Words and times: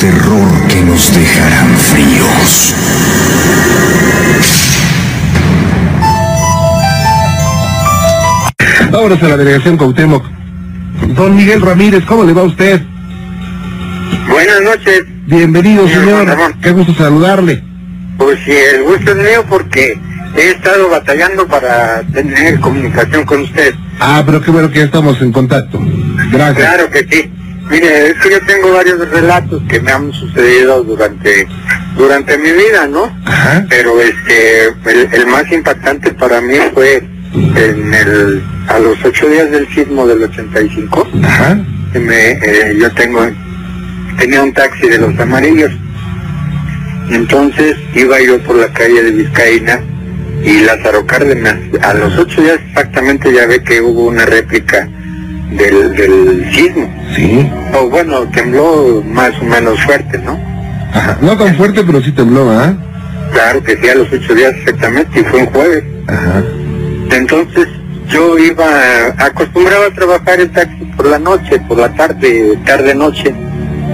terror 0.00 0.68
que 0.68 0.80
nos 0.82 1.12
dejarán 1.12 1.76
fríos. 1.76 2.74
Vámonos 8.92 9.22
a 9.22 9.28
la 9.28 9.36
delegación 9.36 9.76
Cuauhtémoc. 9.76 10.24
Don 11.16 11.34
Miguel 11.34 11.60
Ramírez, 11.60 12.04
¿cómo 12.04 12.22
le 12.22 12.32
va 12.32 12.42
a 12.42 12.44
usted? 12.44 12.80
Buenas 14.28 14.62
noches. 14.62 15.02
Bienvenido, 15.26 15.88
Señor 15.88 16.28
señor. 16.28 16.54
Qué 16.62 16.70
gusto 16.70 16.94
saludarle. 16.94 17.62
Pues 18.18 18.38
sí, 18.44 18.52
el 18.52 18.84
gusto 18.84 19.10
es 19.10 19.16
mío 19.16 19.44
porque 19.48 19.98
he 20.36 20.50
estado 20.50 20.88
batallando 20.90 21.46
para 21.48 22.02
tener 22.12 22.60
comunicación 22.60 23.24
con 23.24 23.40
usted. 23.42 23.74
Ah, 23.98 24.22
pero 24.24 24.40
qué 24.40 24.52
bueno 24.52 24.70
que 24.70 24.78
ya 24.78 24.84
estamos 24.84 25.20
en 25.22 25.32
contacto. 25.32 25.80
Gracias. 26.30 26.56
Claro 26.56 26.88
que 26.90 27.06
sí. 27.10 27.32
Mire, 27.70 28.10
es 28.10 28.14
que 28.18 28.30
yo 28.30 28.40
tengo 28.46 28.72
varios 28.72 28.98
relatos 29.10 29.62
que 29.68 29.80
me 29.80 29.92
han 29.92 30.12
sucedido 30.12 30.82
durante 30.82 31.46
durante 31.96 32.38
mi 32.38 32.52
vida, 32.52 32.86
¿no? 32.86 33.12
Ajá. 33.24 33.66
Pero 33.68 34.00
este, 34.00 34.68
el, 34.86 35.08
el 35.12 35.26
más 35.26 35.50
impactante 35.50 36.12
para 36.12 36.40
mí 36.40 36.54
fue 36.72 37.02
en 37.34 37.94
el 37.94 38.42
a 38.68 38.78
los 38.78 39.02
ocho 39.04 39.28
días 39.28 39.50
del 39.50 39.68
sismo 39.68 40.06
del 40.06 40.22
85. 40.22 41.08
Ajá. 41.24 41.58
que 41.92 41.98
me, 41.98 42.30
eh, 42.32 42.76
yo 42.78 42.90
tengo, 42.92 43.26
tenía 44.18 44.42
un 44.42 44.52
taxi 44.52 44.88
de 44.88 44.98
los 44.98 45.18
amarillos. 45.18 45.72
Entonces 47.10 47.76
iba 47.94 48.20
yo 48.20 48.38
por 48.42 48.56
la 48.56 48.70
calle 48.72 49.02
de 49.02 49.10
Vizcaína 49.10 49.80
y 50.44 50.60
Lázaro 50.60 51.06
Cárdenas. 51.06 51.56
A 51.82 51.94
los 51.94 52.16
ocho 52.18 52.42
días 52.42 52.60
exactamente 52.68 53.32
ya 53.32 53.46
ve 53.46 53.62
que 53.62 53.80
hubo 53.80 54.06
una 54.06 54.26
réplica 54.26 54.88
del, 55.50 55.94
del 55.96 56.52
sismo. 56.54 56.88
Sí. 57.14 57.50
O 57.74 57.88
bueno, 57.88 58.20
tembló 58.32 59.02
más 59.06 59.32
o 59.40 59.44
menos 59.44 59.80
fuerte, 59.82 60.18
¿no? 60.18 60.38
Ajá. 60.92 61.18
No 61.20 61.36
tan 61.36 61.54
fuerte, 61.56 61.82
pero 61.84 62.00
sí 62.02 62.12
tembló, 62.12 62.50
¿ah? 62.50 62.74
Claro 63.32 63.62
que 63.62 63.76
sí, 63.76 63.88
a 63.88 63.94
los 63.94 64.10
ocho 64.12 64.34
días 64.34 64.54
exactamente, 64.56 65.20
y 65.20 65.24
fue 65.24 65.40
un 65.40 65.46
jueves. 65.46 65.84
Ajá. 66.06 66.42
Entonces 67.12 67.68
yo 68.08 68.38
iba, 68.38 68.66
acostumbraba 69.18 69.86
a 69.86 69.90
trabajar 69.94 70.40
en 70.40 70.50
taxi 70.52 70.84
por 70.96 71.06
la 71.06 71.18
noche, 71.18 71.60
por 71.68 71.78
la 71.78 71.92
tarde, 71.94 72.58
tarde-noche, 72.64 73.34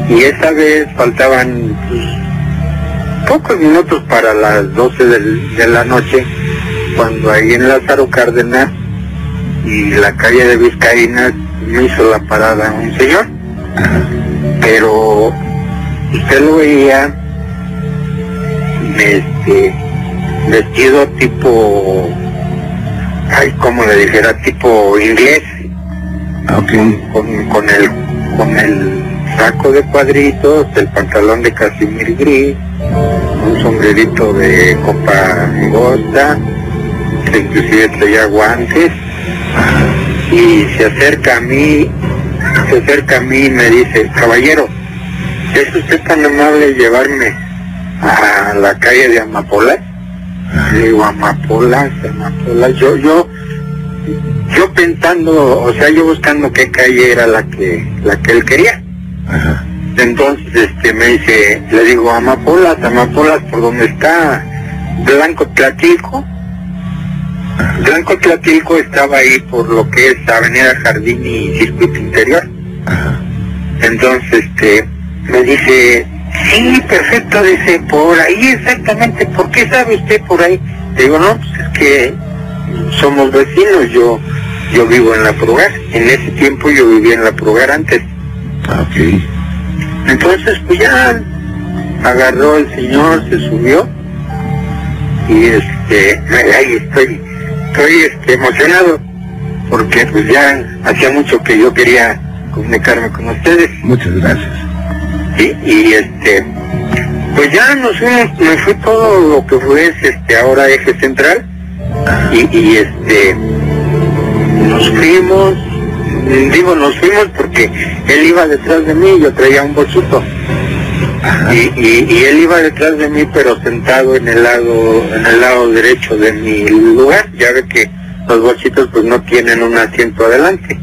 y 0.09 0.23
esa 0.23 0.53
vez 0.53 0.87
faltaban 0.97 1.77
pues, 1.89 3.29
pocos 3.29 3.59
minutos 3.59 4.03
para 4.09 4.35
las 4.35 4.73
12 4.75 5.05
del- 5.05 5.57
de 5.57 5.67
la 5.67 5.85
noche, 5.85 6.25
cuando 6.97 7.31
ahí 7.33 7.55
en 7.55 7.69
Lázaro 7.69 8.09
Cárdenas 8.09 8.69
y 9.65 9.91
la 9.91 10.13
calle 10.17 10.45
de 10.47 10.57
Vizcaína 10.59 11.33
me 11.67 11.85
hizo 11.85 12.11
la 12.11 12.19
parada 12.21 12.73
un 12.73 12.97
señor, 12.99 13.27
pero 14.61 15.33
usted 16.13 16.41
lo 16.41 16.57
veía 16.57 17.15
este, 18.99 19.75
vestido 20.49 21.07
tipo 21.19 22.09
ay, 23.37 23.51
como 23.53 23.85
le 23.85 23.97
dijera, 23.97 24.37
tipo 24.43 24.99
inglés, 24.99 25.43
Ah, 26.47 26.59
Ok. 26.59 26.73
con, 27.13 27.49
con 27.49 27.71
el 27.71 27.89
con 28.37 28.59
el 28.59 29.03
saco 29.39 29.73
de 29.73 29.81
cuadritos, 29.85 30.67
el 30.77 30.87
pantalón 30.89 31.43
de 31.43 31.53
casimir 31.55 32.17
gris, 32.17 32.55
un 33.47 33.63
sombrerito 33.63 34.33
de 34.35 34.77
copa 34.85 35.45
angosta, 35.45 36.37
inclusive 37.35 37.89
traía 37.99 38.27
guantes, 38.27 38.91
y 40.31 40.67
se 40.77 40.87
acerca 40.87 41.37
a 41.37 41.41
mí, 41.41 41.91
se 42.71 42.79
acerca 42.79 43.19
a 43.19 43.21
mí 43.21 43.47
y 43.47 43.51
me 43.51 43.71
dice, 43.71 44.11
caballero, 44.15 44.69
¿es 45.55 45.75
usted 45.75 46.03
tan 46.03 46.25
amable 46.25 46.75
llevarme 46.75 47.35
a 48.01 48.55
la 48.55 48.79
calle 48.79 49.09
de 49.09 49.21
Amapolas? 49.21 49.79
Le 50.73 50.87
digo, 50.87 51.05
Amapolas, 51.05 51.91
Amapolas, 52.09 52.75
yo, 52.77 52.97
yo, 52.97 53.29
yo 54.57 54.73
pensando, 54.73 55.63
o 55.63 55.73
sea, 55.75 55.89
yo 55.91 56.05
buscando 56.05 56.53
qué 56.53 56.71
calle 56.71 57.13
era 57.13 57.27
la 57.27 57.43
que, 57.45 57.87
la 58.05 58.17
que 58.21 58.33
él 58.33 58.45
quería. 58.45 58.83
Ajá. 59.27 59.65
Entonces, 59.97 60.47
este, 60.55 60.93
me 60.93 61.07
dice, 61.07 61.63
le 61.71 61.85
digo, 61.85 62.11
Amapolas, 62.11 62.83
Amapolas, 62.83 63.41
por 63.51 63.61
donde 63.61 63.87
está 63.87 64.45
Blanco 65.05 65.47
Tlatilco. 65.49 66.25
Blanco 67.85 68.19
Tlatilco 68.19 68.79
estaba 68.79 69.19
ahí 69.19 69.39
por 69.51 69.69
lo 69.69 69.89
que 69.91 70.11
es 70.11 70.29
Avenida 70.29 70.75
Jardín 70.83 71.25
y 71.25 71.59
Circuito 71.59 71.99
Interior. 71.99 72.49
Ajá. 72.87 73.21
Entonces, 73.83 74.45
este, 74.45 74.89
me 75.25 75.43
dice, 75.43 76.07
sí, 76.51 76.83
perfecto, 76.89 77.43
dice, 77.43 77.81
por 77.89 78.19
ahí 78.19 78.49
exactamente, 78.49 79.27
¿por 79.27 79.51
qué 79.51 79.69
sabe 79.69 79.97
usted 79.97 80.21
por 80.23 80.43
ahí? 80.43 80.61
Le 80.97 81.03
digo, 81.03 81.19
no, 81.19 81.37
pues 81.37 81.49
es 81.61 81.79
que 81.79 82.15
somos 83.01 83.31
vecinos, 83.33 83.91
yo, 83.91 84.21
yo 84.73 84.87
vivo 84.87 85.15
en 85.15 85.25
la 85.25 85.33
Prugar, 85.33 85.71
en 85.93 86.09
ese 86.09 86.31
tiempo 86.33 86.71
yo 86.71 86.89
vivía 86.89 87.15
en 87.15 87.25
la 87.25 87.33
Prugar 87.33 87.71
antes. 87.71 88.03
Ah, 88.69 88.83
Ok. 88.89 89.21
Entonces, 90.07 90.61
pues 90.67 90.79
ya 90.79 91.21
agarró 92.03 92.59
el 92.59 92.69
señor, 92.75 93.25
se 93.31 93.39
subió 93.49 93.89
y 95.29 95.47
este, 95.47 96.23
ahí 96.55 96.75
estoy, 96.75 97.21
estoy 97.75 98.03
este, 98.03 98.35
emocionado 98.35 99.01
porque 99.69 100.07
pues 100.07 100.27
ya 100.29 100.65
hacía 100.85 101.11
mucho 101.11 101.43
que 101.43 101.59
yo 101.59 101.75
quería 101.75 102.21
comunicarme 102.53 103.11
con 103.11 103.29
ustedes. 103.31 103.71
Muchas 103.83 104.15
gracias. 104.15 104.53
Sí, 105.37 105.53
y 105.65 105.93
este, 105.93 106.47
pues 107.35 107.53
ya 107.53 107.75
nos 107.75 107.99
fuimos, 107.99 108.39
me 108.39 108.57
fue 108.59 108.75
todo 108.75 109.29
lo 109.29 109.47
que 109.47 109.59
fue 109.59 109.93
este 110.03 110.37
ahora 110.37 110.69
eje 110.69 110.95
central 111.01 111.45
y, 112.33 112.57
y 112.57 112.77
este, 112.77 113.35
nos 114.69 114.89
fuimos, 114.91 115.55
digo 116.53 116.77
nos 116.77 116.97
fuimos 117.01 117.27
porque 117.37 117.65
él 118.07 118.27
iba 118.27 118.47
detrás 118.47 118.87
de 118.87 118.95
mí, 118.95 119.19
yo 119.21 119.33
traía 119.33 119.65
un 119.65 119.75
bolsuto 119.75 120.19
Ajá. 120.19 120.64
Y, 121.53 121.81
y, 121.81 122.07
y 122.09 122.25
él 122.25 122.39
iba 122.41 122.59
detrás 122.59 122.97
de 122.99 123.09
mí 123.09 123.27
pero 123.33 123.61
sentado 123.63 124.17
en 124.17 124.29
el 124.29 124.43
lado, 124.43 125.05
en 125.15 125.27
el 125.27 125.41
lado 125.41 125.71
derecho 125.71 126.17
de 126.17 126.33
mi 126.33 126.69
lugar, 126.69 127.31
ya 127.39 127.53
ve 127.53 127.67
que 127.69 127.91
los 128.29 128.41
bolsitos 128.41 128.89
pues 128.93 129.05
no 129.05 129.21
tienen 129.23 129.63
un 129.63 129.77
asiento 129.77 130.27
adelante. 130.27 130.79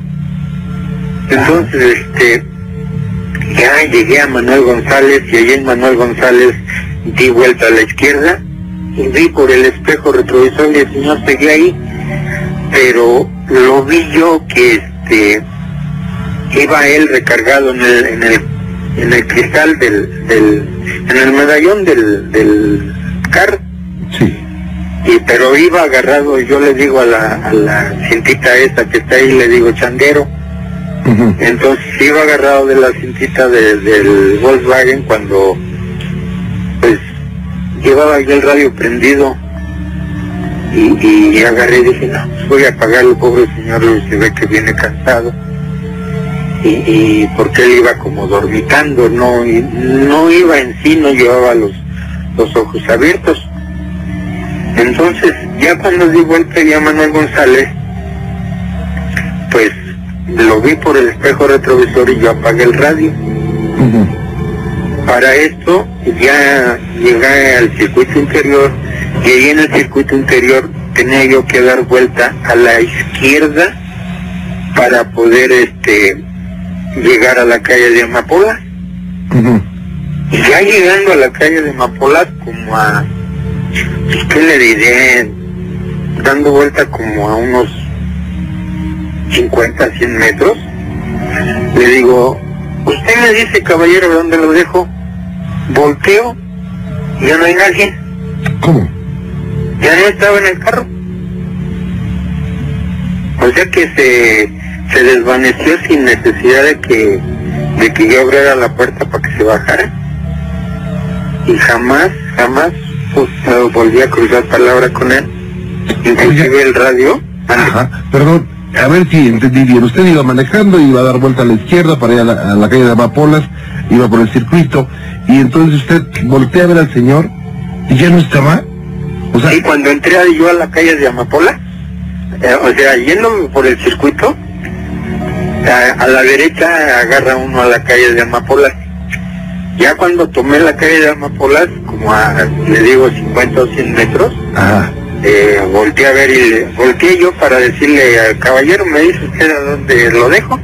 Entonces 1.29 1.99
este 1.99 2.45
ya 3.55 3.83
llegué 3.91 4.21
a 4.21 4.27
Manuel 4.27 4.61
González 4.61 5.23
y 5.31 5.37
allí 5.37 5.53
en 5.53 5.65
Manuel 5.65 5.95
González 5.95 6.55
di 7.05 7.29
vuelta 7.29 7.67
a 7.67 7.71
la 7.71 7.81
izquierda 7.81 8.41
y 8.95 9.07
vi 9.07 9.29
por 9.29 9.49
el 9.51 9.65
espejo 9.65 10.11
retrovisor 10.11 10.71
y 10.73 10.79
el 10.79 10.91
señor 10.91 11.25
seguía 11.25 11.51
ahí, 11.51 11.75
pero 12.71 13.29
lo 13.49 13.83
vi 13.83 14.09
yo 14.11 14.45
que 14.47 14.73
este 14.75 15.43
iba 16.59 16.87
él 16.87 17.07
recargado 17.07 17.71
en 17.73 17.81
el, 17.81 18.05
en 18.05 18.23
el, 18.23 18.41
en 18.97 19.13
el 19.13 19.27
cristal 19.27 19.77
del, 19.79 20.27
del, 20.27 20.63
en 21.09 21.17
el 21.17 21.31
medallón 21.33 21.85
del, 21.85 22.31
del 22.31 22.93
carro 23.29 23.59
Sí. 24.17 24.37
y 25.05 25.19
pero 25.25 25.55
iba 25.57 25.83
agarrado, 25.83 26.39
yo 26.39 26.59
le 26.59 26.73
digo 26.73 26.99
a 26.99 27.05
la, 27.05 27.35
a 27.47 27.53
la 27.53 27.93
cintita 28.09 28.55
esta 28.57 28.85
que 28.89 28.97
está 28.97 29.15
ahí, 29.15 29.31
le 29.31 29.47
digo 29.47 29.71
chandero, 29.71 30.27
Ujú. 31.05 31.35
entonces 31.39 31.85
iba 32.01 32.21
agarrado 32.21 32.65
de 32.65 32.75
la 32.75 32.91
cintita 32.91 33.47
de- 33.47 33.77
del 33.77 34.39
Volkswagen 34.41 35.03
cuando 35.03 35.57
pues 36.81 36.99
llevaba 37.81 38.19
yo 38.19 38.33
el 38.35 38.41
radio 38.41 38.73
prendido 38.75 39.35
y, 40.73 41.37
y 41.37 41.43
agarré 41.43 41.79
y 41.79 41.83
dije, 41.83 42.07
no, 42.07 42.27
pues 42.29 42.47
voy 42.49 42.63
a 42.65 42.69
apagarlo, 42.69 43.17
pobre 43.17 43.45
señor, 43.55 43.81
se 44.09 44.15
ve 44.17 44.33
que 44.33 44.45
viene 44.45 44.73
cansado. 44.73 45.33
Y, 46.63 46.67
y 46.67 47.29
porque 47.35 47.63
él 47.63 47.79
iba 47.79 47.97
como 47.97 48.27
dormitando, 48.27 49.09
no, 49.09 49.43
y 49.45 49.61
no 49.61 50.29
iba 50.29 50.59
en 50.59 50.75
sí, 50.83 50.95
no 50.95 51.09
llevaba 51.11 51.55
los, 51.55 51.71
los 52.37 52.55
ojos 52.55 52.81
abiertos. 52.87 53.47
Entonces, 54.77 55.33
ya 55.59 55.77
cuando 55.77 56.07
di 56.07 56.21
vuelta 56.21 56.61
ya 56.61 56.79
Manuel 56.79 57.11
González, 57.11 57.67
pues 59.51 59.71
lo 60.27 60.61
vi 60.61 60.75
por 60.75 60.97
el 60.97 61.09
espejo 61.09 61.47
retrovisor 61.47 62.09
y 62.09 62.19
yo 62.19 62.31
apagué 62.31 62.63
el 62.63 62.73
radio. 62.73 63.11
Para 65.05 65.35
esto 65.35 65.87
ya 66.19 66.79
llegué 66.97 67.57
al 67.57 67.75
circuito 67.77 68.19
interior 68.19 68.71
y 69.25 69.29
ahí 69.29 69.49
en 69.49 69.59
el 69.59 69.73
circuito 69.73 70.15
interior 70.15 70.69
tenía 70.93 71.25
yo 71.25 71.45
que 71.45 71.61
dar 71.61 71.83
vuelta 71.83 72.33
a 72.45 72.55
la 72.55 72.79
izquierda 72.79 73.75
para 74.75 75.03
poder 75.11 75.51
este 75.51 76.23
llegar 76.95 77.39
a 77.39 77.45
la 77.45 77.61
calle 77.61 77.89
de 77.91 78.03
Amapola. 78.03 78.59
Y 80.31 80.37
ya 80.37 80.61
llegando 80.61 81.13
a 81.13 81.15
la 81.15 81.31
calle 81.31 81.61
de 81.61 81.69
Amapola 81.71 82.27
como 82.43 82.75
a, 82.75 83.05
pues, 84.05 84.25
¿qué 84.25 84.41
le 84.41 84.57
diré? 84.57 85.31
Dando 86.23 86.51
vuelta 86.51 86.85
como 86.85 87.29
a 87.29 87.35
unos 87.35 87.69
50, 89.31 89.91
100 89.91 90.17
metros. 90.17 90.57
Le 91.77 91.87
digo, 91.87 92.39
usted 92.85 93.21
me 93.21 93.33
dice, 93.33 93.63
caballero, 93.63 94.09
¿dónde 94.09 94.37
lo 94.37 94.51
dejo? 94.51 94.87
volteo 95.73 96.35
y 97.19 97.27
ya 97.27 97.37
no 97.37 97.45
hay 97.45 97.55
nadie. 97.55 97.95
¿Cómo? 98.61 98.87
Ya 99.81 99.95
no 99.95 100.07
estaba 100.07 100.37
en 100.39 100.45
el 100.45 100.59
carro. 100.59 100.85
O 103.39 103.51
sea 103.51 103.65
que 103.71 103.87
se, 103.95 104.60
se 104.93 105.03
desvaneció 105.03 105.77
sin 105.87 106.05
necesidad 106.05 106.63
de 106.63 106.79
que, 106.79 107.21
de 107.79 107.93
que 107.93 108.13
yo 108.13 108.21
abriera 108.21 108.55
la 108.55 108.75
puerta 108.75 109.05
para 109.05 109.21
que 109.21 109.37
se 109.37 109.43
bajara. 109.43 109.91
Y 111.47 111.57
jamás, 111.57 112.09
jamás 112.35 112.71
pues, 113.13 113.29
volví 113.73 114.01
a 114.01 114.09
cruzar 114.09 114.43
palabra 114.43 114.89
con 114.89 115.11
él. 115.11 115.25
Inclusive 116.05 116.61
el 116.61 116.73
radio. 116.73 117.21
Ajá, 117.47 117.89
perdón, 118.11 118.47
a 118.81 118.87
ver 118.87 119.07
si 119.09 119.27
entendí 119.27 119.63
bien. 119.63 119.83
Usted 119.83 120.05
iba 120.05 120.23
manejando, 120.23 120.79
iba 120.79 121.01
a 121.01 121.03
dar 121.03 121.17
vuelta 121.19 121.41
a 121.41 121.45
la 121.45 121.53
izquierda 121.53 121.99
para 121.99 122.13
ir 122.13 122.19
a 122.19 122.23
la, 122.23 122.33
a 122.33 122.55
la 122.55 122.69
calle 122.69 122.85
de 122.85 122.91
Amapolas, 122.91 123.43
iba 123.89 124.07
por 124.07 124.21
el 124.21 124.29
circuito, 124.29 124.87
y 125.27 125.39
entonces 125.39 125.81
usted 125.81 126.03
voltea 126.25 126.63
a 126.63 126.67
ver 126.67 126.77
al 126.77 126.93
señor 126.93 127.29
y 127.89 127.95
ya 127.95 128.09
no 128.09 128.19
estaba. 128.19 128.63
O 129.33 129.39
sea, 129.39 129.49
Sí, 129.49 129.61
cuando 129.61 129.89
entré 129.89 130.15
yo 130.35 130.49
a 130.49 130.53
la 130.53 130.69
calle 130.69 130.95
de 130.95 131.07
Amapola, 131.07 131.59
eh, 132.41 132.55
o 132.61 132.69
sea, 132.73 132.95
yendo 132.97 133.49
por 133.51 133.65
el 133.65 133.77
circuito, 133.79 134.35
a, 135.67 136.03
a 136.03 136.07
la 136.07 136.21
derecha 136.23 136.99
agarra 137.01 137.35
uno 137.35 137.61
a 137.61 137.65
la 137.67 137.83
calle 137.83 138.13
de 138.13 138.21
Amapolas. 138.21 138.73
Ya 139.77 139.95
cuando 139.95 140.27
tomé 140.29 140.59
la 140.59 140.75
calle 140.75 140.99
de 141.01 141.09
Amapolas, 141.09 141.67
como 141.85 142.11
a, 142.11 142.33
le 142.67 142.79
digo, 142.81 143.09
50 143.09 143.61
o 143.61 143.67
100 143.67 143.93
metros, 143.93 144.33
ajá. 144.55 144.91
eh, 145.23 145.59
volteé 145.71 146.07
a 146.07 146.11
ver 146.11 146.29
y 146.29 146.49
le, 146.49 146.65
volteé 146.75 147.17
yo 147.19 147.31
para 147.33 147.57
decirle 147.57 148.19
al 148.19 148.37
caballero, 148.39 148.85
me 148.85 148.99
dice 149.01 149.25
usted 149.25 149.51
a 149.51 149.59
dónde 149.71 150.11
lo 150.11 150.29
dejo. 150.29 150.59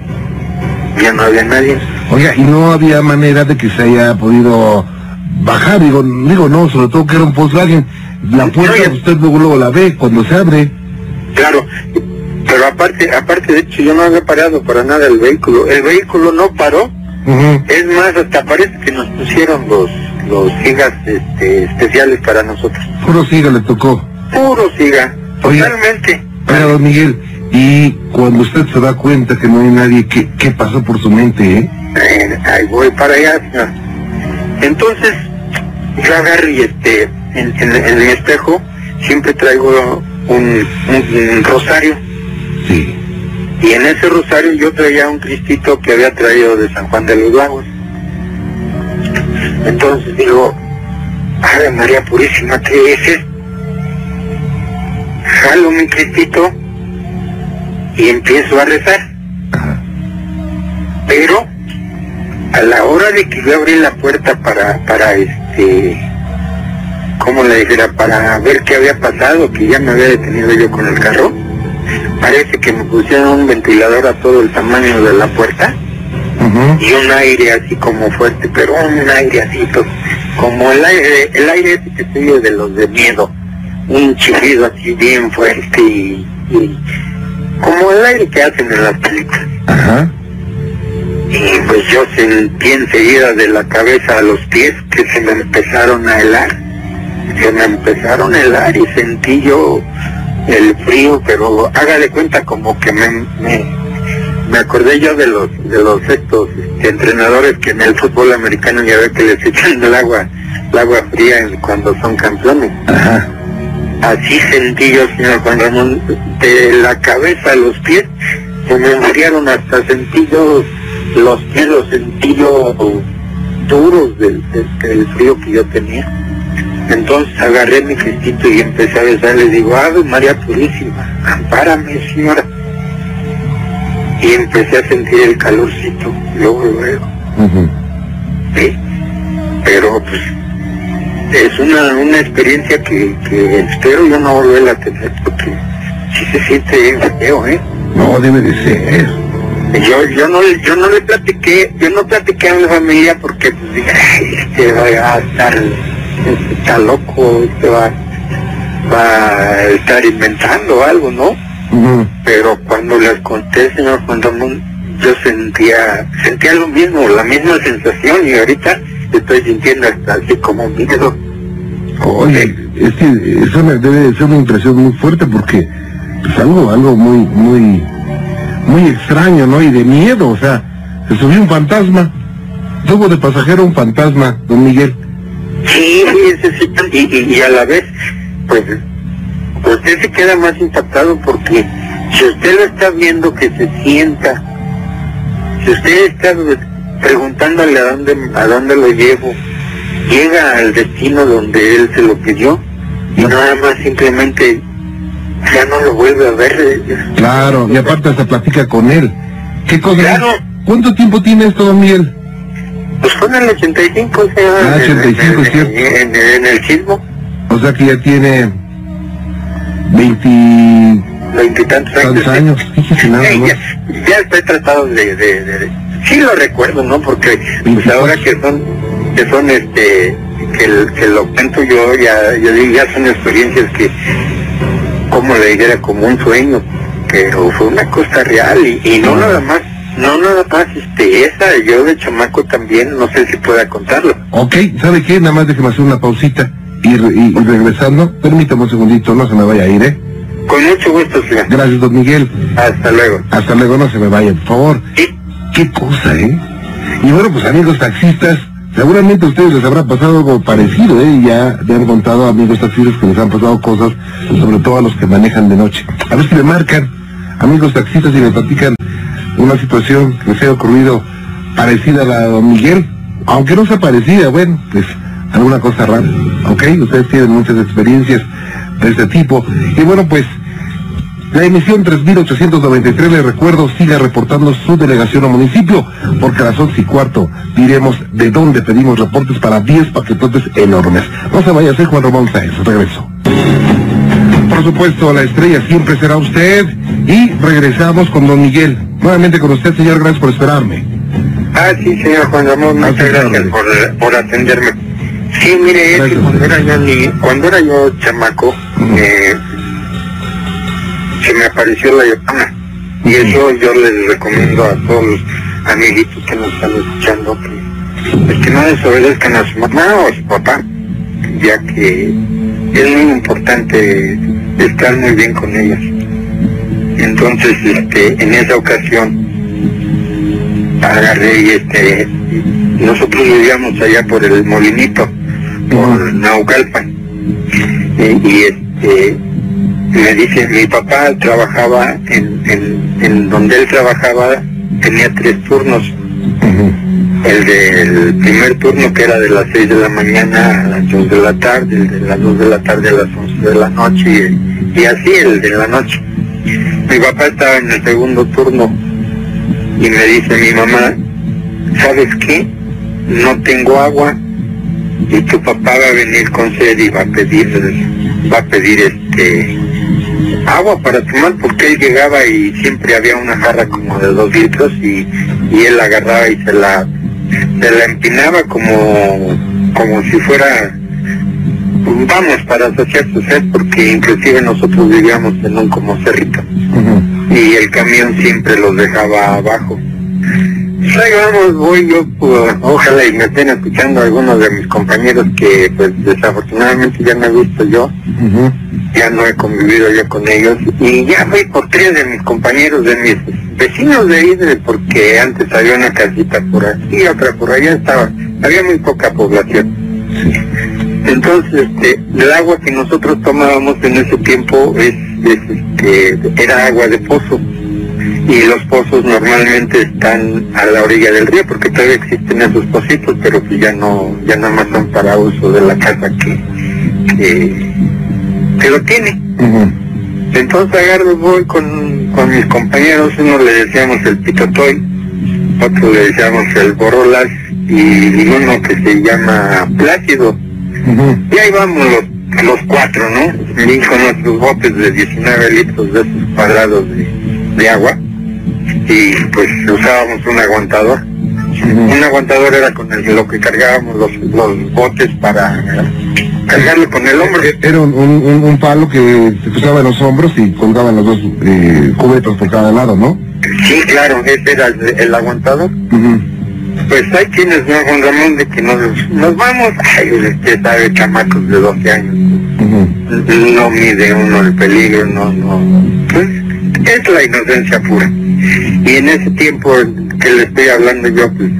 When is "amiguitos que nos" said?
315.65-316.53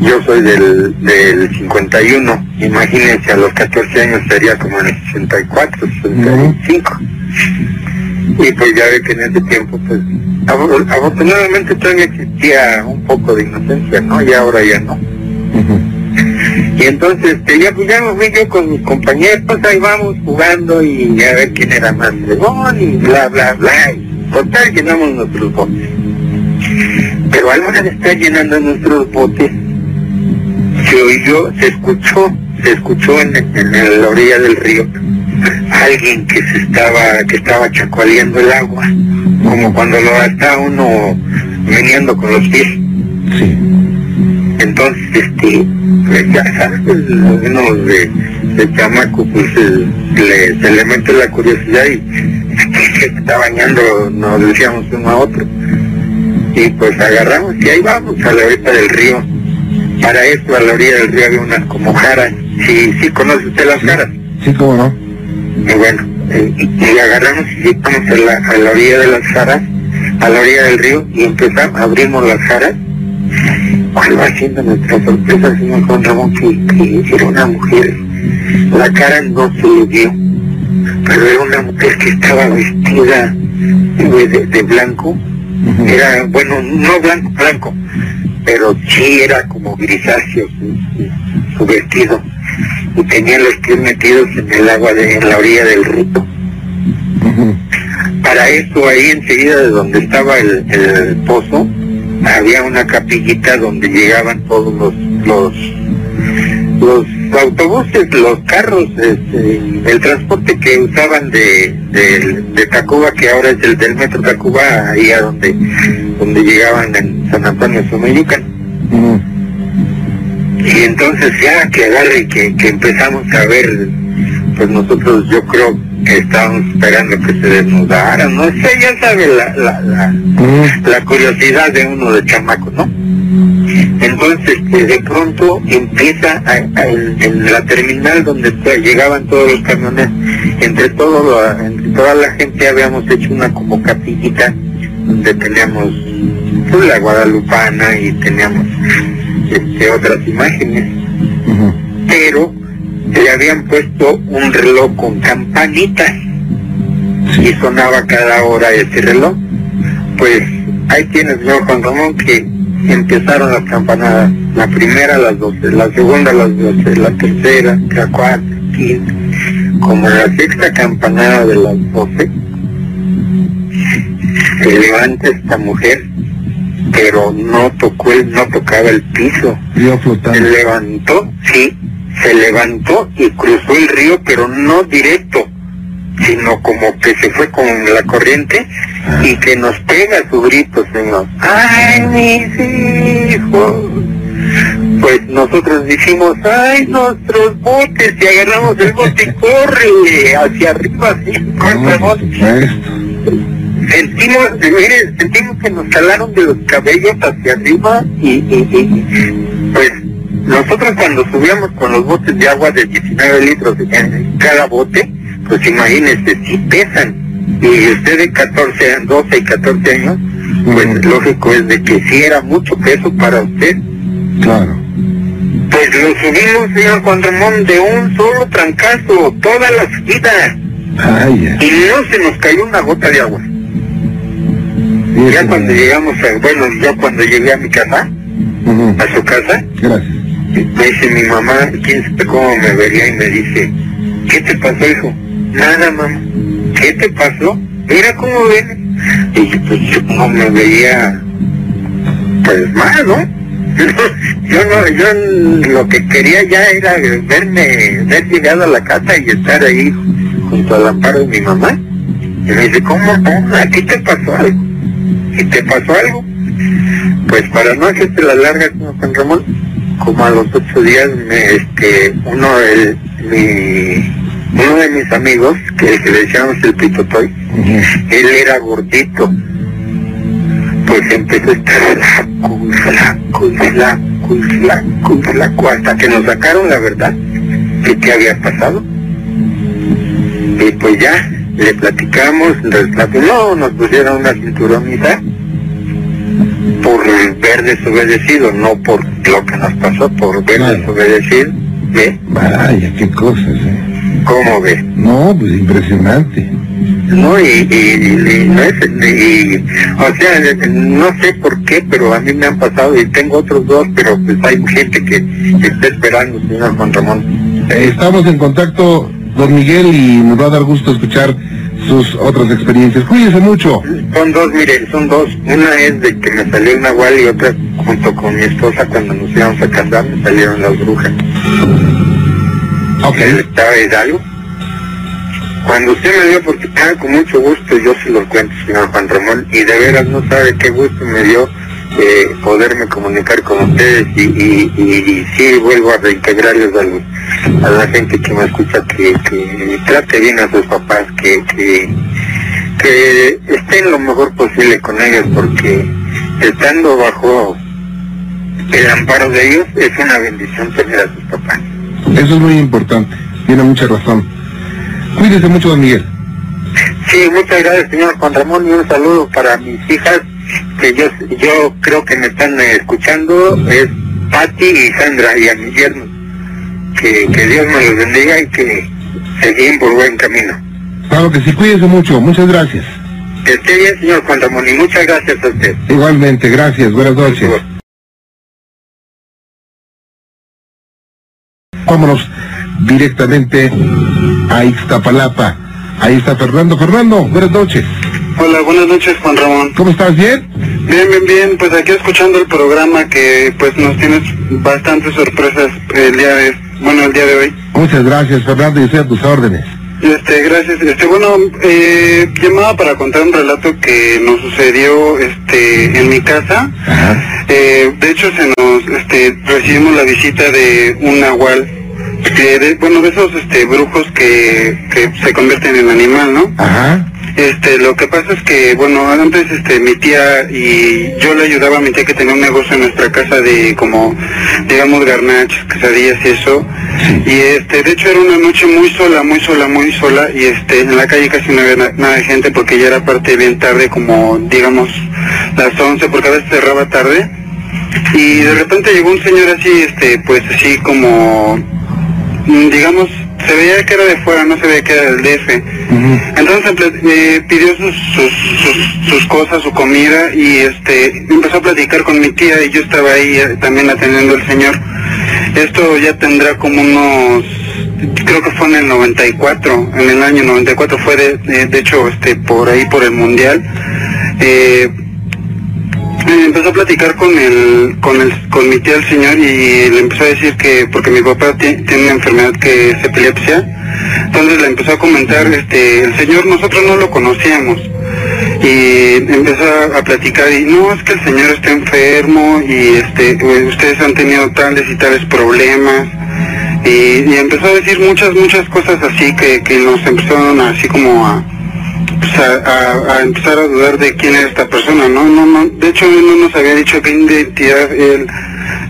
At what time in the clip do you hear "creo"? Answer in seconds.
125.46-125.78, 371.80-372.04, 468.24-468.42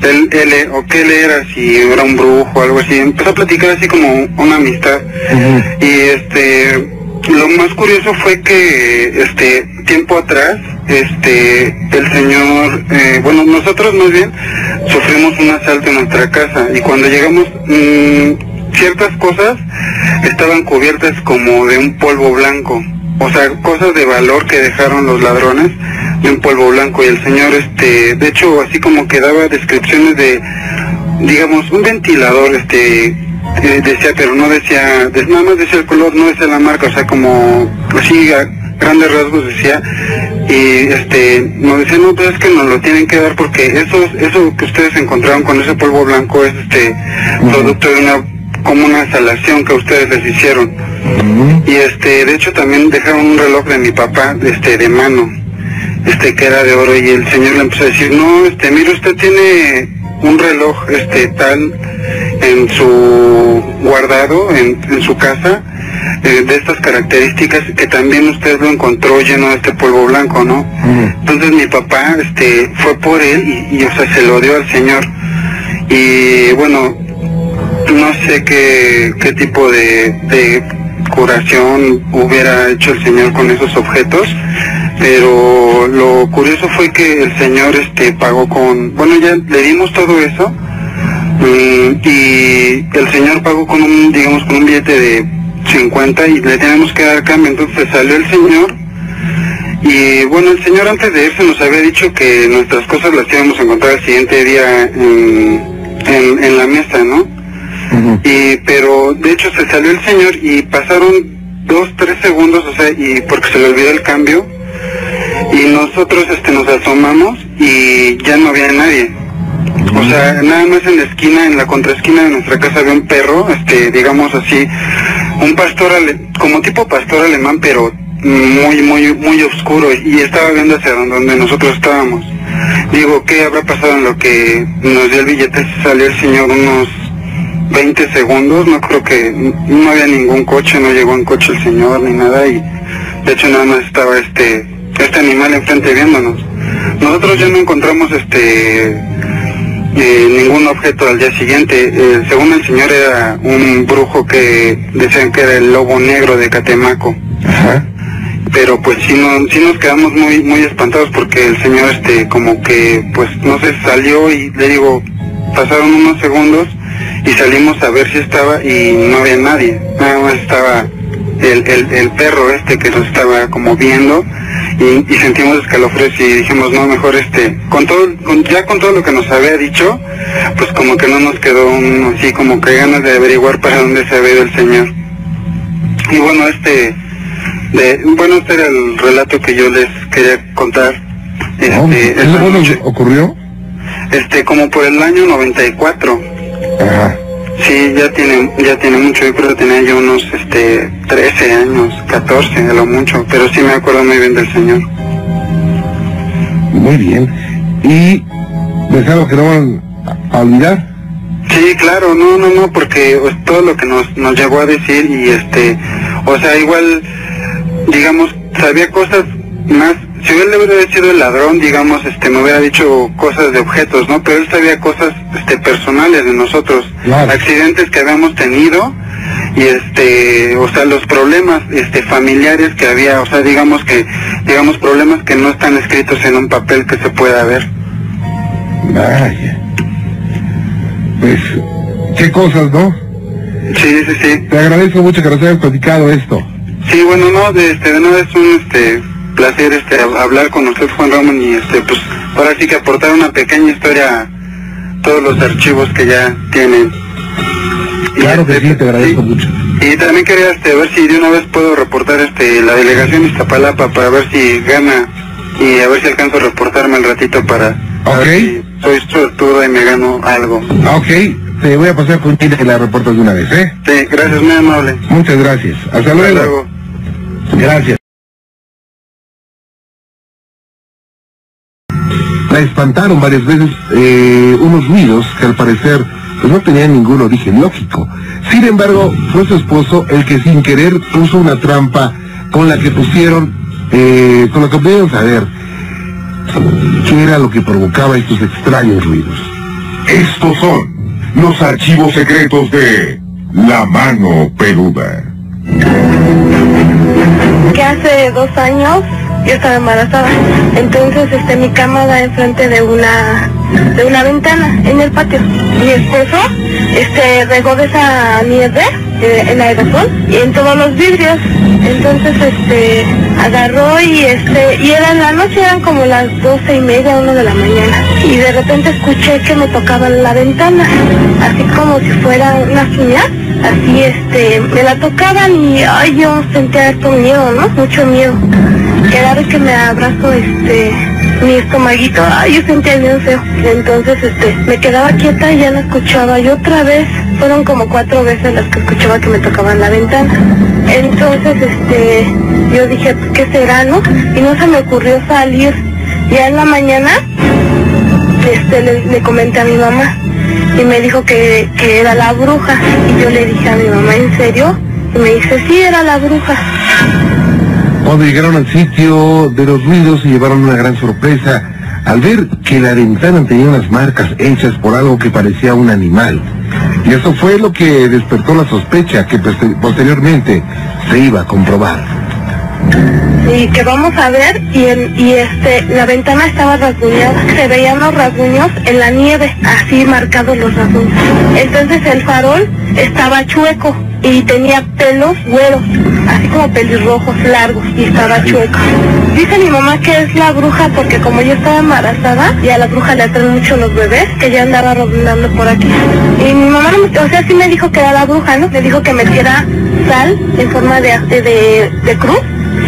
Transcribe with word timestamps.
él, 0.02 0.28
él 0.32 0.52
e- 0.52 0.68
o 0.70 0.84
qué 0.86 1.02
él 1.02 1.10
era, 1.10 1.44
si 1.54 1.76
era 1.76 2.02
un 2.02 2.16
brujo 2.16 2.50
o 2.54 2.62
algo 2.62 2.78
así. 2.80 2.98
Empezó 2.98 3.30
a 3.30 3.34
platicar 3.34 3.70
así 3.70 3.88
como 3.88 4.28
una 4.36 4.56
amistad. 4.56 5.00
Y 5.80 5.90
este, 6.16 6.88
lo 7.30 7.48
más 7.48 7.68
curioso 7.74 8.12
fue 8.22 8.40
que, 8.42 9.22
este, 9.22 9.66
tiempo 9.86 10.18
atrás, 10.18 10.56
este, 10.88 11.68
el 11.92 12.12
señor, 12.12 12.84
eh, 12.90 13.20
bueno, 13.22 13.44
nosotros 13.44 13.94
más 13.94 14.10
bien 14.10 14.30
sufrimos 14.88 15.38
un 15.38 15.50
asalto 15.50 15.88
en 15.88 15.94
nuestra 15.94 16.30
casa 16.30 16.68
y 16.74 16.80
cuando 16.80 17.08
llegamos, 17.08 17.48
mm, 17.66 18.74
ciertas 18.74 19.16
cosas 19.18 19.56
estaban 20.24 20.64
cubiertas 20.64 21.12
como 21.22 21.66
de 21.66 21.78
un 21.78 21.96
polvo 21.98 22.32
blanco, 22.32 22.82
o 23.24 23.30
sea, 23.32 23.48
cosas 23.62 23.94
de 23.94 24.04
valor 24.04 24.46
que 24.46 24.58
dejaron 24.58 25.06
los 25.06 25.22
ladrones 25.22 25.70
de 26.22 26.30
un 26.30 26.40
polvo 26.40 26.70
blanco. 26.70 27.02
Y 27.04 27.08
el 27.08 27.22
señor, 27.22 27.52
este, 27.54 28.14
de 28.16 28.28
hecho, 28.28 28.60
así 28.62 28.80
como 28.80 29.06
que 29.08 29.20
daba 29.20 29.48
descripciones 29.48 30.16
de, 30.16 30.40
digamos, 31.20 31.70
un 31.70 31.82
ventilador, 31.82 32.54
este, 32.54 33.06
eh, 33.62 33.80
decía, 33.84 34.10
pero 34.16 34.34
no 34.34 34.48
decía, 34.48 35.08
de- 35.08 35.26
nada 35.26 35.42
más 35.42 35.56
decía 35.58 35.80
el 35.80 35.86
color, 35.86 36.14
no 36.14 36.26
decía 36.26 36.46
la 36.46 36.58
marca, 36.58 36.86
o 36.86 36.92
sea, 36.92 37.06
como 37.06 37.70
así 37.98 38.32
a 38.32 38.44
grandes 38.78 39.12
rasgos 39.12 39.46
decía, 39.46 39.80
y 40.48 40.92
este, 40.92 41.40
nos 41.56 41.78
decía, 41.78 41.98
no, 41.98 42.14
pero 42.14 42.30
es 42.30 42.38
que 42.38 42.50
nos 42.50 42.66
lo 42.66 42.80
tienen 42.80 43.06
que 43.06 43.16
dar 43.20 43.34
porque 43.36 43.66
eso, 43.66 44.04
eso 44.18 44.56
que 44.56 44.64
ustedes 44.64 44.96
encontraron 44.96 45.42
con 45.42 45.60
ese 45.60 45.74
polvo 45.74 46.04
blanco 46.04 46.44
es 46.44 46.54
este, 46.54 46.94
producto 47.50 47.88
de 47.88 48.00
una, 48.00 48.24
como 48.62 48.86
una 48.86 49.10
salación 49.10 49.64
que 49.64 49.74
ustedes 49.74 50.08
les 50.08 50.26
hicieron. 50.34 50.72
Y 51.66 51.74
este, 51.74 52.24
de 52.24 52.34
hecho 52.34 52.52
también 52.52 52.90
dejaron 52.90 53.26
un 53.26 53.38
reloj 53.38 53.64
de 53.66 53.78
mi 53.78 53.92
papá, 53.92 54.36
este, 54.42 54.78
de 54.78 54.88
mano, 54.88 55.30
este, 56.06 56.34
que 56.34 56.46
era 56.46 56.62
de 56.62 56.74
oro, 56.74 56.96
y 56.96 57.08
el 57.08 57.28
señor 57.28 57.54
le 57.54 57.60
empezó 57.60 57.84
a 57.84 57.86
decir, 57.86 58.12
no, 58.12 58.46
este, 58.46 58.70
mire, 58.70 58.92
usted 58.92 59.14
tiene 59.16 59.88
un 60.22 60.38
reloj, 60.38 60.88
este, 60.90 61.28
tal, 61.28 61.72
en 62.40 62.68
su 62.68 63.62
guardado, 63.82 64.54
en, 64.54 64.80
en 64.90 65.02
su 65.02 65.16
casa, 65.16 65.62
eh, 66.24 66.44
de 66.46 66.54
estas 66.56 66.78
características, 66.80 67.60
que 67.76 67.86
también 67.86 68.28
usted 68.28 68.60
lo 68.60 68.68
encontró 68.68 69.20
lleno 69.20 69.48
de 69.48 69.56
este 69.56 69.72
polvo 69.72 70.06
blanco, 70.06 70.44
¿no? 70.44 70.64
Entonces 71.20 71.50
mi 71.50 71.66
papá, 71.66 72.16
este, 72.20 72.70
fue 72.76 72.96
por 72.98 73.20
él 73.20 73.68
y, 73.70 73.76
y, 73.76 73.84
o 73.84 73.94
sea, 73.94 74.12
se 74.14 74.22
lo 74.22 74.40
dio 74.40 74.56
al 74.56 74.68
señor. 74.70 75.04
Y 75.88 76.52
bueno, 76.52 76.96
no 77.92 78.12
sé 78.26 78.44
qué, 78.44 79.12
qué 79.20 79.32
tipo 79.32 79.70
de, 79.70 80.12
de 80.24 80.62
curación 81.14 82.02
hubiera 82.12 82.70
hecho 82.70 82.92
el 82.92 83.02
señor 83.04 83.32
con 83.32 83.50
esos 83.50 83.76
objetos, 83.76 84.28
pero 84.98 85.88
lo 85.88 86.30
curioso 86.30 86.68
fue 86.70 86.90
que 86.92 87.22
el 87.22 87.36
señor 87.38 87.74
este 87.76 88.12
pagó 88.12 88.48
con, 88.48 88.94
bueno 88.94 89.18
ya 89.20 89.36
le 89.36 89.62
dimos 89.62 89.92
todo 89.92 90.18
eso 90.20 90.48
mm, 91.40 92.00
y 92.04 92.86
el 92.98 93.12
señor 93.12 93.42
pagó 93.42 93.66
con 93.66 93.82
un, 93.82 94.12
digamos, 94.12 94.44
con 94.44 94.56
un 94.56 94.66
billete 94.66 94.98
de 94.98 95.26
50 95.66 96.26
y 96.28 96.40
le 96.40 96.58
tenemos 96.58 96.92
que 96.92 97.04
dar 97.04 97.24
cambio, 97.24 97.50
entonces 97.50 97.88
salió 97.92 98.16
el 98.16 98.30
señor 98.30 98.74
y 99.82 100.24
bueno, 100.26 100.52
el 100.52 100.62
señor 100.62 100.88
antes 100.88 101.12
de 101.12 101.26
irse 101.26 101.42
nos 101.42 101.60
había 101.60 101.80
dicho 101.80 102.12
que 102.12 102.46
nuestras 102.48 102.86
cosas 102.86 103.12
las 103.14 103.26
íbamos 103.32 103.58
a 103.58 103.62
encontrar 103.62 103.92
el 103.94 104.04
siguiente 104.04 104.44
día 104.44 104.82
en, 104.84 105.60
en, 106.06 106.44
en 106.44 106.58
la 106.58 106.66
mesa, 106.66 107.02
¿no? 107.04 107.41
Y, 108.24 108.56
pero 108.58 109.14
de 109.14 109.32
hecho 109.32 109.50
se 109.52 109.68
salió 109.68 109.90
el 109.90 110.00
señor 110.04 110.36
y 110.42 110.62
pasaron 110.62 111.12
dos, 111.64 111.90
tres 111.96 112.16
segundos, 112.22 112.64
o 112.66 112.74
sea, 112.74 112.90
y 112.90 113.20
porque 113.28 113.48
se 113.52 113.58
le 113.58 113.68
olvidó 113.68 113.90
el 113.90 114.02
cambio, 114.02 114.46
y 115.52 115.66
nosotros 115.66 116.26
este 116.30 116.52
nos 116.52 116.66
asomamos 116.68 117.38
y 117.58 118.16
ya 118.24 118.36
no 118.36 118.48
había 118.48 118.72
nadie. 118.72 119.10
O 119.94 120.04
sea, 120.08 120.40
nada 120.42 120.66
más 120.66 120.84
en 120.86 120.96
la 120.96 121.02
esquina, 121.04 121.46
en 121.46 121.56
la 121.56 121.66
contraesquina 121.66 122.24
de 122.24 122.30
nuestra 122.30 122.58
casa 122.58 122.80
había 122.80 122.92
un 122.94 123.06
perro, 123.06 123.48
este, 123.50 123.90
digamos 123.90 124.34
así, 124.34 124.66
un 125.40 125.54
pastor, 125.54 125.92
ale- 125.92 126.18
como 126.38 126.60
tipo 126.62 126.86
pastor 126.88 127.26
alemán, 127.26 127.58
pero 127.60 127.92
muy, 128.22 128.82
muy, 128.82 129.12
muy 129.14 129.42
oscuro, 129.42 129.88
y 129.92 130.20
estaba 130.20 130.50
viendo 130.50 130.76
hacia 130.76 130.92
donde 130.92 131.36
nosotros 131.36 131.74
estábamos. 131.74 132.24
Digo, 132.92 133.24
¿qué 133.24 133.44
habrá 133.44 133.62
pasado 133.62 133.94
en 133.94 134.04
lo 134.04 134.16
que 134.16 134.66
nos 134.82 135.10
dio 135.10 135.20
el 135.20 135.26
billete? 135.26 135.66
Salió 135.82 136.06
el 136.06 136.20
señor 136.20 136.50
unos 136.50 136.88
20 137.72 138.12
segundos, 138.12 138.66
no 138.66 138.80
creo 138.80 139.02
que, 139.02 139.30
no 139.32 139.90
había 139.90 140.06
ningún 140.06 140.44
coche, 140.44 140.78
no 140.78 140.92
llegó 140.92 141.14
en 141.14 141.24
coche 141.24 141.52
el 141.52 141.62
señor 141.62 142.00
ni 142.00 142.12
nada, 142.12 142.46
y 142.46 142.62
de 143.24 143.32
hecho 143.32 143.48
nada 143.48 143.64
más 143.64 143.84
estaba 143.84 144.18
este, 144.18 144.66
este 144.98 145.18
animal 145.18 145.54
enfrente 145.54 145.94
viéndonos. 145.94 146.38
nosotros 147.00 147.38
ya 147.38 147.48
no 147.48 147.58
encontramos 147.58 148.12
este 148.12 149.12
eh, 149.94 150.28
ningún 150.42 150.66
objeto 150.68 151.08
al 151.08 151.18
día 151.18 151.36
siguiente. 151.38 151.92
Eh, 151.94 152.22
según 152.28 152.52
el 152.52 152.64
señor 152.64 152.90
era 152.90 153.38
un 153.42 153.86
brujo 153.86 154.26
que 154.26 154.78
decían 154.94 155.32
que 155.32 155.42
era 155.42 155.56
el 155.56 155.72
lobo 155.72 155.98
negro 156.00 156.36
de 156.36 156.48
Catemaco. 156.48 157.14
Ajá. 157.46 157.84
Pero 158.52 158.80
pues 158.80 158.98
sí, 159.06 159.14
no, 159.14 159.46
sí 159.50 159.60
nos 159.60 159.78
quedamos 159.78 160.12
muy 160.12 160.42
muy 160.42 160.60
espantados 160.60 161.10
porque 161.10 161.46
el 161.46 161.62
señor 161.62 161.90
este 161.90 162.28
como 162.28 162.60
que 162.62 163.10
pues 163.14 163.34
no 163.38 163.58
sé, 163.60 163.74
salió 163.82 164.30
y 164.30 164.50
le 164.50 164.68
digo, 164.68 165.02
pasaron 165.54 165.94
unos 165.94 166.20
segundos 166.20 166.68
y 167.24 167.30
salimos 167.32 167.80
a 167.82 167.90
ver 167.90 168.10
si 168.10 168.18
estaba 168.18 168.62
y 168.62 168.92
no 169.10 169.18
había 169.18 169.36
nadie. 169.36 169.80
Nada 169.98 170.18
más 170.20 170.34
estaba 170.34 170.86
el, 171.40 171.66
el, 171.66 171.92
el 171.92 172.10
perro 172.12 172.50
este 172.52 172.78
que 172.78 172.90
nos 172.90 173.06
estaba 173.06 173.48
como 173.48 173.76
viendo 173.76 174.24
y, 174.78 175.12
y 175.12 175.16
sentimos 175.18 175.58
escalofríos 175.58 176.18
y 176.20 176.24
dijimos 176.34 176.72
no 176.72 176.86
mejor 176.86 177.14
este 177.16 177.58
con 177.68 177.86
todo 177.86 178.06
con, 178.24 178.44
ya 178.44 178.64
con 178.64 178.78
todo 178.78 178.92
lo 178.92 179.02
que 179.02 179.12
nos 179.12 179.28
había 179.30 179.56
dicho 179.56 179.98
pues 180.56 180.72
como 180.72 180.96
que 180.96 181.08
no 181.08 181.18
nos 181.20 181.38
quedó 181.40 181.68
un, 181.68 182.14
así 182.16 182.32
como 182.32 182.60
que 182.60 182.76
ganas 182.76 183.02
de 183.02 183.16
averiguar 183.16 183.60
para 183.60 183.78
dónde 183.78 184.06
se 184.08 184.16
había 184.16 184.34
ido 184.34 184.42
el 184.44 184.54
señor 184.54 184.88
y 186.10 186.18
bueno 186.18 186.46
este 186.48 186.94
de 187.72 188.00
bueno 188.16 188.36
este 188.36 188.54
era 188.54 188.66
el 188.66 188.98
relato 188.98 189.40
que 189.40 189.54
yo 189.54 189.68
les 189.70 189.88
quería 190.12 190.44
contar 190.54 190.94
No, 191.58 191.84
este, 191.92 192.12
¿Eso 192.12 192.20
esta 192.20 192.38
cuándo 192.38 192.58
noche. 192.58 192.78
ocurrió? 192.82 193.36
este 194.12 194.44
como 194.44 194.70
por 194.70 194.84
el 194.84 195.02
año 195.02 195.26
94 195.26 196.20
Ajá. 196.80 197.16
Sí, 197.60 197.94
ya 197.96 198.10
tiene, 198.12 198.52
ya 198.64 198.78
tiene 198.78 198.98
mucho, 198.98 199.24
yo 199.24 199.34
creo 199.34 199.48
que 199.50 199.54
tenía 199.54 199.82
yo 199.82 199.98
unos, 199.98 200.26
este, 200.32 200.90
13 201.08 201.52
años, 201.52 201.94
14 202.08 202.70
a 202.70 202.72
lo 202.72 202.86
mucho, 202.86 203.24
pero 203.30 203.48
sí 203.50 203.60
me 203.60 203.72
acuerdo 203.72 204.04
muy 204.04 204.18
bien 204.18 204.34
del 204.34 204.52
señor. 204.52 204.80
Muy 206.72 206.96
bien. 206.96 207.32
¿Y 207.84 208.24
es 208.96 209.08
algo 209.08 209.28
que 209.28 209.36
no 209.36 209.44
van 209.44 209.82
a 210.30 210.40
olvidar? 210.40 210.92
Sí, 211.50 211.74
claro, 211.76 212.14
no, 212.14 212.38
no, 212.38 212.48
no, 212.48 212.72
porque 212.72 213.18
pues, 213.20 213.44
todo 213.44 213.62
lo 213.62 213.76
que 213.76 213.86
nos, 213.86 214.16
nos 214.16 214.34
llegó 214.36 214.60
a 214.60 214.66
decir 214.66 215.08
y 215.10 215.28
este, 215.30 215.78
o 216.24 216.38
sea, 216.38 216.56
igual, 216.56 217.02
digamos, 217.88 218.34
sabía 218.58 218.90
cosas 218.90 219.24
más, 219.66 219.94
si 220.24 220.32
él 220.32 220.48
hubiera 220.56 220.90
sido 220.92 221.10
el 221.10 221.18
ladrón, 221.18 221.58
digamos, 221.58 222.04
este, 222.04 222.30
me 222.30 222.42
hubiera 222.42 222.60
dicho 222.60 223.10
cosas 223.16 223.52
de 223.52 223.58
objetos, 223.58 224.08
¿no? 224.08 224.22
Pero 224.22 224.38
él 224.38 224.48
sabía 224.50 224.78
cosas, 224.80 225.12
este, 225.36 225.58
personales 225.58 226.24
de 226.24 226.32
nosotros, 226.32 226.84
Claro. 227.04 227.30
accidentes 227.32 227.90
que 227.90 228.00
habíamos 228.00 228.34
tenido 228.34 228.94
y 229.56 229.62
este, 229.62 230.56
o 230.56 230.68
sea, 230.68 230.84
los 230.84 231.04
problemas, 231.06 231.62
este, 231.72 232.02
familiares 232.02 232.74
que 232.74 232.86
había, 232.86 233.20
o 233.20 233.26
sea, 233.26 233.40
digamos 233.42 233.84
que, 233.84 234.06
digamos, 234.46 234.78
problemas 234.78 235.22
que 235.24 235.34
no 235.36 235.50
están 235.50 235.76
escritos 235.76 236.24
en 236.24 236.36
un 236.36 236.48
papel 236.48 236.86
que 236.86 236.96
se 236.98 237.10
pueda 237.10 237.44
ver. 237.44 237.68
Vaya. 238.90 239.58
Pues, 241.20 241.40
qué 242.16 242.30
cosas, 242.32 242.70
¿no? 242.72 242.94
Sí, 243.76 244.02
sí, 244.06 244.12
sí. 244.20 244.46
Te 244.50 244.58
agradezco 244.58 245.02
mucho 245.02 245.22
que 245.22 245.30
nos 245.30 245.40
hayas 245.40 245.58
platicado 245.58 246.10
esto. 246.10 246.44
Sí, 246.90 247.02
bueno, 247.06 247.30
no, 247.30 247.52
de, 247.52 247.70
este, 247.72 247.92
de 247.92 248.00
nada 248.00 248.18
es 248.20 248.34
un 248.34 248.60
este, 248.60 249.02
placer 249.34 249.72
este, 249.72 250.00
hab- 250.00 250.16
hablar 250.16 250.50
con 250.50 250.68
usted, 250.68 250.88
Juan 250.96 251.10
Ramón, 251.10 251.40
y 251.42 251.54
este, 251.54 251.80
pues 251.82 252.00
ahora 252.36 252.50
sí 252.58 252.66
que 252.66 252.76
aportar 252.76 253.12
una 253.12 253.30
pequeña 253.32 253.72
historia 253.72 254.20
a 254.22 254.28
todos 255.02 255.22
los 255.22 255.40
archivos 255.40 255.88
que 255.94 256.06
ya 256.06 256.34
tienen. 256.52 256.92
Y, 258.16 258.20
Claro 258.20 258.46
que 258.46 258.52
este, 258.56 258.68
sí, 258.68 258.74
te 258.74 258.84
agradezco 258.84 259.22
mucho. 259.22 259.48
Y 259.80 259.96
también 259.96 260.24
quería 260.24 260.50
este, 260.52 260.74
ver 260.74 260.90
si 260.94 261.08
de 261.08 261.18
una 261.18 261.30
vez 261.30 261.42
puedo 261.52 261.74
reportar 261.74 262.20
este, 262.20 262.60
la 262.62 262.74
delegación 262.74 263.22
de 263.22 263.28
Iztapalapa 263.28 263.88
para 263.88 264.10
ver 264.10 264.30
si 264.30 264.60
gana 264.60 265.08
y 265.60 265.80
a 265.80 265.88
ver 265.88 266.00
si 266.00 266.06
alcanzo 266.08 266.36
a 266.36 266.40
reportarme 266.40 266.96
al 266.96 267.04
ratito 267.04 267.44
para 267.46 267.76
Ok. 268.04 268.24
si 268.26 268.62
soy 268.82 269.00
suertudo 269.08 269.64
y 269.64 269.68
me 269.68 269.82
gano 269.84 270.20
algo. 270.24 270.58
Ok, 270.94 271.06
te 271.62 271.76
voy 271.76 271.88
a 271.88 271.96
pasar 271.96 272.20
con 272.20 272.38
Gina 272.38 272.56
y 272.60 272.64
la 272.64 272.78
reportas 272.78 273.14
de 273.14 273.20
una 273.20 273.32
vez, 273.32 273.50
¿eh? 273.52 273.72
Sí, 273.86 274.06
gracias, 274.10 274.42
muy 274.42 274.52
amable. 274.52 274.96
Muchas 275.08 275.36
gracias. 275.38 275.76
Hasta 275.86 275.98
Hasta 275.98 276.14
luego. 276.14 276.34
luego. 276.36 276.66
Gracias. 277.54 277.98
La 282.52 282.58
espantaron 282.58 283.18
varias 283.18 283.46
veces 283.46 283.70
eh, 283.94 284.54
unos 284.60 284.86
ruidos 284.86 285.24
que 285.40 285.46
al 285.46 285.54
parecer 285.54 286.04
pues, 286.38 286.52
no 286.52 286.60
tenían 286.60 286.92
ningún 286.92 287.22
origen 287.22 287.62
lógico. 287.62 288.06
Sin 288.50 288.62
embargo, 288.64 289.10
fue 289.32 289.46
su 289.46 289.54
esposo 289.54 290.04
el 290.10 290.26
que 290.26 290.38
sin 290.40 290.62
querer 290.62 291.00
puso 291.14 291.38
una 291.38 291.56
trampa 291.56 292.12
con 292.50 292.68
la 292.68 292.76
que 292.76 292.90
pusieron, 292.90 293.54
eh, 293.90 294.50
con 294.52 294.62
la 294.62 294.68
que 294.68 294.76
pudieron 294.76 295.10
saber 295.10 295.46
qué 297.08 297.22
era 297.22 297.38
lo 297.38 297.48
que 297.48 297.62
provocaba 297.62 298.18
estos 298.18 298.42
extraños 298.42 299.02
ruidos. 299.02 299.38
Estos 300.08 300.58
son 300.58 301.16
los 301.34 301.62
archivos 301.62 302.12
secretos 302.12 302.70
de 302.70 303.18
La 303.54 303.86
Mano 303.86 304.52
Peluda. 304.58 305.24
que 307.72 307.82
hace 307.82 308.30
dos 308.32 308.50
años 308.58 309.02
yo 309.44 309.54
estaba 309.54 309.76
embarazada. 309.76 310.28
Entonces, 310.76 311.32
este, 311.32 311.56
mi 311.56 311.68
cama 311.70 312.06
da 312.06 312.20
enfrente 312.22 312.68
de 312.68 312.82
una, 312.82 313.50
de 313.96 314.04
una 314.04 314.22
ventana 314.22 314.80
en 314.84 315.00
el 315.00 315.10
patio. 315.10 315.40
Mi 315.40 315.90
esposo, 315.90 316.38
este, 316.94 317.44
regó 317.46 317.74
de 317.76 317.84
esa 317.86 318.42
nieve, 318.42 318.82
eh, 319.20 319.46
el 319.50 319.60
aerosol, 319.60 320.08
y 320.28 320.36
en 320.36 320.52
todos 320.52 320.76
los 320.76 320.94
vidrios. 320.96 321.38
Entonces, 321.84 322.34
este, 322.40 323.04
agarró 323.40 324.00
y 324.00 324.24
este, 324.24 324.76
y 324.76 324.92
era 324.92 325.12
en 325.12 325.18
la 325.18 325.32
noche, 325.32 325.60
eran 325.60 325.80
como 325.80 326.04
las 326.04 326.26
doce 326.42 326.76
y 326.76 326.80
media, 326.80 327.16
una 327.16 327.34
de 327.34 327.42
la 327.42 327.54
mañana. 327.54 327.96
Y 328.24 328.36
de 328.36 328.52
repente 328.52 328.90
escuché 328.90 329.40
que 329.40 329.56
me 329.56 329.66
tocaban 329.68 330.22
la 330.22 330.32
ventana, 330.32 330.84
así 331.40 331.62
como 331.74 331.98
si 331.98 332.10
fueran 332.22 332.70
unas 332.70 332.88
uñas 332.96 333.26
así 333.62 334.02
este 334.02 334.60
me 334.60 334.82
la 334.82 334.96
tocaban 334.96 335.54
y 335.54 335.82
ay 335.84 336.16
yo 336.16 336.42
sentía 336.52 336.88
harto 336.88 337.12
miedo 337.12 337.52
no 337.52 337.68
mucho 337.68 338.04
miedo 338.06 338.34
cada 339.12 339.34
vez 339.34 339.46
que 339.46 339.58
me 339.58 339.74
abrazo 339.74 340.32
este 340.32 340.92
mi 341.42 341.54
estomaguito 341.54 342.22
ay 342.30 342.54
yo 342.54 342.62
sentía 342.66 342.96
bien 342.96 343.20
feo. 343.20 343.42
Entonces 343.64 344.22
este 344.22 344.54
me 344.66 344.78
quedaba 344.80 345.12
quieta 345.12 345.52
y 345.52 345.58
ya 345.58 345.70
no 345.70 345.80
escuchaba. 345.80 346.40
Y 346.40 346.48
otra 346.48 346.82
vez 346.82 347.06
fueron 347.38 347.64
como 347.64 347.88
cuatro 347.88 348.22
veces 348.24 348.54
las 348.54 348.64
que 348.66 348.78
escuchaba 348.78 349.18
que 349.18 349.28
me 349.28 349.38
tocaban 349.38 349.80
la 349.80 349.90
ventana. 349.90 350.32
Entonces 350.88 351.56
este 351.60 352.26
yo 352.74 352.86
dije 352.86 353.14
qué 353.34 353.46
será 353.52 353.84
no 353.84 354.02
y 354.34 354.40
no 354.40 354.56
se 354.56 354.66
me 354.66 354.78
ocurrió 354.78 355.20
salir. 355.26 355.74
Ya 356.30 356.48
en 356.48 356.56
la 356.56 356.64
mañana 356.64 357.10
este 358.50 358.80
le, 358.80 359.04
le 359.06 359.20
comenté 359.20 359.60
a 359.60 359.64
mi 359.64 359.76
mamá 359.76 360.16
y 360.80 360.84
me 360.84 361.00
dijo 361.00 361.22
que, 361.24 361.68
que 361.76 362.00
era 362.00 362.14
la 362.14 362.32
bruja. 362.32 362.76
Y 363.08 363.22
yo 363.22 363.30
le 363.30 363.44
dije 363.46 363.68
a 363.68 363.76
mi 363.76 363.88
mamá 363.88 364.16
¿en 364.16 364.36
serio? 364.36 364.78
y 365.14 365.18
me 365.18 365.34
dice 365.34 365.62
sí 365.68 365.82
era 365.82 366.02
la 366.02 366.16
bruja 366.16 366.56
Cuando 368.04 368.24
llegaron 368.24 368.56
al 368.56 368.66
sitio 368.66 369.50
de 369.50 369.64
los 369.64 369.84
ruidos 369.84 370.20
se 370.22 370.28
llevaron 370.28 370.64
una 370.64 370.76
gran 370.76 370.96
sorpresa 370.96 371.62
al 372.04 372.20
ver 372.20 372.48
que 372.64 372.80
la 372.80 372.94
ventana 372.94 373.44
tenía 373.46 373.68
unas 373.68 373.90
marcas 373.90 374.30
hechas 374.38 374.74
por 374.78 374.94
algo 374.94 375.18
que 375.18 375.30
parecía 375.30 375.74
un 375.74 375.88
animal. 375.88 376.40
Y 377.06 377.10
eso 377.12 377.32
fue 377.34 377.58
lo 377.58 377.72
que 377.72 378.08
despertó 378.08 378.54
la 378.54 378.68
sospecha 378.68 379.26
que 379.26 379.38
poster- 379.40 379.76
posteriormente 379.80 380.62
se 381.10 381.18
iba 381.18 381.42
a 381.42 381.44
comprobar. 381.46 382.21
Y 383.54 383.66
que 383.68 383.82
vamos 383.82 384.16
a 384.16 384.30
ver 384.30 384.62
y, 384.72 384.80
y 385.20 385.32
este 385.34 385.82
la 385.94 386.06
ventana 386.06 386.46
estaba 386.46 386.76
rasguñada 386.76 387.34
se 387.54 387.68
veían 387.68 387.98
los 387.98 388.14
rasguños 388.14 388.68
en 388.86 388.98
la 388.98 389.10
nieve 389.10 389.54
así 389.64 390.04
marcados 390.04 390.56
los 390.56 390.74
rasguños. 390.74 391.12
Entonces 391.56 392.00
el 392.06 392.22
farol 392.22 392.68
estaba 392.96 393.44
chueco 393.46 393.94
y 394.22 394.42
tenía 394.42 394.84
pelos 394.96 395.36
güeros 395.46 395.82
así 396.28 396.46
como 396.48 396.68
pelirrojos 396.72 397.36
largos 397.40 397.84
y 397.96 398.04
estaba 398.04 398.42
chueco. 398.44 398.78
Dice 399.34 399.58
mi 399.58 399.70
mamá 399.70 399.98
que 399.98 400.22
es 400.22 400.34
la 400.34 400.52
bruja 400.52 400.88
porque 400.94 401.18
como 401.18 401.42
yo 401.42 401.54
estaba 401.54 401.78
embarazada 401.78 402.54
y 402.62 402.68
a 402.68 402.78
la 402.78 402.86
bruja 402.86 403.14
le 403.16 403.24
atraen 403.24 403.54
mucho 403.54 403.76
los 403.76 403.92
bebés 403.94 404.28
que 404.38 404.50
ya 404.50 404.62
andaba 404.62 404.94
rondando 404.94 405.48
por 405.50 405.66
aquí. 405.68 405.88
Y 406.48 406.52
mi 406.54 406.70
mamá 406.70 406.92
no 406.92 406.98
me- 407.08 407.18
o 407.18 407.28
sea 407.28 407.42
sí 407.46 407.54
me 407.54 407.66
dijo 407.68 407.90
que 407.90 408.00
era 408.00 408.12
la 408.12 408.24
bruja 408.24 408.56
no 408.56 408.68
me 408.68 408.80
dijo 408.80 409.02
que 409.02 409.12
metiera 409.12 409.64
sal 410.08 410.38
en 410.58 410.70
forma 410.70 411.00
de, 411.00 411.18
de 412.04 412.16
cruz 412.18 412.40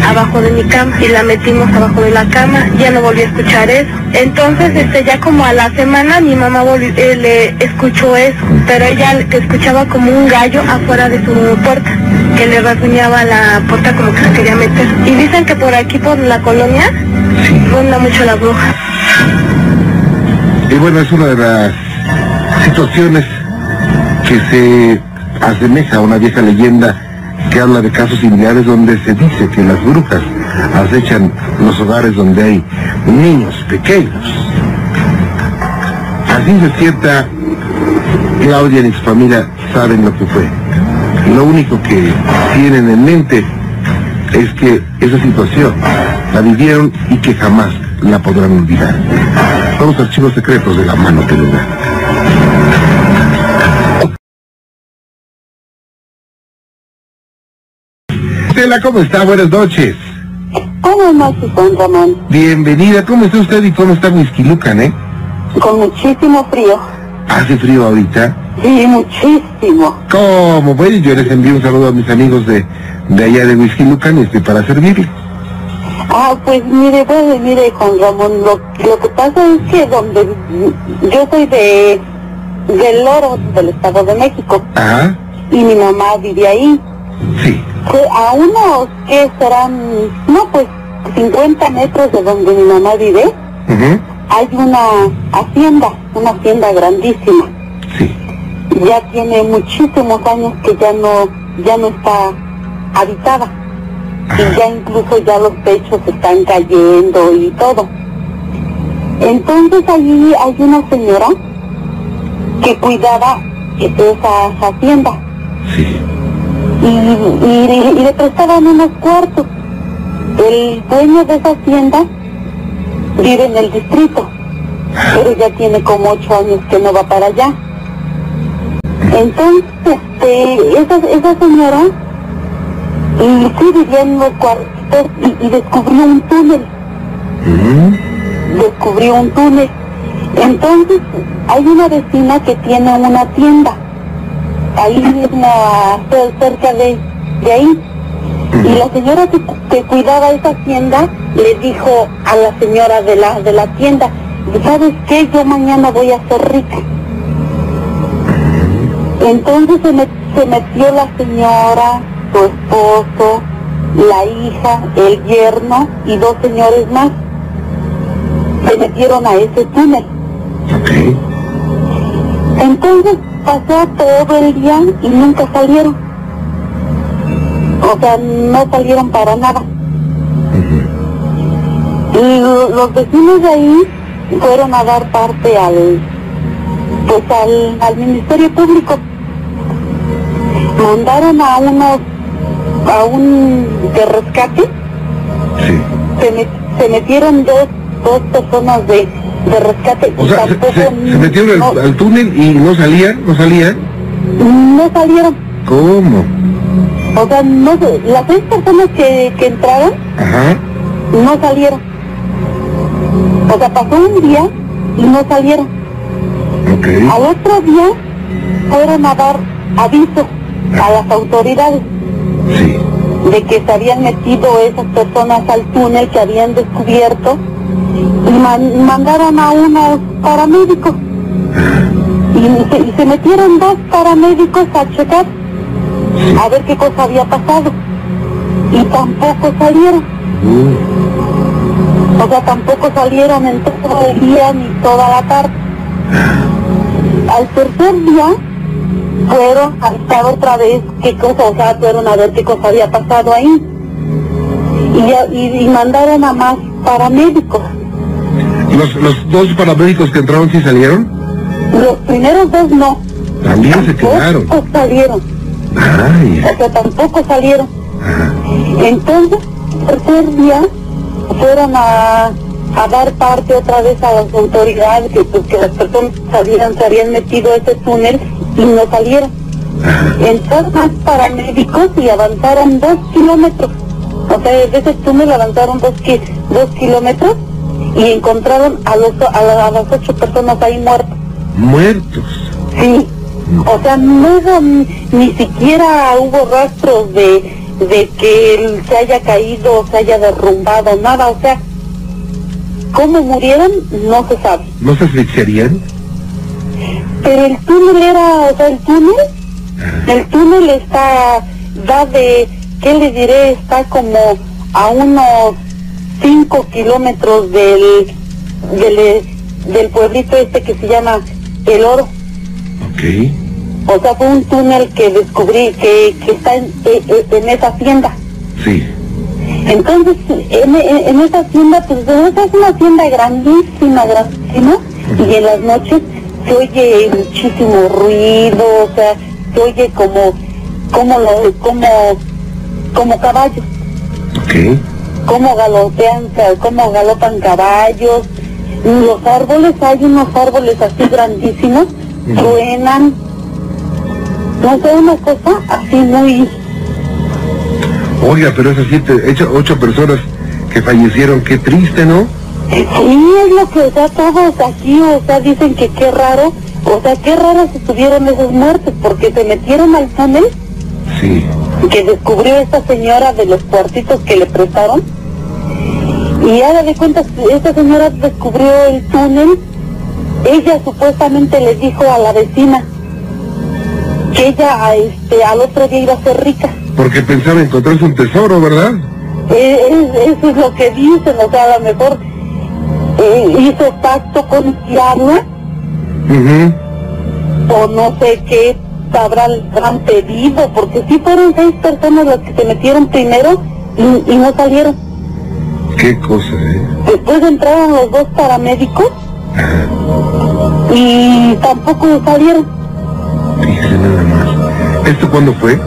abajo 0.07 0.41
de 0.41 0.51
mi 0.51 0.63
cama 0.65 0.95
y 1.01 1.07
la 1.09 1.23
metimos 1.23 1.71
abajo 1.73 2.01
de 2.01 2.11
la 2.11 2.25
cama, 2.25 2.65
ya 2.77 2.91
no 2.91 3.01
volví 3.01 3.21
a 3.21 3.25
escuchar 3.25 3.69
eso. 3.69 3.89
Entonces, 4.13 4.71
este, 4.75 5.03
ya 5.03 5.19
como 5.19 5.43
a 5.45 5.53
la 5.53 5.69
semana 5.71 6.21
mi 6.21 6.35
mamá 6.35 6.63
volvió- 6.63 6.93
eh, 6.95 7.15
le 7.15 7.55
escuchó 7.63 8.15
eso, 8.15 8.37
pero 8.67 8.85
ella 8.85 9.19
escuchaba 9.31 9.85
como 9.85 10.11
un 10.11 10.27
gallo 10.27 10.61
afuera 10.61 11.09
de 11.09 11.23
su 11.25 11.31
puerta, 11.63 11.89
que 12.37 12.47
le 12.47 12.61
rasguñaba 12.61 13.23
la 13.25 13.61
puerta 13.67 13.93
como 13.93 14.11
que 14.13 14.21
se 14.23 14.31
quería 14.31 14.55
meter. 14.55 14.87
Y 15.05 15.11
dicen 15.15 15.45
que 15.45 15.55
por 15.55 15.73
aquí, 15.73 15.97
por 15.99 16.17
la 16.19 16.39
colonia, 16.39 16.91
ronda 17.71 17.97
mucho 17.99 18.23
la 18.25 18.35
bruja. 18.35 18.73
Y 20.69 20.75
bueno, 20.75 20.99
es 20.99 21.11
una 21.11 21.25
de 21.27 21.35
las 21.37 21.71
situaciones 22.63 23.25
que 24.27 24.39
se 24.49 25.01
asemeja 25.41 25.97
a 25.97 25.99
una 26.01 26.17
vieja 26.17 26.41
leyenda 26.41 26.95
que 27.49 27.59
habla 27.59 27.81
de 27.81 27.91
casos 27.91 28.19
similares 28.19 28.65
donde 28.65 28.97
se 29.03 29.13
dice 29.13 29.49
que 29.49 29.63
las 29.63 29.83
brujas 29.83 30.21
acechan 30.73 31.31
los 31.59 31.79
hogares 31.79 32.15
donde 32.15 32.43
hay 32.43 32.63
niños 33.05 33.55
pequeños. 33.69 34.25
Así 36.27 36.59
se 36.59 36.79
sienta 36.79 37.27
Claudia 38.41 38.81
y 38.81 38.91
su 38.91 39.01
familia 39.01 39.47
saben 39.73 40.05
lo 40.05 40.17
que 40.17 40.25
fue. 40.25 40.47
Lo 41.35 41.43
único 41.45 41.81
que 41.81 42.13
tienen 42.55 42.89
en 42.89 43.05
mente 43.05 43.43
es 44.33 44.53
que 44.53 44.81
esa 44.99 45.19
situación 45.21 45.73
la 46.33 46.41
vivieron 46.41 46.91
y 47.09 47.17
que 47.17 47.33
jamás 47.33 47.69
la 48.01 48.19
podrán 48.21 48.51
olvidar. 48.51 48.95
Son 49.77 49.87
los 49.87 49.99
archivos 49.99 50.33
secretos 50.33 50.77
de 50.77 50.85
la 50.85 50.95
mano 50.95 51.21
peluda. 51.21 51.65
Estela, 58.65 58.81
¿cómo 58.81 58.99
está? 58.99 59.23
Buenas 59.23 59.51
noches. 59.51 59.95
Buenas 60.81 61.13
noches, 61.13 61.53
don 61.53 61.77
Ramón. 61.77 62.17
Bienvenida. 62.29 63.05
¿Cómo 63.05 63.25
está 63.25 63.37
usted 63.37 63.63
y 63.63 63.71
cómo 63.71 63.93
está 63.93 64.09
Whisky 64.09 64.43
Lucan, 64.43 64.81
eh? 64.81 64.91
Con 65.61 65.81
muchísimo 65.81 66.43
frío. 66.49 66.79
¿Hace 67.29 67.57
frío 67.57 67.85
ahorita? 67.85 68.35
Sí, 68.63 68.87
muchísimo. 68.87 69.95
¿Cómo? 70.09 70.73
Bueno, 70.73 70.97
yo 70.97 71.13
les 71.13 71.29
envío 71.29 71.57
un 71.57 71.61
saludo 71.61 71.89
a 71.89 71.91
mis 71.91 72.09
amigos 72.09 72.47
de, 72.47 72.65
de 73.09 73.23
allá 73.23 73.45
de 73.45 73.55
Whisky 73.55 73.83
Lucan 73.83 74.17
este, 74.17 74.41
para 74.41 74.65
servirles. 74.65 75.07
Ah, 76.09 76.35
pues 76.43 76.65
mire, 76.65 77.05
pues, 77.05 77.39
mire, 77.41 77.69
Juan 77.69 77.99
Ramón, 78.01 78.31
lo, 78.41 78.57
lo 78.83 78.99
que 78.99 79.09
pasa 79.09 79.45
es 79.45 79.71
que 79.71 79.85
donde 79.85 80.27
yo 81.03 81.27
soy 81.29 81.45
de 81.45 82.01
del 82.67 83.05
Loro, 83.05 83.37
del 83.53 83.69
Estado 83.69 84.03
de 84.03 84.15
México, 84.15 84.59
Ajá. 84.73 85.15
y 85.51 85.63
mi 85.63 85.75
mamá 85.75 86.17
vive 86.19 86.47
ahí. 86.47 86.81
Sí. 87.43 87.63
Que 87.91 88.01
a 88.11 88.33
unos 88.33 88.87
que 89.07 89.31
serán, 89.39 89.71
no, 90.27 90.47
pues 90.51 90.65
50 91.15 91.69
metros 91.69 92.11
de 92.11 92.23
donde 92.23 92.53
mi 92.53 92.63
mamá 92.63 92.95
vive, 92.95 93.33
hay 94.29 94.49
una 94.51 94.87
hacienda, 95.31 95.93
una 96.13 96.31
hacienda 96.31 96.71
grandísima. 96.73 97.45
Sí. 97.97 98.15
ya 98.85 98.99
tiene 99.11 99.43
muchísimos 99.43 100.19
años 100.25 100.53
que 100.63 100.75
ya 100.75 100.91
no 100.91 101.29
ya 101.63 101.77
no 101.77 101.87
está 101.87 102.33
habitada 102.93 103.47
y 104.37 104.57
ya 104.57 104.67
incluso 104.67 105.17
ya 105.19 105.37
los 105.37 105.53
techos 105.63 106.01
están 106.05 106.43
cayendo 106.43 107.33
y 107.33 107.51
todo 107.51 107.87
entonces 109.21 109.83
allí 109.87 110.33
hay 110.37 110.55
una 110.57 110.89
señora 110.89 111.27
que 112.61 112.77
cuidaba 112.79 113.37
esa 113.79 114.47
hacienda 114.67 115.11
Sí. 115.73 115.97
Y, 116.85 117.45
y- 117.45 117.99
y 117.99 118.03
le 118.03 118.13
prestaban 118.13 118.65
unos 118.67 118.89
cuartos 118.99 119.45
el 120.37 120.83
dueño 120.89 121.25
de 121.25 121.35
esa 121.35 121.49
hacienda 121.51 122.05
vive 123.17 123.45
en 123.45 123.57
el 123.57 123.71
distrito 123.71 124.29
pero 125.13 125.35
ya 125.37 125.49
tiene 125.51 125.81
como 125.83 126.11
ocho 126.11 126.35
años 126.39 126.59
que 126.69 126.79
no 126.79 126.93
va 126.93 127.03
para 127.03 127.25
allá. 127.27 127.53
Entonces, 129.13 129.63
este, 129.85 130.79
esa, 130.79 130.95
esa 130.97 131.39
señora, 131.39 131.81
y 133.19 133.51
sí 133.59 133.71
vivía 133.73 134.01
en 134.01 134.19
y, 135.41 135.47
descubrió 135.49 136.03
un 136.05 136.21
túnel, 136.21 136.65
descubrió 138.57 139.15
un 139.15 139.29
túnel. 139.31 139.69
Entonces, 140.41 140.99
hay 141.47 141.65
una 141.67 141.87
vecina 141.87 142.39
que 142.43 142.55
tiene 142.55 142.93
una 142.97 143.25
tienda, 143.33 143.71
ahí 144.77 145.01
mismo, 145.01 145.45
a- 145.45 145.99
cer- 146.09 146.33
cerca 146.39 146.73
de, 146.73 146.97
de 147.43 147.51
ahí. 147.51 147.79
Y 148.63 148.77
la 148.79 148.89
señora 148.93 149.27
que, 149.27 149.41
que 149.69 149.83
cuidaba 149.83 150.31
esa 150.31 150.53
tienda 150.63 151.07
le 151.35 151.53
dijo 151.59 152.07
a 152.25 152.35
la 152.35 152.57
señora 152.59 153.01
de 153.01 153.15
la, 153.15 153.39
de 153.41 153.51
la 153.51 153.67
tienda, 153.75 154.09
¿sabes 154.63 154.93
qué? 155.07 155.29
Yo 155.33 155.43
mañana 155.45 155.91
voy 155.91 156.11
a 156.11 156.19
ser 156.29 156.51
rica. 156.51 156.77
Entonces 159.21 159.79
se, 159.83 159.91
met- 159.93 160.35
se 160.37 160.45
metió 160.45 160.91
la 160.91 161.07
señora, 161.17 162.01
su 162.31 162.45
esposo, 162.45 163.41
la 164.07 164.25
hija, 164.25 164.81
el 164.95 165.23
yerno 165.25 165.87
y 166.05 166.17
dos 166.17 166.35
señores 166.41 166.89
más. 166.91 167.09
Se 168.67 168.77
metieron 168.77 169.25
a 169.25 169.33
ese 169.35 169.65
túnel. 169.65 170.05
Ok. 170.75 170.91
Entonces 172.61 173.17
pasó 173.45 173.87
todo 173.97 174.37
el 174.37 174.53
día 174.61 174.79
y 175.01 175.09
nunca 175.09 175.47
salieron. 175.53 175.95
O 177.81 177.99
sea, 177.99 178.17
no 178.17 178.65
salieron 178.71 179.09
para 179.09 179.35
nada. 179.35 179.61
Y 182.13 182.39
lo- 182.39 182.69
los 182.69 182.93
vecinos 182.93 183.41
de 183.41 183.47
ahí 183.49 183.77
fueron 184.39 184.73
a 184.73 184.83
dar 184.83 185.11
parte 185.11 185.57
al 185.57 185.99
pues 187.07 187.23
al, 187.29 187.77
al 187.81 187.95
Ministerio 187.97 188.49
Público. 188.53 188.95
Mandaron 190.81 191.41
a 191.41 191.57
unos 191.57 191.99
a 192.87 193.03
un 193.05 193.67
de 193.93 194.05
rescate, 194.05 194.61
Sí. 195.65 195.81
se, 196.21 196.31
met- 196.35 196.79
se 196.79 196.89
metieron 196.89 197.43
dos, 197.45 197.67
dos 198.03 198.19
personas 198.31 198.85
de, 198.87 199.07
de 199.45 199.59
rescate 199.59 200.13
O 200.17 200.27
sea, 200.27 200.47
se, 200.47 200.55
tampoco 200.55 200.73
se- 200.73 201.11
se 201.11 201.17
metieron 201.17 201.59
no, 201.59 201.69
al, 201.69 201.79
al 201.79 201.95
túnel 201.95 202.35
y 202.35 202.53
no 202.55 202.75
salían, 202.75 203.25
no 203.25 203.35
salían. 203.35 203.77
no 204.77 204.89
salieron. 204.93 205.35
¿Cómo? 205.65 206.23
O 207.21 207.27
sea, 207.27 207.43
no, 207.43 207.71
las 208.05 208.23
seis 208.27 208.39
personas 208.49 208.87
que, 208.95 209.33
que 209.37 209.47
entraron 209.47 209.93
Ajá. 210.17 210.57
no 211.13 211.39
salieron. 211.41 211.79
O 213.53 213.57
sea, 213.57 213.73
pasó 213.73 213.95
un 213.95 214.21
día 214.21 214.49
y 214.97 215.03
no 215.03 215.23
salieron. 215.29 215.67
Ok. 216.77 216.87
Al 217.11 217.21
otro 217.23 217.61
día 217.61 217.87
fueron 218.69 219.05
a 219.05 219.15
dar 219.15 219.37
aviso 219.77 220.27
a 220.73 220.91
las 220.91 221.09
autoridades 221.11 221.81
Sí. 222.57 222.77
de 223.31 223.43
que 223.43 223.63
se 223.65 223.71
habían 223.71 224.03
metido 224.03 224.47
esas 224.59 224.85
personas 224.93 225.41
al 225.49 225.61
túnel 225.71 226.09
que 226.09 226.19
habían 226.19 226.53
descubierto 226.53 227.37
y 228.27 228.31
man- 228.39 228.85
mandaron 228.85 229.39
a 229.39 229.51
unos 229.51 229.99
paramédicos. 230.21 230.93
Y 232.35 232.69
se, 232.69 232.77
y 232.79 232.93
se 232.97 233.05
metieron 233.05 233.59
dos 233.59 233.75
paramédicos 233.91 234.65
a 234.73 234.89
checar 234.95 235.25
a 236.43 236.49
ver 236.49 236.61
qué 236.65 236.75
cosa 236.75 237.03
había 237.03 237.25
pasado. 237.25 237.71
Y 238.71 238.83
tampoco 238.85 239.53
salieron. 239.59 240.03
Uh, 240.43 242.23
O 242.23 242.27
sea, 242.29 242.41
tampoco 242.45 242.89
salieron 242.95 243.45
en 243.45 243.61
todo 243.63 244.05
el 244.09 244.19
día 244.19 244.53
ni 244.53 244.67
toda 244.81 245.09
la 245.09 245.21
tarde. 245.27 245.53
Al 247.27 247.47
tercer 247.49 248.05
día 248.05 248.27
fueron 249.29 249.75
a 249.81 249.89
buscar 249.91 250.25
otra 250.25 250.57
vez 250.57 250.81
qué 251.01 251.15
cosa, 251.17 251.43
o 251.51 251.55
sea, 251.55 251.75
fueron 251.79 252.07
a 252.07 252.15
ver 252.15 252.31
qué 252.33 252.43
cosa 252.43 252.67
había 252.67 252.89
pasado 252.91 253.33
ahí. 253.33 253.61
Y, 254.95 255.35
y, 255.35 255.63
y 255.63 255.67
mandaron 255.69 256.23
a 256.23 256.33
más 256.33 256.55
paramédicos. 256.85 257.61
¿Los, 258.77 258.95
¿Los 258.95 259.29
dos 259.31 259.47
paramédicos 259.57 260.11
que 260.11 260.19
entraron 260.19 260.49
sí 260.51 260.61
salieron? 260.61 261.09
Los 261.73 261.97
primeros 262.07 262.51
dos 262.51 262.69
no. 262.71 262.99
También 263.43 263.85
se 263.85 263.95
quedaron. 263.95 264.47
Tampoco 264.47 264.67
salieron. 264.73 265.21
Ay. 265.77 266.43
O 266.53 266.57
sea, 266.57 266.69
tampoco 266.71 267.23
salieron. 267.27 267.67
Ajá. 268.01 268.33
Entonces, 268.83 269.39
el 269.81 269.85
tercer 269.87 270.35
día 270.35 270.61
fueron 271.39 271.71
a, 271.75 272.25
a 272.75 272.87
dar 272.89 273.11
parte 273.13 273.53
otra 273.55 273.81
vez 273.81 274.01
a 274.03 274.13
las 274.13 274.33
autoridades 274.33 275.11
que, 275.11 275.23
pues, 275.23 275.43
que 275.47 275.57
las 275.57 275.69
personas 275.71 276.11
sabían, 276.31 276.77
se 276.77 276.85
habían 276.85 277.11
metido 277.11 277.51
a 277.51 277.55
ese 277.55 277.75
túnel 277.75 278.19
y 278.57 278.61
no 278.61 278.89
salieron. 278.89 279.29
Entraron 280.25 280.73
más 280.73 280.89
paramédicos 281.03 281.89
y 282.01 282.09
avanzaron 282.09 282.79
dos 282.79 282.97
kilómetros. 283.13 283.71
O 284.29 284.41
sea, 284.41 284.51
desde 284.51 284.77
ese 284.79 284.93
túnel 284.93 285.31
avanzaron 285.31 285.79
dos, 285.79 285.93
ki- 286.01 286.21
dos 286.49 286.69
kilómetros 286.79 287.35
y 287.95 288.03
encontraron 288.11 288.79
a, 288.85 288.95
los, 288.97 289.11
a, 289.33 289.41
la- 289.41 289.67
a 289.67 289.71
las 289.71 289.85
ocho 289.91 290.15
personas 290.15 290.61
ahí 290.61 290.77
muertas. 290.79 291.17
Muertos. 291.57 292.23
Sí, 292.79 293.07
o 293.65 293.79
sea, 293.81 293.95
no 293.97 294.39
ni, 294.61 295.07
ni 295.11 295.31
siquiera 295.33 296.13
hubo 296.19 296.45
rastros 296.51 297.13
de, 297.13 297.53
de 297.79 298.09
que 298.17 298.55
él 298.55 298.81
se 298.87 298.97
haya 298.97 299.21
caído, 299.21 299.85
se 299.89 299.97
haya 299.97 300.17
derrumbado, 300.19 300.95
nada, 301.01 301.29
o 301.29 301.39
sea, 301.39 301.57
cómo 302.91 303.21
murieron 303.21 303.71
no 304.09 304.27
se 304.27 304.37
sabe. 304.41 304.65
¿No 304.81 304.95
se 304.95 305.05
asfixiarían? 305.05 305.79
Pero 307.23 307.45
el 307.45 307.57
túnel 307.59 308.03
era, 308.03 308.35
o 308.51 308.57
sea, 308.57 308.67
el 308.67 308.77
túnel, 308.79 309.15
el 310.07 310.25
túnel 310.27 310.69
está, 310.69 311.39
da 311.85 312.05
de, 312.05 312.47
¿qué 312.81 312.93
le 312.93 313.11
diré? 313.11 313.51
Está 313.53 313.83
como 313.85 314.17
a 314.73 314.87
unos 314.89 315.55
5 316.21 316.67
kilómetros 316.71 317.51
del, 317.51 318.11
del, 318.79 319.21
del 319.73 319.89
pueblito 319.89 320.37
este 320.37 320.61
que 320.61 320.75
se 320.75 320.87
llama 320.87 321.19
El 321.65 321.83
Oro. 321.85 322.03
Ok. 322.03 323.03
O 323.87 324.01
sea, 324.01 324.15
fue 324.15 324.27
un 324.27 324.43
túnel 324.45 324.89
que 324.89 325.09
descubrí 325.11 325.71
que, 325.79 326.15
que 326.25 326.31
está 326.31 326.55
en, 326.55 326.65
e- 326.85 327.03
e- 327.07 327.37
en 327.37 327.49
esa 327.49 327.67
hacienda. 327.67 328.15
Sí. 328.63 328.83
Entonces, 329.67 330.15
en, 330.49 330.75
en- 330.75 331.19
esa 331.21 331.39
hacienda, 331.39 331.83
pues 331.87 331.99
esa 332.01 332.45
es 332.45 332.53
una 332.53 332.67
hacienda 332.69 333.09
grandísima, 333.09 334.05
grandísima, 334.05 334.77
y 335.19 335.35
en 335.35 335.43
las 335.43 335.59
noches 335.59 336.01
se 336.47 336.53
oye 336.53 337.09
muchísimo 337.15 337.87
ruido, 337.89 338.63
o 338.85 338.95
sea, 338.95 339.15
se 339.53 339.61
oye 339.61 339.91
como, 339.93 340.33
como, 340.91 341.19
lo, 341.19 341.53
como, 341.59 341.87
como 342.93 343.19
caballos, 343.19 343.63
Ok. 344.43 344.79
Como 345.25 345.55
galopean, 345.55 346.27
como 346.59 346.91
galopan 346.91 347.39
caballos, 347.39 348.23
los 348.83 349.25
árboles, 349.25 349.73
hay 349.81 350.03
unos 350.03 350.35
árboles 350.35 350.79
así 350.81 351.09
grandísimos, 351.09 351.87
truenan, 352.35 353.13
no 354.61 354.79
sé, 354.79 354.95
una 354.95 355.15
cosa 355.17 355.61
así 355.69 355.95
muy, 355.95 356.49
Oiga, 358.27 358.51
pero 358.55 358.71
esas 358.71 358.85
siete, 358.89 359.13
ocho, 359.29 359.51
ocho 359.53 359.79
personas 359.79 360.19
que 360.73 360.81
fallecieron, 360.81 361.41
qué 361.41 361.57
triste, 361.57 362.05
¿no? 362.05 362.25
Sí, 362.71 362.87
es 363.45 363.51
lo 363.51 363.69
que, 363.69 363.81
o 363.81 363.91
sea, 363.91 364.09
todos 364.09 364.53
aquí, 364.59 364.99
o 364.99 365.21
sea, 365.25 365.39
dicen 365.39 365.75
que 365.75 365.89
qué 365.89 366.09
raro, 366.11 366.51
o 366.85 367.01
sea, 367.01 367.15
qué 367.17 367.35
raras 367.35 367.69
estuvieron 367.75 368.27
esos 368.27 368.51
muertos, 368.51 368.93
porque 369.01 369.31
se 369.31 369.43
metieron 369.43 369.95
al 369.95 370.07
túnel 370.09 370.45
Sí. 371.21 371.45
que 371.91 372.03
descubrió 372.03 372.57
esta 372.57 372.81
señora 372.87 373.33
de 373.33 373.45
los 373.45 373.63
cuartitos 373.63 374.19
que 374.21 374.37
le 374.37 374.47
prestaron, 374.47 375.03
y 376.45 376.61
haga 376.61 376.83
de 376.83 376.95
cuenta, 376.95 377.23
esta 377.51 377.73
señora 377.73 378.09
descubrió 378.09 378.71
el 378.89 379.05
túnel, 379.07 379.59
ella 380.49 380.79
supuestamente 380.83 381.59
le 381.59 381.75
dijo 381.75 382.03
a 382.03 382.17
la 382.19 382.33
vecina 382.33 382.83
que 384.35 384.49
ella, 384.49 384.85
a 384.85 384.95
este, 384.95 385.43
al 385.43 385.61
otro 385.61 385.87
día 385.87 385.99
iba 385.99 386.13
a 386.13 386.21
ser 386.23 386.43
rica. 386.43 386.69
Porque 386.95 387.21
pensaba 387.21 387.61
encontrarse 387.61 388.05
un 388.05 388.15
tesoro, 388.15 388.59
¿verdad? 388.61 388.91
Eh, 389.49 389.77
es- 389.89 390.27
eso 390.37 390.49
es 390.49 390.57
lo 390.57 390.73
que 390.75 390.91
dicen, 390.91 391.35
o 391.45 391.49
sea, 391.51 391.73
a 391.75 391.79
lo 391.79 391.83
mejor 391.85 392.17
eh, 393.17 393.55
hizo 393.59 393.93
pacto 394.01 394.45
con 394.47 394.77
diablo, 394.87 395.33
Mhm. 396.27 396.75
o 397.69 397.87
no 397.87 398.17
sé 398.19 398.43
qué 398.47 398.75
habrán, 399.17 399.51
habrán 399.71 399.99
pedido, 399.99 400.69
porque 400.73 401.03
sí 401.07 401.19
fueron 401.23 401.53
seis 401.55 401.73
personas 401.81 402.25
las 402.25 402.37
que 402.39 402.53
se 402.55 402.65
metieron 402.65 403.07
primero 403.07 403.61
y, 403.97 404.31
y 404.33 404.35
no 404.37 404.53
salieron. 404.55 404.95
Qué 405.97 406.19
cosa, 406.19 406.53
¿eh? 406.53 406.81
Después 407.07 407.41
entraron 407.43 407.91
los 407.93 408.11
dos 408.11 408.27
paramédicos 408.35 409.11
y 410.93 411.55
tampoco 411.61 412.21
salieron. 412.25 412.65
Fíjese 413.61 413.97
nada 413.97 414.23
más. 414.23 415.07
¿Esto 415.07 415.29
cuándo 415.29 415.53
fue? 415.53 415.79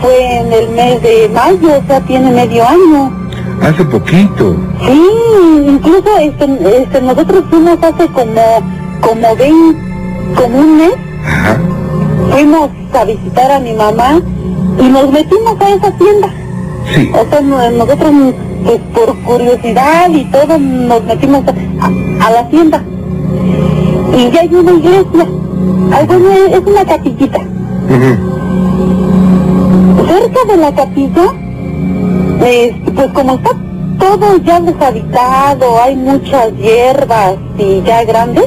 Fue 0.00 0.36
en 0.38 0.52
el 0.52 0.68
mes 0.70 1.02
de 1.02 1.30
mayo, 1.32 1.78
o 1.78 1.86
sea, 1.86 2.00
tiene 2.00 2.30
medio 2.30 2.66
año. 2.66 3.12
Hace 3.60 3.84
poquito. 3.84 4.56
Sí, 4.86 5.02
incluso 5.68 6.18
este, 6.18 6.78
este, 6.82 7.02
nosotros 7.02 7.44
fuimos 7.50 7.78
hace 7.82 8.06
como, 8.08 8.42
como 9.00 9.36
20, 9.36 9.80
como 10.34 10.58
un 10.58 10.76
mes, 10.78 10.94
Ajá. 11.26 11.58
fuimos 12.32 12.70
a 12.98 13.04
visitar 13.04 13.52
a 13.52 13.60
mi 13.60 13.72
mamá 13.74 14.20
y 14.80 14.88
nos 14.88 15.10
metimos 15.12 15.60
a 15.60 15.68
esa 15.68 15.90
tienda. 15.92 16.28
Sí. 16.94 17.10
O 17.14 17.30
sea, 17.30 17.40
no- 17.40 17.70
nosotros, 17.70 18.12
pues 18.64 18.80
por 18.94 19.16
curiosidad 19.20 20.08
y 20.10 20.24
todo, 20.26 20.58
nos 20.58 21.04
metimos 21.04 21.42
a, 21.46 22.30
la 22.30 22.48
tienda. 22.48 22.82
Y 24.16 24.30
ya 24.30 24.40
hay 24.40 24.54
una 24.54 24.72
iglesia. 24.72 25.26
Bueno, 26.06 26.30
es 26.52 26.60
una 26.66 26.84
capillita. 26.84 27.40
Cerca 30.06 30.44
de 30.52 30.56
la 30.58 30.74
capilla, 30.74 31.32
eh, 32.44 32.82
pues 32.94 33.08
como 33.12 33.34
está 33.34 33.50
todo 33.98 34.36
ya 34.38 34.60
deshabitado, 34.60 35.80
hay 35.82 35.96
muchas 35.96 36.52
hierbas 36.56 37.34
y 37.58 37.82
ya 37.82 38.04
grandes, 38.04 38.44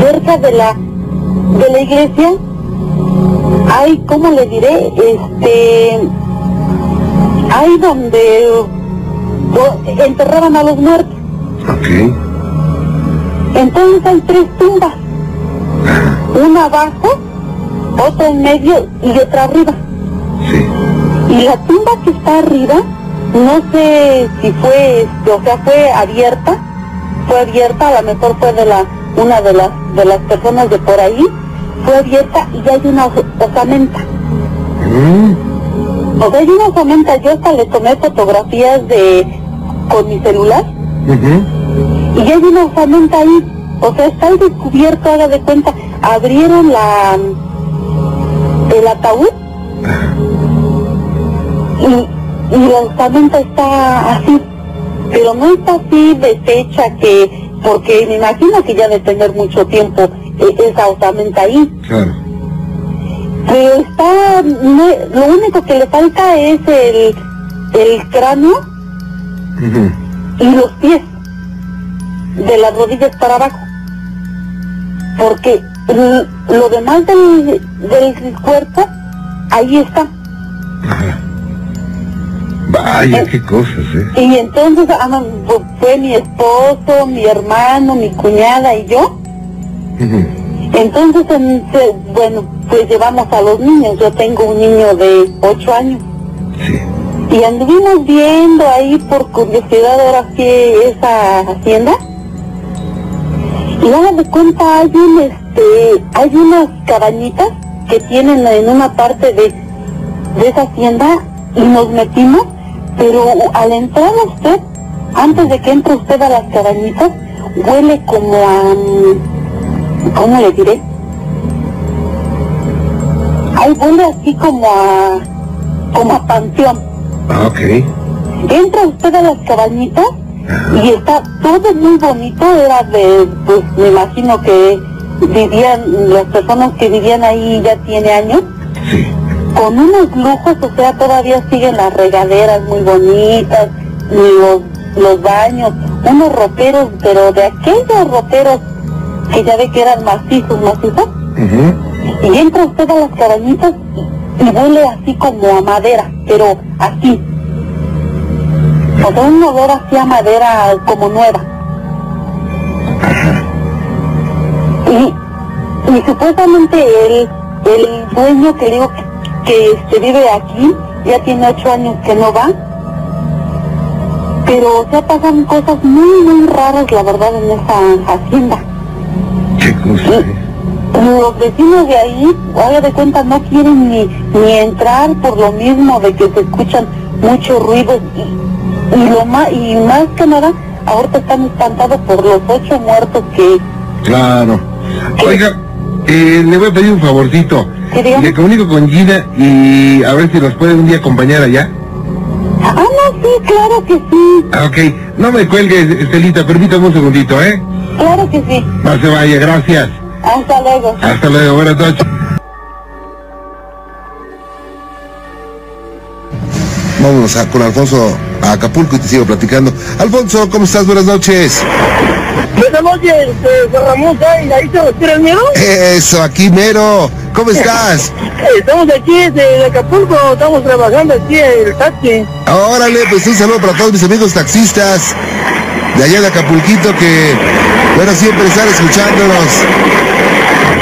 cerca 0.00 0.36
de 0.38 0.52
la 0.52 0.74
de 0.74 1.72
la 1.72 1.80
iglesia 1.80 2.32
hay, 3.72 3.98
¿cómo 4.06 4.30
le 4.30 4.46
diré? 4.46 4.92
Este, 4.96 6.00
hay 7.52 7.78
donde 7.78 8.46
do- 9.54 9.80
enterraban 10.04 10.56
a 10.56 10.62
los 10.62 10.76
muertos. 10.76 11.14
Ok. 11.68 11.88
Entonces 13.54 14.06
hay 14.06 14.20
tres 14.26 14.46
tumbas, 14.58 14.94
una 16.46 16.64
abajo, 16.66 17.18
otra 18.06 18.28
en 18.28 18.42
medio 18.42 18.86
y 19.02 19.10
otra 19.18 19.44
arriba. 19.44 19.72
Sí. 20.48 20.66
Y 21.34 21.42
la 21.44 21.56
tumba 21.66 21.92
que 22.04 22.10
está 22.10 22.38
arriba, 22.38 22.74
no 23.34 23.72
sé 23.72 24.28
si 24.40 24.52
fue, 24.52 25.06
o 25.26 25.42
sea, 25.44 25.58
fue 25.58 25.90
abierta, 25.92 26.58
fue 27.28 27.40
abierta, 27.40 27.88
a 27.88 28.02
lo 28.02 28.14
mejor 28.14 28.36
fue 28.38 28.52
de 28.52 28.64
la, 28.64 28.84
una 29.16 29.40
de 29.40 29.52
las, 29.52 29.70
de 29.96 30.04
las 30.04 30.18
personas 30.18 30.70
de 30.70 30.78
por 30.78 30.98
ahí, 31.00 31.26
fue 31.84 31.96
abierta 31.98 32.46
y 32.52 32.68
hay 32.68 32.80
una 32.84 33.06
os- 33.06 33.24
osamenta. 33.40 33.98
Mm. 34.88 35.49
O 36.20 36.30
sea, 36.30 36.40
hay 36.40 36.48
una 36.48 36.66
osamenta, 36.66 37.16
yo 37.16 37.30
hasta 37.30 37.52
le 37.52 37.64
tomé 37.66 37.96
fotografías 37.96 38.86
de, 38.88 39.26
con 39.88 40.08
mi 40.08 40.18
celular, 40.20 40.64
y 42.16 42.20
hay 42.30 42.42
una 42.42 42.64
osamenta 42.66 43.18
ahí, 43.20 43.44
o 43.80 43.94
sea, 43.94 44.06
está 44.06 44.26
al 44.28 44.38
descubierto, 44.38 45.10
haga 45.10 45.28
de 45.28 45.40
cuenta, 45.40 45.72
abrieron 46.02 46.70
la, 46.72 47.16
el 48.76 48.86
ataúd, 48.86 49.28
y, 51.80 52.54
y 52.56 52.68
la 52.68 52.78
osamenta 52.80 53.40
está 53.40 54.16
así, 54.16 54.40
pero 55.10 55.34
no 55.34 55.54
está 55.54 55.74
así 55.76 56.14
deshecha 56.14 56.96
que, 56.96 57.50
porque 57.62 58.04
me 58.06 58.16
imagino 58.16 58.62
que 58.62 58.74
ya 58.74 58.88
de 58.88 59.00
tener 59.00 59.32
mucho 59.34 59.66
tiempo 59.66 60.02
eh, 60.38 60.56
esa 60.70 60.88
osamenta 60.88 61.42
ahí, 61.42 61.66
Claro. 61.88 62.12
Pero 63.52 63.74
está, 63.82 64.42
lo 64.42 65.26
único 65.26 65.62
que 65.64 65.78
le 65.78 65.86
falta 65.88 66.36
es 66.38 66.60
el, 66.66 67.14
el 67.74 68.08
cráneo 68.10 68.60
y 70.38 70.50
los 70.54 70.70
pies, 70.80 71.02
de 72.36 72.58
las 72.58 72.74
rodillas 72.74 73.10
para 73.16 73.34
abajo, 73.34 73.58
porque 75.18 75.60
l- 75.88 76.26
lo 76.48 76.68
demás 76.70 77.04
del, 77.06 77.60
del 77.90 78.40
cuerpo, 78.40 78.86
ahí 79.50 79.76
está. 79.78 80.06
Ajá. 80.88 81.18
Vaya, 82.68 83.24
qué 83.24 83.42
cosas, 83.42 83.84
¿eh? 83.96 84.22
Y 84.22 84.36
entonces 84.38 84.86
ah, 84.90 85.22
fue 85.80 85.98
mi 85.98 86.14
esposo, 86.14 87.06
mi 87.06 87.24
hermano, 87.26 87.96
mi 87.96 88.10
cuñada 88.12 88.74
y 88.76 88.86
yo. 88.86 89.18
Entonces, 90.74 91.24
en- 91.30 91.64
se- 91.72 91.94
bueno, 92.14 92.44
pues 92.68 92.88
llevamos 92.88 93.26
a 93.32 93.40
los 93.42 93.58
niños. 93.60 93.98
Yo 93.98 94.10
tengo 94.12 94.44
un 94.44 94.58
niño 94.60 94.94
de 94.94 95.30
8 95.42 95.74
años. 95.74 96.00
Sí. 96.66 97.36
Y 97.38 97.44
anduvimos 97.44 98.04
viendo 98.06 98.66
ahí 98.68 98.98
por 98.98 99.30
curiosidad 99.30 100.00
ahora 100.00 100.28
sí 100.36 100.42
esa 100.42 101.40
hacienda. 101.40 101.92
Y 103.82 103.88
nada 103.88 104.12
de 104.12 104.24
cuenta 104.30 104.78
hay 104.80 104.90
un 104.94 105.20
este, 105.20 106.04
hay 106.14 106.34
unas 106.36 106.68
cabañitas 106.86 107.48
que 107.88 108.00
tienen 108.00 108.46
en 108.46 108.68
una 108.68 108.92
parte 108.94 109.32
de, 109.32 109.54
de 110.40 110.48
esa 110.48 110.62
hacienda 110.62 111.18
y 111.56 111.60
nos 111.60 111.88
metimos, 111.90 112.42
pero 112.96 113.24
al 113.54 113.72
entrar 113.72 114.12
usted, 114.26 114.60
antes 115.14 115.48
de 115.48 115.60
que 115.60 115.70
entre 115.72 115.94
usted 115.96 116.20
a 116.20 116.28
las 116.28 116.42
cabañitas, 116.52 117.10
huele 117.56 118.04
como 118.06 118.34
a 118.34 118.74
mm, 118.74 119.39
¿cómo 120.14 120.40
le 120.40 120.52
diré? 120.52 120.80
Ay, 123.56 123.72
huele 123.78 124.04
así 124.04 124.34
como 124.34 124.66
a 124.66 125.20
como 125.92 126.12
a 126.14 126.26
panteón. 126.26 126.78
Ah, 127.28 127.48
ok. 127.48 127.60
Entra 128.50 128.86
usted 128.86 129.14
a 129.14 129.22
las 129.22 129.38
cabañitas 129.46 130.06
y 130.82 130.88
está 130.90 131.22
todo 131.42 131.74
muy 131.74 131.98
bonito, 131.98 132.44
era 132.56 132.82
de, 132.84 133.28
pues 133.46 133.60
me 133.76 133.88
imagino 133.88 134.40
que 134.40 134.80
vivían, 135.20 136.10
las 136.10 136.24
personas 136.24 136.72
que 136.78 136.88
vivían 136.88 137.22
ahí 137.22 137.60
ya 137.62 137.76
tiene 137.84 138.10
años, 138.10 138.42
Sí. 138.90 139.06
con 139.54 139.78
unos 139.78 140.16
lujos, 140.16 140.56
o 140.62 140.74
sea, 140.74 140.96
todavía 140.96 141.44
siguen 141.50 141.76
las 141.76 141.92
regaderas 141.92 142.62
muy 142.62 142.80
bonitas, 142.80 143.68
los, 144.10 144.62
los 144.96 145.22
baños, 145.22 145.72
unos 146.08 146.32
roperos, 146.34 146.88
pero 147.02 147.30
de 147.32 147.44
aquellos 147.44 148.10
roperos 148.10 148.60
que 149.32 149.44
ya 149.44 149.56
ve 149.56 149.70
que 149.70 149.82
eran 149.82 150.04
macizos, 150.04 150.60
macizos, 150.60 151.08
y 152.22 152.38
entra 152.38 152.64
usted 152.64 152.90
a 152.90 152.94
las 152.94 153.10
cabañitas 153.10 153.72
y, 154.38 154.44
huele 154.44 154.84
así 154.88 155.14
como 155.16 155.48
a 155.48 155.62
madera, 155.62 156.10
pero 156.26 156.56
así. 156.78 157.20
O 159.04 159.12
sea, 159.12 159.22
un 159.22 159.42
olor 159.42 159.70
así 159.70 159.96
a 159.96 160.04
madera 160.04 160.76
como 160.86 161.08
nueva. 161.08 161.40
Y, 164.86 165.14
y 165.92 166.02
supuestamente 166.06 166.84
el, 167.06 167.28
el 167.66 168.08
dueño 168.14 168.56
que 168.56 168.70
digo 168.70 168.90
que, 168.92 169.04
que 169.44 169.72
este, 169.72 169.98
vive 170.00 170.28
aquí, 170.30 170.74
ya 171.04 171.22
tiene 171.24 171.48
ocho 171.48 171.72
años 171.72 171.96
que 172.04 172.14
no 172.14 172.32
va, 172.32 172.50
pero 174.46 174.86
se 174.90 175.02
pasan 175.02 175.44
cosas 175.44 175.82
muy, 175.84 176.22
muy 176.22 176.46
raras, 176.48 176.90
la 176.90 177.02
verdad, 177.02 177.34
en 177.34 177.50
esa 177.52 178.12
hacienda. 178.12 178.58
Los 179.84 181.38
vecinos 181.38 181.88
de 181.88 181.96
ahí, 181.96 182.36
haga 182.56 182.80
de 182.80 182.92
cuenta, 182.92 183.22
no 183.24 183.40
quieren 183.44 183.88
ni, 183.88 184.06
ni 184.06 184.52
entrar 184.58 185.12
por 185.22 185.38
lo 185.38 185.52
mismo 185.52 186.00
de 186.00 186.14
que 186.14 186.28
se 186.30 186.40
escuchan 186.40 186.86
muchos 187.22 187.62
ruidos 187.62 188.00
y, 188.16 188.98
y 189.00 189.10
lo 189.10 189.24
más, 189.24 189.50
y 189.52 189.76
más 189.76 190.04
que 190.16 190.26
nada, 190.26 190.52
ahorita 190.86 191.18
están 191.18 191.44
espantados 191.46 192.00
por 192.06 192.24
los 192.24 192.40
ocho 192.48 192.78
muertos 192.80 193.22
que 193.34 193.58
Claro. 194.04 194.58
Oiga, 195.26 195.56
eh, 196.06 196.42
le 196.46 196.58
voy 196.58 196.68
a 196.68 196.72
pedir 196.72 196.92
un 196.92 197.00
favorcito. 197.00 197.66
Le 198.22 198.32
comunico 198.32 198.68
con 198.68 198.88
Gina 198.88 199.26
y 199.36 200.02
a 200.04 200.14
ver 200.14 200.30
si 200.32 200.40
nos 200.40 200.54
puede 200.54 200.74
un 200.74 200.86
día 200.86 200.98
acompañar 200.98 201.42
allá. 201.42 201.70
Ah, 202.62 202.74
no, 202.74 203.20
sí, 203.20 203.46
claro 203.46 203.84
que 203.84 203.94
sí, 203.94 204.46
Ah, 204.52 204.64
ok. 204.66 205.18
No 205.18 205.32
me 205.32 205.46
cuelgue, 205.46 205.80
Estelita, 206.02 206.46
permítame 206.46 206.86
un 206.86 206.92
segundito, 206.92 207.42
¿eh? 207.42 207.60
Claro 208.00 208.30
que 208.30 208.42
sí. 208.48 208.64
No 208.82 209.00
se 209.00 209.06
vaya, 209.08 209.36
gracias. 209.38 209.90
Hasta 210.22 210.60
luego. 210.62 210.96
Hasta 211.00 211.28
luego, 211.28 211.54
buenas 211.56 211.76
noches. 211.76 212.06
Vámonos 217.00 217.36
a- 217.36 217.46
con 217.48 217.62
Alfonso 217.62 218.16
a 218.42 218.52
Acapulco 218.52 218.96
y 218.96 218.98
te 218.98 219.08
sigo 219.08 219.24
platicando. 219.24 219.72
Alfonso, 219.98 220.48
¿cómo 220.50 220.64
estás? 220.64 220.86
Buenas 220.86 221.04
noches. 221.06 221.62
Buenas 222.56 222.82
noches, 222.82 223.12
este, 223.28 223.78
Ramón, 223.78 224.18
¿y 224.20 224.52
ahí 224.52 224.68
se 224.70 224.82
respira 224.82 225.12
el 225.14 225.20
miedo? 225.20 225.40
Eso, 225.54 226.22
aquí 226.22 226.50
mero. 226.50 227.10
¿Cómo 227.32 227.50
estás? 227.52 228.12
Estamos 228.58 228.88
aquí 228.94 229.30
de 229.30 229.64
Acapulco, 229.66 230.16
estamos 230.32 230.62
trabajando 230.64 231.14
aquí 231.14 231.38
en 231.38 231.68
el 231.68 231.76
taxi. 231.76 232.26
Órale, 232.50 233.00
pues 233.08 233.26
un 233.26 233.34
saludo 233.34 233.60
para 233.60 233.72
todos 233.74 233.92
mis 233.92 234.02
amigos 234.02 234.32
taxistas 234.34 235.14
de 235.96 236.04
allá 236.04 236.20
de 236.20 236.26
Acapulquito 236.26 236.94
que, 236.98 237.34
bueno, 238.00 238.14
siempre 238.14 238.46
están 238.46 238.66
escuchándonos. 238.66 239.46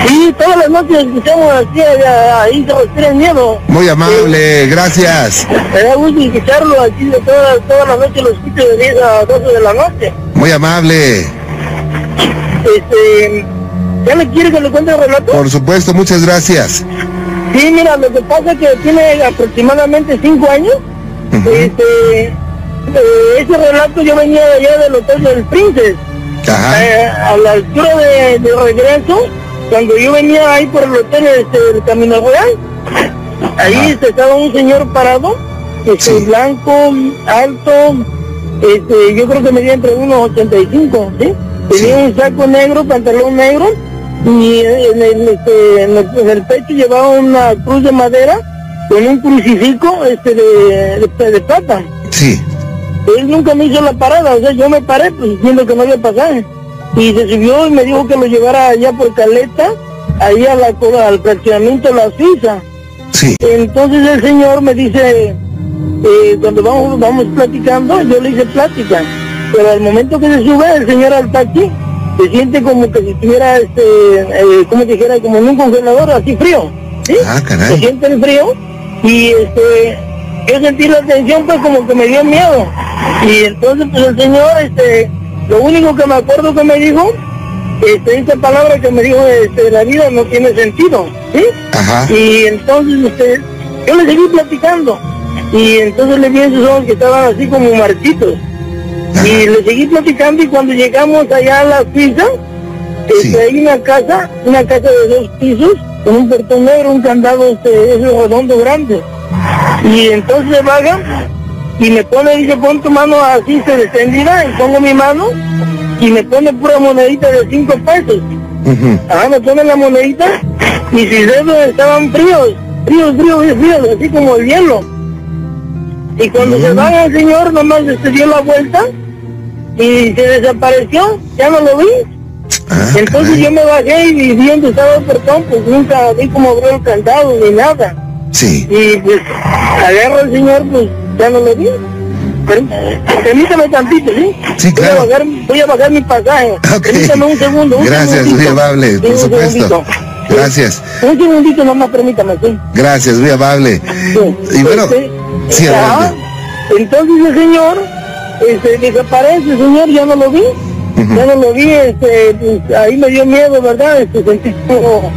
Y 0.08 0.32
todas 0.34 0.56
las 0.56 0.70
noches 0.70 0.98
escuchamos 0.98 1.52
aquí, 1.52 1.80
allá, 1.82 2.42
ahí 2.42 2.64
se 2.64 2.72
respira 2.72 3.08
el 3.08 3.16
miedo. 3.16 3.58
Muy 3.66 3.88
amable, 3.88 4.68
gracias. 4.68 5.44
Me 5.74 5.82
da 5.82 5.96
gusto 5.96 6.20
escucharlo 6.20 6.80
aquí 6.80 7.06
de 7.06 7.18
todas 7.18 7.60
toda 7.66 7.86
la 7.86 7.96
noche, 7.96 8.22
lo 8.22 8.30
escucho 8.30 8.64
de 8.68 8.76
10 8.76 9.02
a 9.02 9.24
12 9.24 9.52
de 9.52 9.60
la 9.60 9.74
noche. 9.74 10.12
Muy 10.34 10.52
amable. 10.52 11.22
Este, 12.76 13.44
¿ya 14.06 14.14
le 14.14 14.28
quiere 14.28 14.52
que 14.52 14.60
le 14.60 14.70
cuente 14.70 14.92
el 14.92 14.98
relato? 14.98 15.32
Por 15.32 15.50
supuesto, 15.50 15.92
muchas 15.92 16.24
gracias. 16.24 16.84
Sí, 17.52 17.70
mira, 17.72 17.96
lo 17.96 18.12
que 18.12 18.22
pasa 18.22 18.52
es 18.52 18.58
que 18.60 18.68
tiene 18.84 19.24
aproximadamente 19.24 20.20
5 20.22 20.50
años. 20.50 20.76
Ujú. 21.32 21.50
Este, 21.50 22.26
eh, 22.26 22.34
ese 23.40 23.56
relato 23.56 24.02
yo 24.02 24.14
venía 24.14 24.46
de 24.46 24.52
allá 24.52 24.78
del 24.84 24.94
Hotel 24.94 25.24
del 25.24 25.44
Princess. 25.46 25.96
Eh, 26.52 27.06
a 27.06 27.36
la 27.36 27.52
altura 27.52 27.96
de, 27.96 28.38
de 28.38 28.56
regreso, 28.56 29.26
cuando 29.70 29.96
yo 29.98 30.12
venía 30.12 30.54
ahí 30.54 30.66
por 30.66 30.82
el 30.82 30.94
hotel 30.94 31.26
este, 31.26 31.58
del 31.72 31.84
Camino 31.84 32.20
Real, 32.20 32.48
ahí 33.58 33.74
Ajá. 33.74 34.06
estaba 34.06 34.34
un 34.34 34.52
señor 34.52 34.90
parado, 34.92 35.36
este, 35.84 36.18
Sí. 36.18 36.24
blanco, 36.24 36.72
alto, 37.26 37.70
este, 38.62 39.14
yo 39.14 39.26
creo 39.28 39.42
que 39.42 39.52
medía 39.52 39.74
entre 39.74 39.94
unos 39.94 40.30
85, 40.30 41.12
¿sí? 41.20 41.34
Tenía 41.70 41.96
Sí. 41.98 42.02
un 42.06 42.16
saco 42.16 42.46
negro, 42.46 42.84
pantalón 42.84 43.36
negro, 43.36 43.66
y 44.24 44.60
en 44.60 45.02
el, 45.02 45.28
este, 45.28 45.82
en 45.82 45.96
el, 45.98 46.08
en 46.18 46.30
el 46.30 46.46
pecho 46.46 46.70
llevaba 46.70 47.08
una 47.10 47.54
cruz 47.64 47.82
de 47.82 47.92
madera 47.92 48.40
con 48.88 49.06
un 49.06 49.20
crucifijo 49.20 50.04
este, 50.06 50.34
de, 50.34 51.08
de, 51.18 51.30
de 51.30 51.40
plata 51.42 51.82
Sí. 52.10 52.40
Él 53.16 53.28
nunca 53.28 53.54
me 53.54 53.66
hizo 53.66 53.80
la 53.80 53.92
parada, 53.92 54.34
o 54.34 54.40
sea, 54.40 54.52
yo 54.52 54.68
me 54.68 54.82
paré 54.82 55.10
pues 55.12 55.30
diciendo 55.30 55.66
que 55.66 55.74
no 55.74 55.82
había 55.82 55.96
pasaje. 55.96 56.44
Y 56.96 57.12
se 57.12 57.28
subió 57.28 57.66
y 57.66 57.70
me 57.70 57.84
dijo 57.84 58.06
que 58.06 58.16
lo 58.16 58.26
llevara 58.26 58.68
allá 58.68 58.92
por 58.92 59.14
Caleta, 59.14 59.72
ahí 60.20 60.46
a 60.46 60.54
la, 60.54 60.74
al 61.06 61.20
fraccionamiento 61.20 61.88
de 61.88 61.94
la 61.94 62.10
Suiza. 62.16 62.60
Sí. 63.12 63.36
Entonces 63.40 64.06
el 64.08 64.20
señor 64.20 64.60
me 64.62 64.74
dice, 64.74 65.34
eh, 66.04 66.38
cuando 66.40 66.62
vamos, 66.62 66.98
vamos 66.98 67.26
platicando, 67.34 68.02
yo 68.02 68.20
le 68.20 68.30
hice 68.30 68.46
plática. 68.46 69.02
Pero 69.52 69.70
al 69.70 69.80
momento 69.80 70.18
que 70.18 70.26
se 70.26 70.44
sube 70.44 70.76
el 70.76 70.86
señor 70.86 71.12
al 71.12 71.32
taxi, 71.32 71.70
se 72.18 72.30
siente 72.30 72.62
como 72.62 72.90
que 72.90 73.00
si 73.00 73.10
estuviera, 73.10 73.58
este, 73.58 73.82
eh, 73.82 74.66
como 74.68 74.84
dijera, 74.84 75.18
como 75.20 75.38
en 75.38 75.48
un 75.48 75.56
congelador, 75.56 76.10
así 76.10 76.36
frío. 76.36 76.70
¿sí? 77.04 77.16
Ah, 77.24 77.38
se 77.38 77.44
caray. 77.44 77.78
siente 77.78 78.06
el 78.06 78.20
frío 78.20 78.54
y 79.02 79.26
este 79.28 79.98
yo 80.46 80.60
sentí 80.60 80.88
la 80.88 81.02
tensión 81.02 81.44
pues 81.46 81.58
como 81.58 81.86
que 81.86 81.94
me 81.94 82.06
dio 82.06 82.24
miedo 82.24 82.66
y 83.26 83.44
entonces 83.44 83.86
pues 83.90 84.06
el 84.06 84.18
señor 84.18 84.50
este 84.62 85.10
lo 85.48 85.62
único 85.62 85.94
que 85.94 86.06
me 86.06 86.14
acuerdo 86.14 86.54
que 86.54 86.64
me 86.64 86.74
dijo 86.78 87.12
este 87.86 88.18
esa 88.18 88.36
palabra 88.36 88.78
que 88.78 88.90
me 88.90 89.02
dijo 89.02 89.18
este 89.26 89.70
la 89.70 89.84
vida 89.84 90.10
no 90.10 90.24
tiene 90.24 90.54
sentido 90.54 91.06
¿sí? 91.34 91.44
Ajá. 91.72 92.12
y 92.12 92.46
entonces 92.46 93.12
este 93.12 93.40
yo 93.86 93.94
le 93.96 94.06
seguí 94.06 94.28
platicando 94.28 94.98
y 95.52 95.76
entonces 95.78 96.18
le 96.18 96.28
vi 96.28 96.40
en 96.40 96.54
sus 96.54 96.68
ojos 96.68 96.84
que 96.84 96.92
estaban 96.92 97.34
así 97.34 97.46
como 97.46 97.74
marchitos 97.74 98.34
y 99.24 99.46
le 99.46 99.64
seguí 99.64 99.86
platicando 99.86 100.42
y 100.42 100.46
cuando 100.48 100.72
llegamos 100.74 101.30
allá 101.32 101.60
a 101.60 101.64
la 101.64 101.84
Suiza 101.92 102.24
este, 103.08 103.28
Sí. 103.28 103.36
hay 103.36 103.60
una 103.60 103.78
casa, 103.82 104.30
una 104.44 104.62
casa 104.64 104.90
de 104.90 105.08
dos 105.08 105.30
pisos, 105.40 105.72
con 106.04 106.16
un 106.16 106.28
portón 106.28 106.64
negro, 106.66 106.92
un 106.92 107.00
candado 107.02 107.48
este, 107.48 107.94
ese 107.94 108.06
redondo 108.06 108.58
grande. 108.58 109.00
Y 109.84 110.08
entonces 110.08 110.56
se 110.56 110.62
baja 110.62 110.98
y 111.78 111.90
me 111.90 112.04
pone, 112.04 112.36
dice, 112.36 112.56
pon 112.56 112.80
tu 112.82 112.90
mano 112.90 113.16
así, 113.22 113.62
se 113.64 113.82
extendida, 113.82 114.44
y 114.44 114.52
pongo 114.58 114.80
mi 114.80 114.92
mano 114.94 115.28
y 116.00 116.10
me 116.10 116.22
pone 116.24 116.52
pura 116.52 116.78
monedita 116.78 117.30
de 117.30 117.48
cinco 117.48 117.74
pesos. 117.84 118.20
Ujú. 118.64 118.98
Ajá, 119.08 119.28
me 119.28 119.40
pone 119.40 119.64
la 119.64 119.76
monedita 119.76 120.26
y 120.92 120.96
mis 120.96 121.10
dedos 121.10 121.56
estaban 121.68 122.10
fríos, 122.12 122.54
fríos, 122.86 123.14
fríos, 123.16 123.56
fríos, 123.58 123.88
así 123.96 124.08
como 124.08 124.36
el 124.36 124.46
hielo. 124.46 124.80
Y 126.18 126.28
cuando 126.30 126.58
se 126.58 126.72
va 126.72 127.04
el 127.04 127.12
señor, 127.12 127.52
nomás 127.52 127.82
se 128.02 128.10
dio 128.10 128.26
la 128.26 128.40
vuelta 128.40 128.80
y 129.76 130.12
se 130.14 130.22
desapareció, 130.40 131.20
ya 131.36 131.50
no 131.50 131.60
lo 131.60 131.76
vi. 131.76 131.86
Ah, 132.70 132.88
Entonces 132.96 133.28
caray. 133.30 133.42
yo 133.42 133.50
me 133.52 133.64
bajé 133.64 134.06
y 134.08 134.32
vi 134.34 134.48
dónde 134.48 134.70
estaba 134.70 134.96
el 134.96 135.04
portón, 135.04 135.44
pues 135.48 135.64
nunca 135.66 136.12
vi 136.14 136.28
cómo 136.28 136.50
abrió 136.50 136.70
el 136.70 136.82
candado 136.82 137.34
ni 137.40 137.50
nada. 137.50 137.94
Sí. 138.32 138.66
Y 138.70 138.96
pues 138.98 139.20
agarro 139.84 140.18
al 140.20 140.30
señor, 140.32 140.62
pues 140.70 140.88
ya 141.18 141.30
no 141.30 141.40
lo 141.40 141.54
vi. 141.56 141.68
Per- 142.46 142.64
Permítame 143.24 143.68
tantito, 143.68 144.10
¿sí? 144.14 144.34
Sí, 144.56 144.72
claro. 144.72 145.00
Voy 145.04 145.04
a 145.04 145.18
bajar, 145.18 145.26
voy 145.48 145.60
a 145.60 145.66
bajar 145.66 145.90
mi 145.90 146.00
pasaje. 146.02 146.52
Ok. 146.76 146.82
Permítame 146.82 147.24
un 147.26 147.38
segundo. 147.38 147.78
Un 147.78 147.84
Gracias, 147.86 148.10
segundito. 148.10 148.36
muy 148.36 148.46
amable, 148.62 148.98
por 148.98 149.10
un 149.10 149.18
supuesto. 149.18 149.50
segundito. 149.52 149.84
Gracias. 150.30 150.82
Un 151.02 151.18
segundito 151.18 151.64
nomás, 151.64 151.88
permítame, 151.90 152.34
sí. 152.42 152.58
Gracias, 152.74 153.16
muy 153.16 153.30
amable. 153.30 153.80
Sí. 154.12 154.58
Y 154.58 154.62
bueno, 154.62 154.84
Este, 154.84 155.10
sí, 155.50 155.66
adelante. 155.66 156.16
Entonces 156.78 157.26
el 157.26 157.34
señor 157.34 157.78
este, 158.46 158.78
desaparece, 158.78 159.44
señor 159.44 159.88
ya 159.88 160.06
no 160.06 160.16
lo 160.16 160.30
vi. 160.30 160.42
Ya 161.16 161.26
no 161.26 161.34
lo 161.36 161.52
vi, 161.54 161.70
este, 161.70 162.34
pues, 162.40 162.76
ahí 162.78 162.96
me 162.96 163.06
dio 163.08 163.24
miedo, 163.24 163.60
¿verdad? 163.62 164.02
Este, 164.02 164.22
sentí 164.24 164.52
como, 164.66 165.10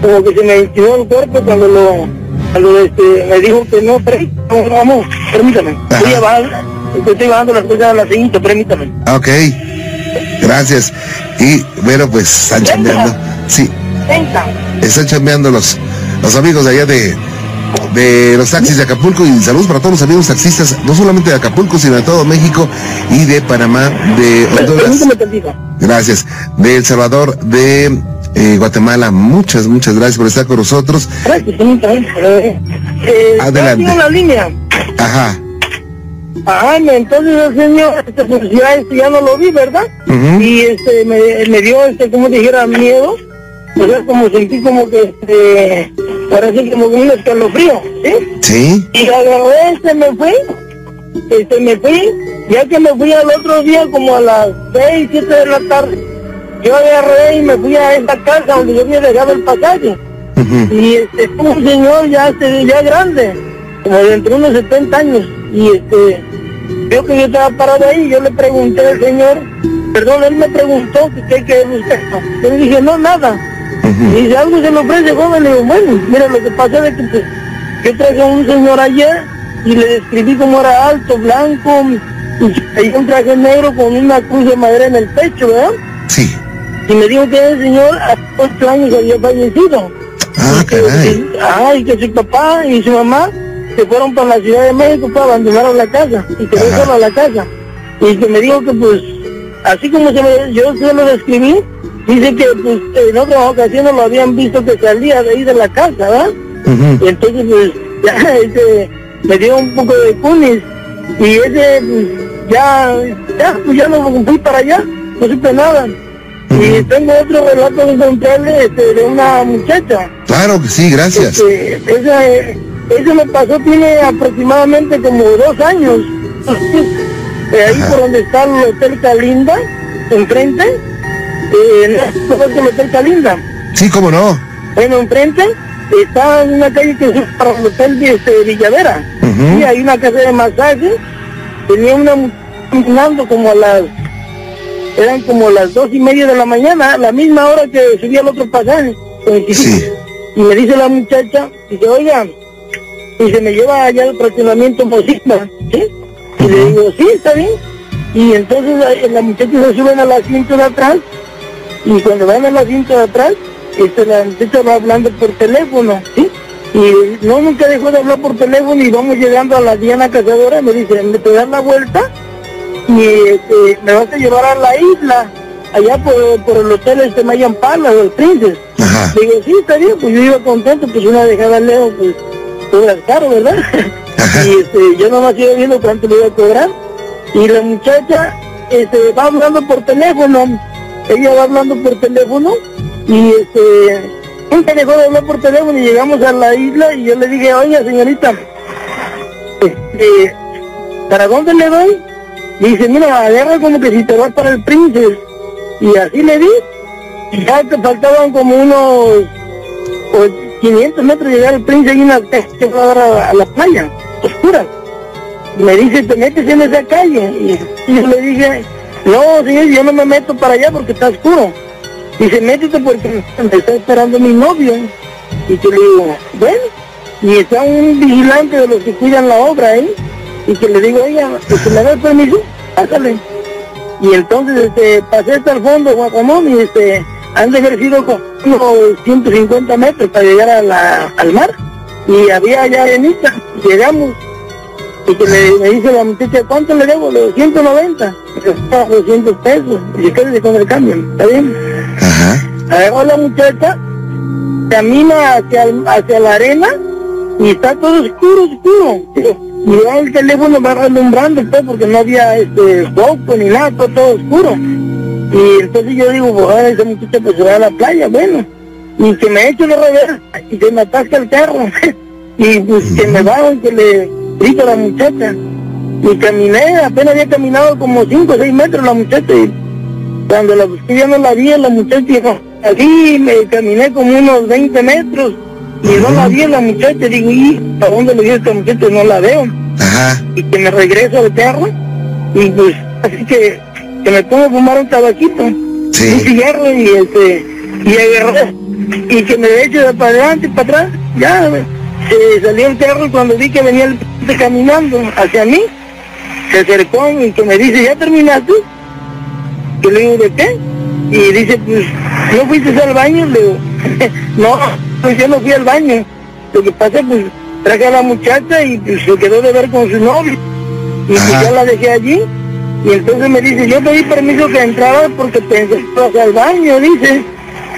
como 0.00 0.22
que 0.22 0.34
se 0.34 0.42
me 0.44 0.58
inclinó 0.60 0.94
el 0.96 1.08
cuerpo 1.08 1.40
cuando 1.44 1.66
lo, 1.68 2.06
este, 2.54 3.26
me 3.28 3.40
dijo 3.40 3.66
que 3.70 3.82
no, 3.82 3.98
pero, 4.04 4.18
no, 4.48 4.70
vamos, 4.70 5.06
permítame. 5.32 5.76
Ajá. 5.90 6.00
Voy 6.00 6.14
a 6.14 6.20
bajar, 6.20 6.64
estoy 7.06 7.28
bajando 7.28 7.54
las 7.54 7.64
cosas 7.64 7.82
a 7.82 7.94
la 7.94 8.02
siguiente, 8.04 8.40
permítame. 8.40 8.90
Ok. 9.12 9.28
Gracias. 10.40 10.92
Y 11.40 11.64
bueno, 11.82 12.10
pues 12.10 12.44
están 12.44 12.62
chambeando. 12.64 13.14
Sí, 13.48 13.68
Venga. 14.08 14.46
están 14.82 15.06
chambeando 15.06 15.50
los, 15.50 15.78
los 16.22 16.36
amigos 16.36 16.64
de 16.64 16.70
allá 16.70 16.86
de, 16.86 17.16
de 17.94 18.36
los 18.36 18.50
taxis 18.50 18.76
de 18.76 18.84
Acapulco 18.84 19.24
y 19.24 19.42
saludos 19.42 19.66
para 19.66 19.80
todos 19.80 19.92
los 19.92 20.02
amigos 20.02 20.28
taxistas, 20.28 20.76
no 20.84 20.94
solamente 20.94 21.30
de 21.30 21.36
Acapulco, 21.36 21.78
sino 21.78 21.96
de 21.96 22.02
todo 22.02 22.24
México 22.24 22.68
y 23.10 23.24
de 23.24 23.40
Panamá, 23.42 23.90
de 24.16 24.46
Honduras. 24.58 25.54
Gracias. 25.80 26.26
De 26.56 26.76
El 26.76 26.84
Salvador, 26.84 27.38
de 27.38 28.02
eh, 28.34 28.56
Guatemala. 28.58 29.10
Muchas, 29.10 29.66
muchas 29.66 29.94
gracias 29.94 30.18
por 30.18 30.26
estar 30.26 30.46
con 30.46 30.56
nosotros. 30.56 31.08
Gracias. 31.24 31.60
Eh, 31.60 32.58
eh, 33.06 33.38
Adelante. 33.40 33.84
la 33.96 34.08
línea. 34.08 34.50
Ajá. 34.98 35.38
Ajá, 36.46 36.76
entonces 36.76 37.36
el 37.48 37.56
señor, 37.56 38.04
este, 38.06 38.24
pues 38.24 38.50
ya, 38.50 38.74
este, 38.74 38.96
ya 38.96 39.08
no 39.08 39.20
lo 39.20 39.38
vi, 39.38 39.50
¿verdad? 39.50 39.84
Y 40.40 40.60
este, 40.60 41.04
me, 41.06 41.18
me 41.48 41.62
dio, 41.62 41.84
este, 41.86 42.10
como 42.10 42.28
dijera, 42.28 42.66
miedo. 42.66 43.16
O 43.76 43.86
sea, 43.86 44.04
como 44.04 44.28
sentí 44.28 44.60
como 44.60 44.88
que, 44.88 45.02
este, 45.02 45.92
parece 46.30 46.70
como 46.70 46.86
un 46.86 47.10
escalofrío, 47.10 47.82
¿sí? 48.04 48.14
Sí. 48.42 48.88
Y 48.92 49.08
agarré, 49.08 49.72
este, 49.72 49.94
me 49.94 50.14
fui, 50.14 50.32
este, 51.30 51.60
me 51.60 51.76
fui, 51.76 52.02
ya 52.50 52.64
que 52.66 52.78
me 52.78 52.90
fui 52.90 53.12
al 53.12 53.26
otro 53.36 53.62
día 53.62 53.86
como 53.90 54.14
a 54.14 54.20
las 54.20 54.48
seis, 54.74 55.08
siete 55.10 55.34
de 55.34 55.46
la 55.46 55.60
tarde, 55.68 56.13
yo 56.64 56.76
agarré 56.76 57.36
y 57.36 57.42
me 57.42 57.56
fui 57.56 57.76
a 57.76 57.94
esta 57.96 58.16
casa 58.24 58.56
donde 58.56 58.74
yo 58.74 58.80
había 58.80 59.00
dejado 59.00 59.32
el 59.32 59.40
pasaje. 59.40 59.96
Y 60.70 60.94
este, 60.94 61.28
un 61.38 61.64
señor 61.64 62.08
ya, 62.08 62.28
este, 62.28 62.66
ya 62.66 62.82
grande, 62.82 63.34
como 63.82 63.96
de 63.96 64.14
entre 64.14 64.34
unos 64.34 64.52
70 64.52 64.96
años, 64.96 65.28
y 65.52 65.68
este, 65.68 66.22
vio 66.88 67.04
que 67.04 67.16
yo 67.16 67.26
estaba 67.26 67.50
parado 67.50 67.86
ahí, 67.86 68.08
yo 68.08 68.20
le 68.20 68.30
pregunté 68.30 68.86
al 68.86 69.00
señor, 69.00 69.42
perdón, 69.92 70.24
él 70.24 70.36
me 70.36 70.48
preguntó 70.48 71.10
que 71.14 71.22
qué 71.28 71.44
que 71.44 71.64
buscar. 71.64 72.00
Yo 72.42 72.48
le 72.50 72.56
dije, 72.56 72.80
no, 72.82 72.98
nada. 72.98 73.38
Y 73.84 74.22
dice, 74.22 74.36
algo 74.36 74.60
se 74.60 74.70
le 74.70 74.78
ofrece, 74.78 75.14
joven. 75.14 75.42
Le 75.42 75.50
digo, 75.50 75.64
bueno, 75.64 76.00
mira, 76.08 76.28
lo 76.28 76.42
que 76.42 76.50
pasa 76.50 76.88
es 76.88 76.96
que 76.96 77.02
pues, 77.04 77.24
yo 77.84 77.96
traje 77.96 78.22
a 78.22 78.26
un 78.26 78.46
señor 78.46 78.80
ayer 78.80 79.22
y 79.64 79.76
le 79.76 79.86
describí 79.86 80.34
cómo 80.36 80.60
era 80.60 80.88
alto, 80.88 81.16
blanco, 81.18 81.70
y 82.40 82.88
un 82.88 83.06
traje 83.06 83.36
negro 83.36 83.74
con 83.74 83.96
una 83.96 84.20
cruz 84.20 84.46
de 84.46 84.56
madera 84.56 84.86
en 84.86 84.96
el 84.96 85.08
pecho, 85.10 85.48
¿verdad? 85.48 85.70
Sí. 86.08 86.34
Y 86.88 86.94
me 86.94 87.08
dijo 87.08 87.28
que 87.28 87.38
el 87.38 87.58
señor 87.58 87.96
a 87.98 88.16
ocho 88.38 88.68
años 88.70 88.94
había 88.94 89.18
fallecido. 89.18 89.90
Ah, 90.38 90.60
Y 90.62 90.66
que- 90.66 91.38
caray. 91.38 91.80
y 91.80 91.84
que 91.84 92.06
su 92.06 92.12
papá 92.12 92.66
y 92.66 92.82
su 92.82 92.90
mamá 92.90 93.30
se 93.76 93.86
fueron 93.86 94.14
para 94.14 94.28
la 94.36 94.40
Ciudad 94.44 94.66
de 94.66 94.72
México 94.72 95.10
para 95.12 95.24
abandonar 95.26 95.74
la 95.74 95.86
casa 95.86 96.26
y 96.38 96.46
quedó 96.46 96.66
Ajá. 96.66 96.84
sola 96.84 96.98
la 96.98 97.10
casa. 97.10 97.46
Y 98.00 98.16
que 98.16 98.26
me 98.28 98.40
dijo 98.40 98.60
que 98.64 98.72
pues, 98.74 99.02
así 99.64 99.90
como 99.90 100.08
se 100.12 100.22
me, 100.22 100.52
yo 100.52 100.74
se 100.76 100.92
lo 100.92 101.04
describí, 101.06 101.56
dice 102.06 102.34
que 102.36 102.44
pues 102.62 102.78
en 103.08 103.16
otras 103.16 103.50
ocasiones 103.50 103.94
lo 103.94 104.02
habían 104.02 104.36
visto 104.36 104.62
que 104.64 104.78
salía 104.78 105.22
de 105.22 105.30
ahí 105.30 105.44
de 105.44 105.54
la 105.54 105.68
casa, 105.68 105.92
¿verdad? 105.96 106.30
Ujú. 106.66 107.04
Y 107.04 107.08
entonces 107.08 107.44
pues 107.48 107.72
ya 108.04 108.34
ese, 108.36 108.90
me 109.22 109.38
dio 109.38 109.56
un 109.56 109.74
poco 109.74 109.94
de 109.96 110.12
cunis 110.16 110.62
y 111.18 111.24
ese 111.24 111.80
pues 111.80 112.06
ya, 112.50 112.94
ya, 113.38 113.58
pues 113.64 113.76
ya 113.78 113.88
no 113.88 114.24
fui 114.24 114.38
para 114.38 114.58
allá, 114.58 114.84
no 115.20 115.26
supe 115.26 115.52
nada. 115.52 115.86
Y 116.60 116.82
tengo 116.84 117.12
otro 117.20 117.46
relato 117.48 117.86
de 117.86 117.96
contarle 117.96 118.64
este, 118.64 118.94
de 118.94 119.04
una 119.04 119.44
muchacha. 119.44 120.08
Claro 120.26 120.60
que 120.60 120.68
sí, 120.68 120.90
gracias. 120.90 121.38
Este, 121.38 121.74
esa, 121.74 122.26
eso 122.26 123.14
me 123.14 123.26
pasó, 123.26 123.58
tiene 123.60 123.98
aproximadamente 124.00 125.00
como 125.00 125.24
dos 125.24 125.60
años. 125.60 126.00
Eh, 127.52 127.64
ahí 127.68 127.80
Ajá. 127.80 127.90
por 127.90 128.00
donde 128.00 128.20
está 128.20 128.44
el 128.44 128.74
Hotel 128.74 129.00
Calinda, 129.00 129.56
enfrente. 130.10 130.64
Eh, 130.64 132.00
no, 132.28 132.42
el 132.42 132.66
Hotel 132.66 132.90
Calinda. 132.90 133.36
Sí, 133.74 133.88
cómo 133.90 134.10
no. 134.10 134.38
Bueno, 134.74 134.98
enfrente 134.98 135.42
está 136.02 136.42
en 136.42 136.54
una 136.54 136.72
calle 136.72 136.96
que 136.96 137.10
es 137.10 137.22
para 137.38 137.50
el 137.58 137.66
Hotel 137.66 138.00
de 138.00 138.14
este, 138.14 138.44
Villavera. 138.44 139.04
Y 139.58 139.62
hay 139.62 139.80
una 139.80 139.98
casa 139.98 140.18
de 140.18 140.32
masaje. 140.32 140.94
Tenía 141.68 141.94
una 141.94 142.14
caminando 142.70 143.26
como 143.26 143.50
a 143.50 143.54
las... 143.54 143.82
Eran 144.96 145.22
como 145.22 145.50
las 145.50 145.74
dos 145.74 145.88
y 145.92 145.98
media 145.98 146.26
de 146.26 146.36
la 146.36 146.46
mañana, 146.46 146.96
la 146.96 147.10
misma 147.10 147.46
hora 147.46 147.66
que 147.66 147.98
subía 148.00 148.20
el 148.20 148.28
otro 148.28 148.46
pasaje. 148.46 148.94
Sí. 149.52 149.84
Y 150.36 150.40
me 150.40 150.54
dice 150.54 150.76
la 150.76 150.88
muchacha, 150.88 151.50
dice, 151.70 151.88
oiga, 151.88 152.26
y 153.18 153.30
se 153.30 153.40
me 153.40 153.52
lleva 153.52 153.84
allá 153.84 154.04
al 154.04 154.16
fraccionamiento 154.16 154.84
Mosita, 154.84 155.48
¿sí? 155.72 155.84
Y 156.40 156.48
le 156.48 156.64
digo, 156.66 156.92
sí, 156.96 157.06
está 157.14 157.34
bien. 157.34 157.50
Y 158.14 158.32
entonces 158.32 159.10
la 159.10 159.22
muchacha 159.22 159.50
se 159.50 159.74
suben 159.74 159.98
al 160.00 160.12
asiento 160.12 160.56
de 160.56 160.62
atrás, 160.64 160.96
y 161.84 162.00
cuando 162.00 162.26
van 162.26 162.46
al 162.46 162.56
asiento 162.56 162.96
de 162.96 163.04
atrás, 163.04 163.32
este, 163.78 164.06
la 164.06 164.24
muchacha 164.24 164.62
va 164.62 164.74
hablando 164.74 165.10
por 165.10 165.30
teléfono, 165.30 166.00
¿sí? 166.14 166.28
Y 166.74 167.24
no, 167.24 167.40
nunca 167.40 167.68
dejó 167.68 167.90
de 167.92 167.98
hablar 167.98 168.20
por 168.20 168.36
teléfono 168.36 168.82
y 168.82 168.90
vamos 168.90 169.16
llegando 169.16 169.56
a 169.56 169.60
la 169.60 169.76
Diana 169.76 170.10
Cazadora, 170.10 170.60
me 170.60 170.72
dice, 170.72 171.02
me 171.02 171.18
te 171.18 171.32
das 171.32 171.48
la 171.48 171.60
vuelta 171.60 172.10
y 172.88 173.02
este, 173.02 173.78
me 173.82 173.92
vas 173.94 174.12
a 174.12 174.16
llevar 174.16 174.44
a 174.44 174.54
la 174.56 174.80
isla, 174.80 175.30
allá 175.72 175.98
por, 176.02 176.44
por 176.44 176.56
el 176.58 176.72
hotel 176.72 177.00
este 177.00 177.24
Mayan 177.24 177.54
Palace, 177.54 178.00
el 178.00 178.10
Princess. 178.10 178.58
Ajá. 178.78 179.12
Digo, 179.18 179.32
sí, 179.44 179.54
está 179.60 179.76
bien, 179.76 179.96
pues 180.00 180.14
yo 180.14 180.22
iba 180.22 180.38
contento, 180.40 180.86
pues 180.86 181.04
una 181.04 181.24
dejada 181.24 181.60
lejos, 181.60 181.92
pues 181.98 182.14
cobras 182.70 182.98
caro, 183.06 183.30
¿verdad? 183.30 183.56
y 184.44 184.60
este, 184.60 184.96
yo 184.98 185.08
nomás 185.08 185.34
iba 185.36 185.54
viendo 185.54 185.80
cuánto 185.80 186.08
le 186.08 186.16
iba 186.16 186.26
a 186.26 186.30
cobrar. 186.30 186.70
Y 187.34 187.48
la 187.48 187.62
muchacha 187.62 188.36
este, 188.70 189.12
va 189.12 189.24
hablando 189.24 189.66
por 189.66 189.84
teléfono, 189.84 190.60
ella 191.08 191.34
va 191.34 191.42
hablando 191.44 191.76
por 191.82 192.00
teléfono 192.00 192.52
y 193.06 193.30
este, 193.30 194.10
nunca 194.50 194.74
dejó 194.74 194.92
de 194.92 195.04
hablar 195.06 195.24
por 195.24 195.40
teléfono 195.40 195.76
y 195.76 195.82
llegamos 195.82 196.22
a 196.22 196.32
la 196.32 196.54
isla 196.54 196.94
y 196.94 197.04
yo 197.04 197.14
le 197.16 197.26
dije, 197.26 197.54
oiga 197.54 197.82
señorita, 197.82 198.32
este, 199.60 200.36
¿para 201.10 201.26
dónde 201.26 201.54
le 201.54 201.68
doy? 201.68 202.02
Dice, 202.60 202.88
mira, 202.88 203.26
agarra 203.26 203.58
como 203.58 203.80
que 203.80 203.90
si 203.90 204.04
te 204.04 204.16
vas 204.16 204.32
para 204.32 204.50
el 204.50 204.62
Princess. 204.62 205.18
Y 205.80 205.96
así 205.96 206.22
le 206.22 206.38
di, 206.38 206.48
y 207.32 207.44
ya 207.44 207.64
te 207.64 207.76
faltaban 207.78 208.32
como 208.32 208.54
unos 208.54 209.24
pues, 210.12 210.30
500 210.60 211.04
metros 211.04 211.32
llegar 211.32 211.54
al 211.54 211.62
Princess 211.62 211.96
y 211.96 212.00
una 212.00 212.20
que 212.20 212.70
a 212.72 213.28
a, 213.30 213.34
la 213.34 213.46
playa, 213.46 213.90
oscura. 214.22 214.64
Me 215.58 215.76
dice, 215.76 216.02
te 216.02 216.16
metes 216.16 216.48
en 216.48 216.62
esa 216.62 216.82
calle. 216.84 217.30
Y, 217.40 217.90
y 217.90 218.00
yo 218.00 218.06
le 218.06 218.20
dije, 218.20 218.64
no, 219.04 219.44
señor, 219.44 219.66
yo 219.66 219.84
no 219.84 219.92
me 219.92 220.04
meto 220.04 220.34
para 220.34 220.54
allá 220.54 220.70
porque 220.70 220.92
está 220.92 221.08
oscuro. 221.08 221.52
Dice, 222.18 222.40
métete 222.40 222.78
porque 222.80 223.22
me 223.38 223.58
está 223.58 223.74
esperando 223.74 224.18
mi 224.18 224.32
novio. 224.32 224.74
Y 225.48 225.58
yo 225.58 225.70
le 225.70 225.76
digo, 225.76 226.16
bueno, 226.34 226.62
y 227.22 227.36
está 227.38 227.62
un 227.62 228.00
vigilante 228.00 228.56
de 228.56 228.68
los 228.68 228.82
que 228.82 228.92
cuidan 228.92 229.28
la 229.28 229.36
obra 229.36 229.68
ahí. 229.68 229.94
Y 230.46 230.54
que 230.56 230.68
le 230.68 230.80
digo, 230.80 231.02
oiga, 231.04 231.30
¿que 231.48 231.70
me 231.70 231.82
da 231.82 231.92
el 231.92 232.00
permiso? 232.00 232.42
Pásale. 232.74 233.16
Y 234.00 234.14
entonces 234.14 234.64
este, 234.64 235.02
pasé 235.10 235.32
hasta 235.34 235.52
el 235.52 235.62
fondo, 235.62 235.94
Guacamón, 235.94 236.48
y 236.50 236.60
este, 236.60 237.04
han 237.34 237.50
de 237.50 237.58
haber 237.58 237.78
sido 237.78 238.04
como 238.04 238.20
unos 238.44 238.98
150 239.04 239.76
metros 239.76 240.10
para 240.10 240.24
llegar 240.24 240.50
a 240.50 240.62
la, 240.62 241.12
al 241.16 241.32
mar. 241.32 241.54
Y 242.06 242.30
había 242.30 242.62
allá 242.62 242.82
arenita, 242.82 243.32
llegamos. 243.66 244.10
Y 245.06 245.14
que 245.14 245.24
me, 245.24 245.50
me 245.60 245.70
dice 245.70 245.92
la 245.92 246.04
muchacha, 246.04 246.42
¿cuánto 246.46 246.74
le 246.74 246.86
debo? 246.86 247.10
Le 247.10 247.20
digo, 247.20 247.32
190. 247.34 248.14
Y 248.36 248.44
yo, 248.46 248.52
"Ah, 248.72 248.86
200 248.90 249.36
pesos. 249.38 249.80
Y 249.98 250.02
se 250.04 250.12
quédese 250.12 250.40
con 250.42 250.56
el 250.56 250.66
cambio, 250.66 250.94
¿está 251.12 251.26
bien? 251.26 251.54
Ajá. 252.00 252.42
Agarró 252.70 253.04
la 253.04 253.16
muchacha, 253.16 253.78
camina 254.70 255.34
hacia, 255.36 255.62
el- 255.64 255.86
hacia 255.86 256.20
la 256.20 256.34
arena 256.34 256.68
y 257.38 257.50
está 257.50 257.74
todo 257.76 258.02
oscuro, 258.02 258.44
oscuro. 258.44 259.36
Y 259.66 259.84
ya 259.84 259.98
el 259.98 260.12
teléfono 260.12 260.60
va 260.60 260.74
relumbrando 260.74 261.42
pues 261.50 261.62
porque 261.62 261.86
no 261.86 261.98
había 261.98 262.36
este 262.36 262.84
foco 262.94 263.36
ni 263.36 263.46
nada, 263.46 263.70
todo, 263.70 263.88
todo 263.88 264.14
oscuro. 264.16 264.56
Y 264.56 265.62
entonces 265.62 265.94
yo 265.96 266.10
digo, 266.10 266.32
pues 266.34 266.44
ahora 266.44 266.68
esa 266.68 266.84
muchacha 266.84 267.20
pues 267.20 267.36
se 267.36 267.42
va 267.42 267.56
a 267.56 267.58
la 267.58 267.70
playa, 267.70 268.08
bueno. 268.08 268.44
Y 268.98 269.16
que 269.16 269.30
me 269.30 269.48
echo 269.48 269.66
de 269.66 269.74
reversa 269.74 270.20
y 270.50 270.58
que 270.58 270.70
me 270.70 270.82
atasca 270.82 271.16
el 271.16 271.28
carro. 271.28 271.66
y 272.38 272.60
pues 272.60 272.92
que 272.92 273.06
me 273.06 273.22
bajo 273.22 273.52
y 273.52 273.58
que 273.58 273.72
le 273.72 274.10
grito 274.38 274.62
a 274.62 274.66
la 274.66 274.76
muchacha. 274.76 275.34
Y 276.02 276.16
caminé, 276.18 276.76
apenas 276.84 277.12
había 277.12 277.28
caminado 277.28 277.78
como 277.78 278.04
5 278.04 278.32
o 278.32 278.36
6 278.36 278.52
metros 278.52 278.84
la 278.84 278.92
muchacha 278.92 279.32
y 279.32 279.50
cuando 280.28 280.54
la 280.54 280.66
busqué 280.66 280.96
ya 280.96 281.06
no 281.06 281.18
la 281.18 281.32
vi, 281.32 281.48
la 281.48 281.70
muchacha 281.70 282.00
dijo, 282.06 282.38
así 282.62 283.18
me 283.18 283.46
caminé 283.46 283.92
como 283.92 284.18
unos 284.18 284.46
20 284.46 284.82
metros 284.82 285.34
y 285.84 286.00
no 286.02 286.10
la 286.10 286.28
vi 286.28 286.42
a 286.42 286.48
la 286.48 286.60
muchacha, 286.60 287.06
digo, 287.08 287.30
¿y 287.30 287.60
para 287.78 287.94
dónde 287.94 288.14
le 288.14 288.22
dio 288.22 288.34
esta 288.36 288.52
muchacha? 288.54 288.86
No 288.90 289.04
la 289.04 289.20
veo. 289.20 289.46
Ajá. 289.78 290.22
Y 290.34 290.42
que 290.42 290.58
me 290.58 290.70
regreso 290.70 291.18
al 291.18 291.34
carro 291.34 291.68
y 292.34 292.50
pues 292.50 292.74
así 293.02 293.24
que, 293.26 293.60
que 294.02 294.10
me 294.10 294.22
pongo 294.24 294.44
a 294.46 294.50
fumar 294.50 294.78
un 294.80 294.88
tabaquito, 294.88 295.42
un 295.44 295.90
cigarro 295.92 296.72
y 296.72 296.84
este, 296.88 297.46
y 297.84 297.92
agarré 298.18 298.54
y 299.10 299.22
que 299.22 299.36
me 299.38 299.48
echo 299.62 299.80
de 299.86 299.94
para 299.94 300.10
adelante 300.10 300.46
y 300.46 300.50
para 300.50 300.62
atrás, 300.62 300.88
ya 301.18 301.50
se 302.08 302.40
salió 302.44 302.66
el 302.68 302.76
carro 302.78 303.06
y 303.06 303.10
cuando 303.10 303.36
vi 303.36 303.48
que 303.50 303.62
venía 303.62 303.84
el 303.84 303.96
p- 304.26 304.36
caminando 304.36 305.00
hacia 305.16 305.44
mí, 305.44 305.60
se 306.50 306.60
acercó 306.60 307.08
y 307.10 307.30
que 307.32 307.42
me 307.44 307.56
dice, 307.58 307.84
¿ya 307.84 307.96
terminaste? 307.96 308.52
Que 309.82 309.90
le 309.90 310.00
digo, 310.00 310.16
¿de 310.18 310.30
qué? 310.32 310.56
Y 311.10 311.32
dice, 311.32 311.58
pues, 311.64 311.84
¿no 312.36 312.46
fuiste 312.46 312.80
al 312.82 312.94
baño? 312.94 313.26
Le 313.26 313.40
digo, 313.40 313.56
no, 314.38 314.58
pues 315.04 315.18
yo 315.18 315.28
no 315.28 315.40
fui 315.40 315.52
al 315.52 315.64
baño. 315.64 316.04
Lo 316.52 316.62
que 316.62 316.72
pasa, 316.72 317.00
pues, 317.06 317.24
traje 317.62 317.86
a 317.86 317.90
la 317.90 318.02
muchacha 318.02 318.64
y 318.64 318.78
pues, 318.78 319.02
se 319.02 319.14
quedó 319.16 319.42
de 319.42 319.52
ver 319.52 319.70
con 319.70 319.90
su 319.90 319.98
novio. 319.98 320.32
Y 320.32 321.12
pues 321.12 321.42
ya 321.42 321.50
la 321.50 321.64
dejé 321.64 321.90
allí. 321.90 322.20
Y 322.84 322.92
entonces 322.92 323.28
me 323.28 323.40
dice, 323.40 323.68
yo 323.68 323.82
pedí 323.82 324.02
permiso 324.02 324.48
que 324.48 324.62
entrara 324.62 325.08
porque 325.16 325.40
pensé 325.40 325.84
que 326.12 326.20
al 326.20 326.32
baño, 326.32 326.80
dice. 326.80 327.22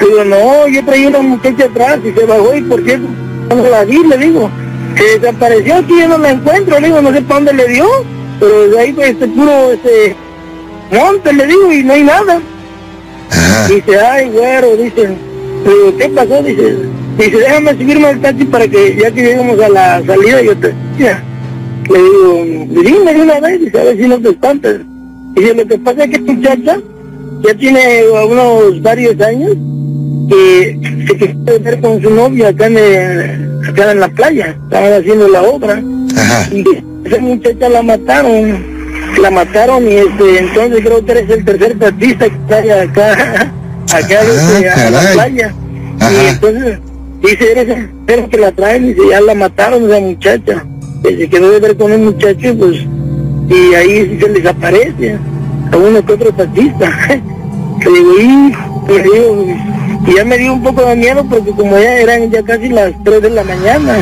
Digo, 0.00 0.24
no, 0.24 0.68
yo 0.68 0.84
traía 0.84 1.08
una 1.08 1.20
muchacha 1.20 1.64
atrás 1.64 1.98
y 2.04 2.12
se 2.12 2.26
bajó 2.26 2.54
y 2.54 2.62
por 2.62 2.84
cierto, 2.84 3.08
no 3.48 3.68
la 3.68 3.84
vi, 3.84 4.04
le 4.04 4.18
digo. 4.18 4.50
Se 4.96 5.18
desapareció 5.18 5.76
aquí, 5.76 5.98
yo 5.98 6.08
no 6.08 6.18
la 6.18 6.30
encuentro, 6.30 6.78
le 6.78 6.86
digo, 6.86 7.02
no 7.02 7.12
sé 7.12 7.22
para 7.22 7.40
dónde 7.40 7.52
le 7.54 7.68
dio. 7.68 7.86
Pero 8.38 8.68
de 8.68 8.78
ahí, 8.78 8.92
pues, 8.92 9.10
este 9.10 9.26
puro, 9.28 9.72
este, 9.72 10.14
monte, 10.92 11.32
le 11.32 11.46
digo, 11.46 11.72
y 11.72 11.82
no 11.82 11.94
hay 11.94 12.02
nada. 12.02 12.40
Ajá. 13.30 13.68
Dice, 13.68 14.00
ay, 14.00 14.28
güero, 14.30 14.76
dice, 14.76 15.16
digo, 15.64 15.96
¿qué 15.98 16.08
pasó? 16.10 16.42
Dice, 16.42 16.76
dice, 17.18 17.36
déjame 17.38 17.70
subirme 17.72 18.06
al 18.06 18.20
taxi 18.20 18.44
para 18.44 18.68
que 18.68 18.96
ya 19.00 19.10
que 19.10 19.22
lleguemos 19.22 19.58
a 19.60 19.68
la 19.68 20.02
salida 20.06 20.42
yo 20.42 20.56
te... 20.56 20.72
Ya. 20.98 21.22
Le 21.90 21.98
digo, 22.02 22.44
dime 22.82 23.14
de 23.14 23.22
una 23.22 23.40
vez, 23.40 23.60
dice, 23.60 23.80
a 23.80 23.84
ver 23.84 23.96
si 23.96 24.08
no 24.08 24.18
te 24.20 24.28
espantas. 24.30 24.74
Dice, 25.34 25.54
lo 25.54 25.66
que 25.66 25.78
pasa 25.78 26.04
es 26.04 26.10
que 26.10 26.16
esta 26.16 26.32
muchacha 26.32 26.78
ya 27.44 27.54
tiene 27.54 27.80
unos 28.30 28.82
varios 28.82 29.20
años 29.20 29.52
que 30.28 30.78
se 31.06 31.16
quiere 31.16 31.58
ver 31.60 31.80
con 31.80 32.02
su 32.02 32.10
novio 32.10 32.48
acá 32.48 32.66
en, 32.66 32.76
el- 32.78 33.60
acá 33.68 33.92
en 33.92 34.00
la 34.00 34.08
playa, 34.08 34.56
estaban 34.64 34.92
haciendo 34.94 35.28
la 35.28 35.42
obra 35.42 35.80
Ajá. 36.16 36.48
y 36.52 36.64
esa 37.04 37.18
muchacha 37.20 37.68
la 37.68 37.82
mataron 37.82 38.76
la 39.20 39.30
mataron 39.30 39.86
y 39.88 39.94
este, 39.94 40.38
entonces 40.40 40.80
creo 40.82 41.04
que 41.04 41.12
eres 41.12 41.30
el 41.30 41.44
tercer 41.44 41.78
taxista 41.78 42.24
que 42.28 42.36
trae 42.48 42.72
acá, 42.72 43.12
acá 43.94 44.20
este, 44.22 44.68
a 44.68 44.90
la 44.90 45.00
playa. 45.12 45.54
Ajá. 46.00 46.12
Y 46.12 46.26
entonces 46.28 46.78
dice, 47.22 47.52
eres 47.52 47.66
tercero 48.06 48.28
que 48.30 48.38
la 48.38 48.52
traen 48.52 48.84
y 48.84 48.94
dice, 48.94 49.08
ya 49.10 49.20
la 49.20 49.34
mataron 49.34 49.90
esa 49.90 50.00
muchacha. 50.00 50.64
Que 51.02 51.16
se 51.16 51.28
quedó 51.28 51.50
de 51.50 51.60
ver 51.60 51.76
con 51.76 51.92
un 51.92 52.04
muchacho 52.06 52.48
y 52.48 52.52
pues, 52.52 52.76
y 53.48 53.74
ahí 53.74 54.18
se 54.20 54.28
les 54.28 54.46
aparece 54.46 55.18
a 55.72 55.76
uno 55.76 56.04
que 56.04 56.12
otro 56.12 56.32
taxista. 56.32 56.90
Le 57.84 57.90
digo, 57.90 58.12
"Hijo", 58.18 58.84
le 58.88 59.02
digo, 59.02 59.46
y 60.06 60.14
ya 60.14 60.24
me 60.24 60.38
dio 60.38 60.54
un 60.54 60.62
poco 60.62 60.84
de 60.86 60.96
miedo 60.96 61.24
porque 61.28 61.50
como 61.50 61.78
ya 61.78 61.98
eran 61.98 62.30
ya 62.30 62.42
casi 62.42 62.68
las 62.68 62.92
3 63.04 63.22
de 63.22 63.30
la 63.30 63.44
mañana. 63.44 63.98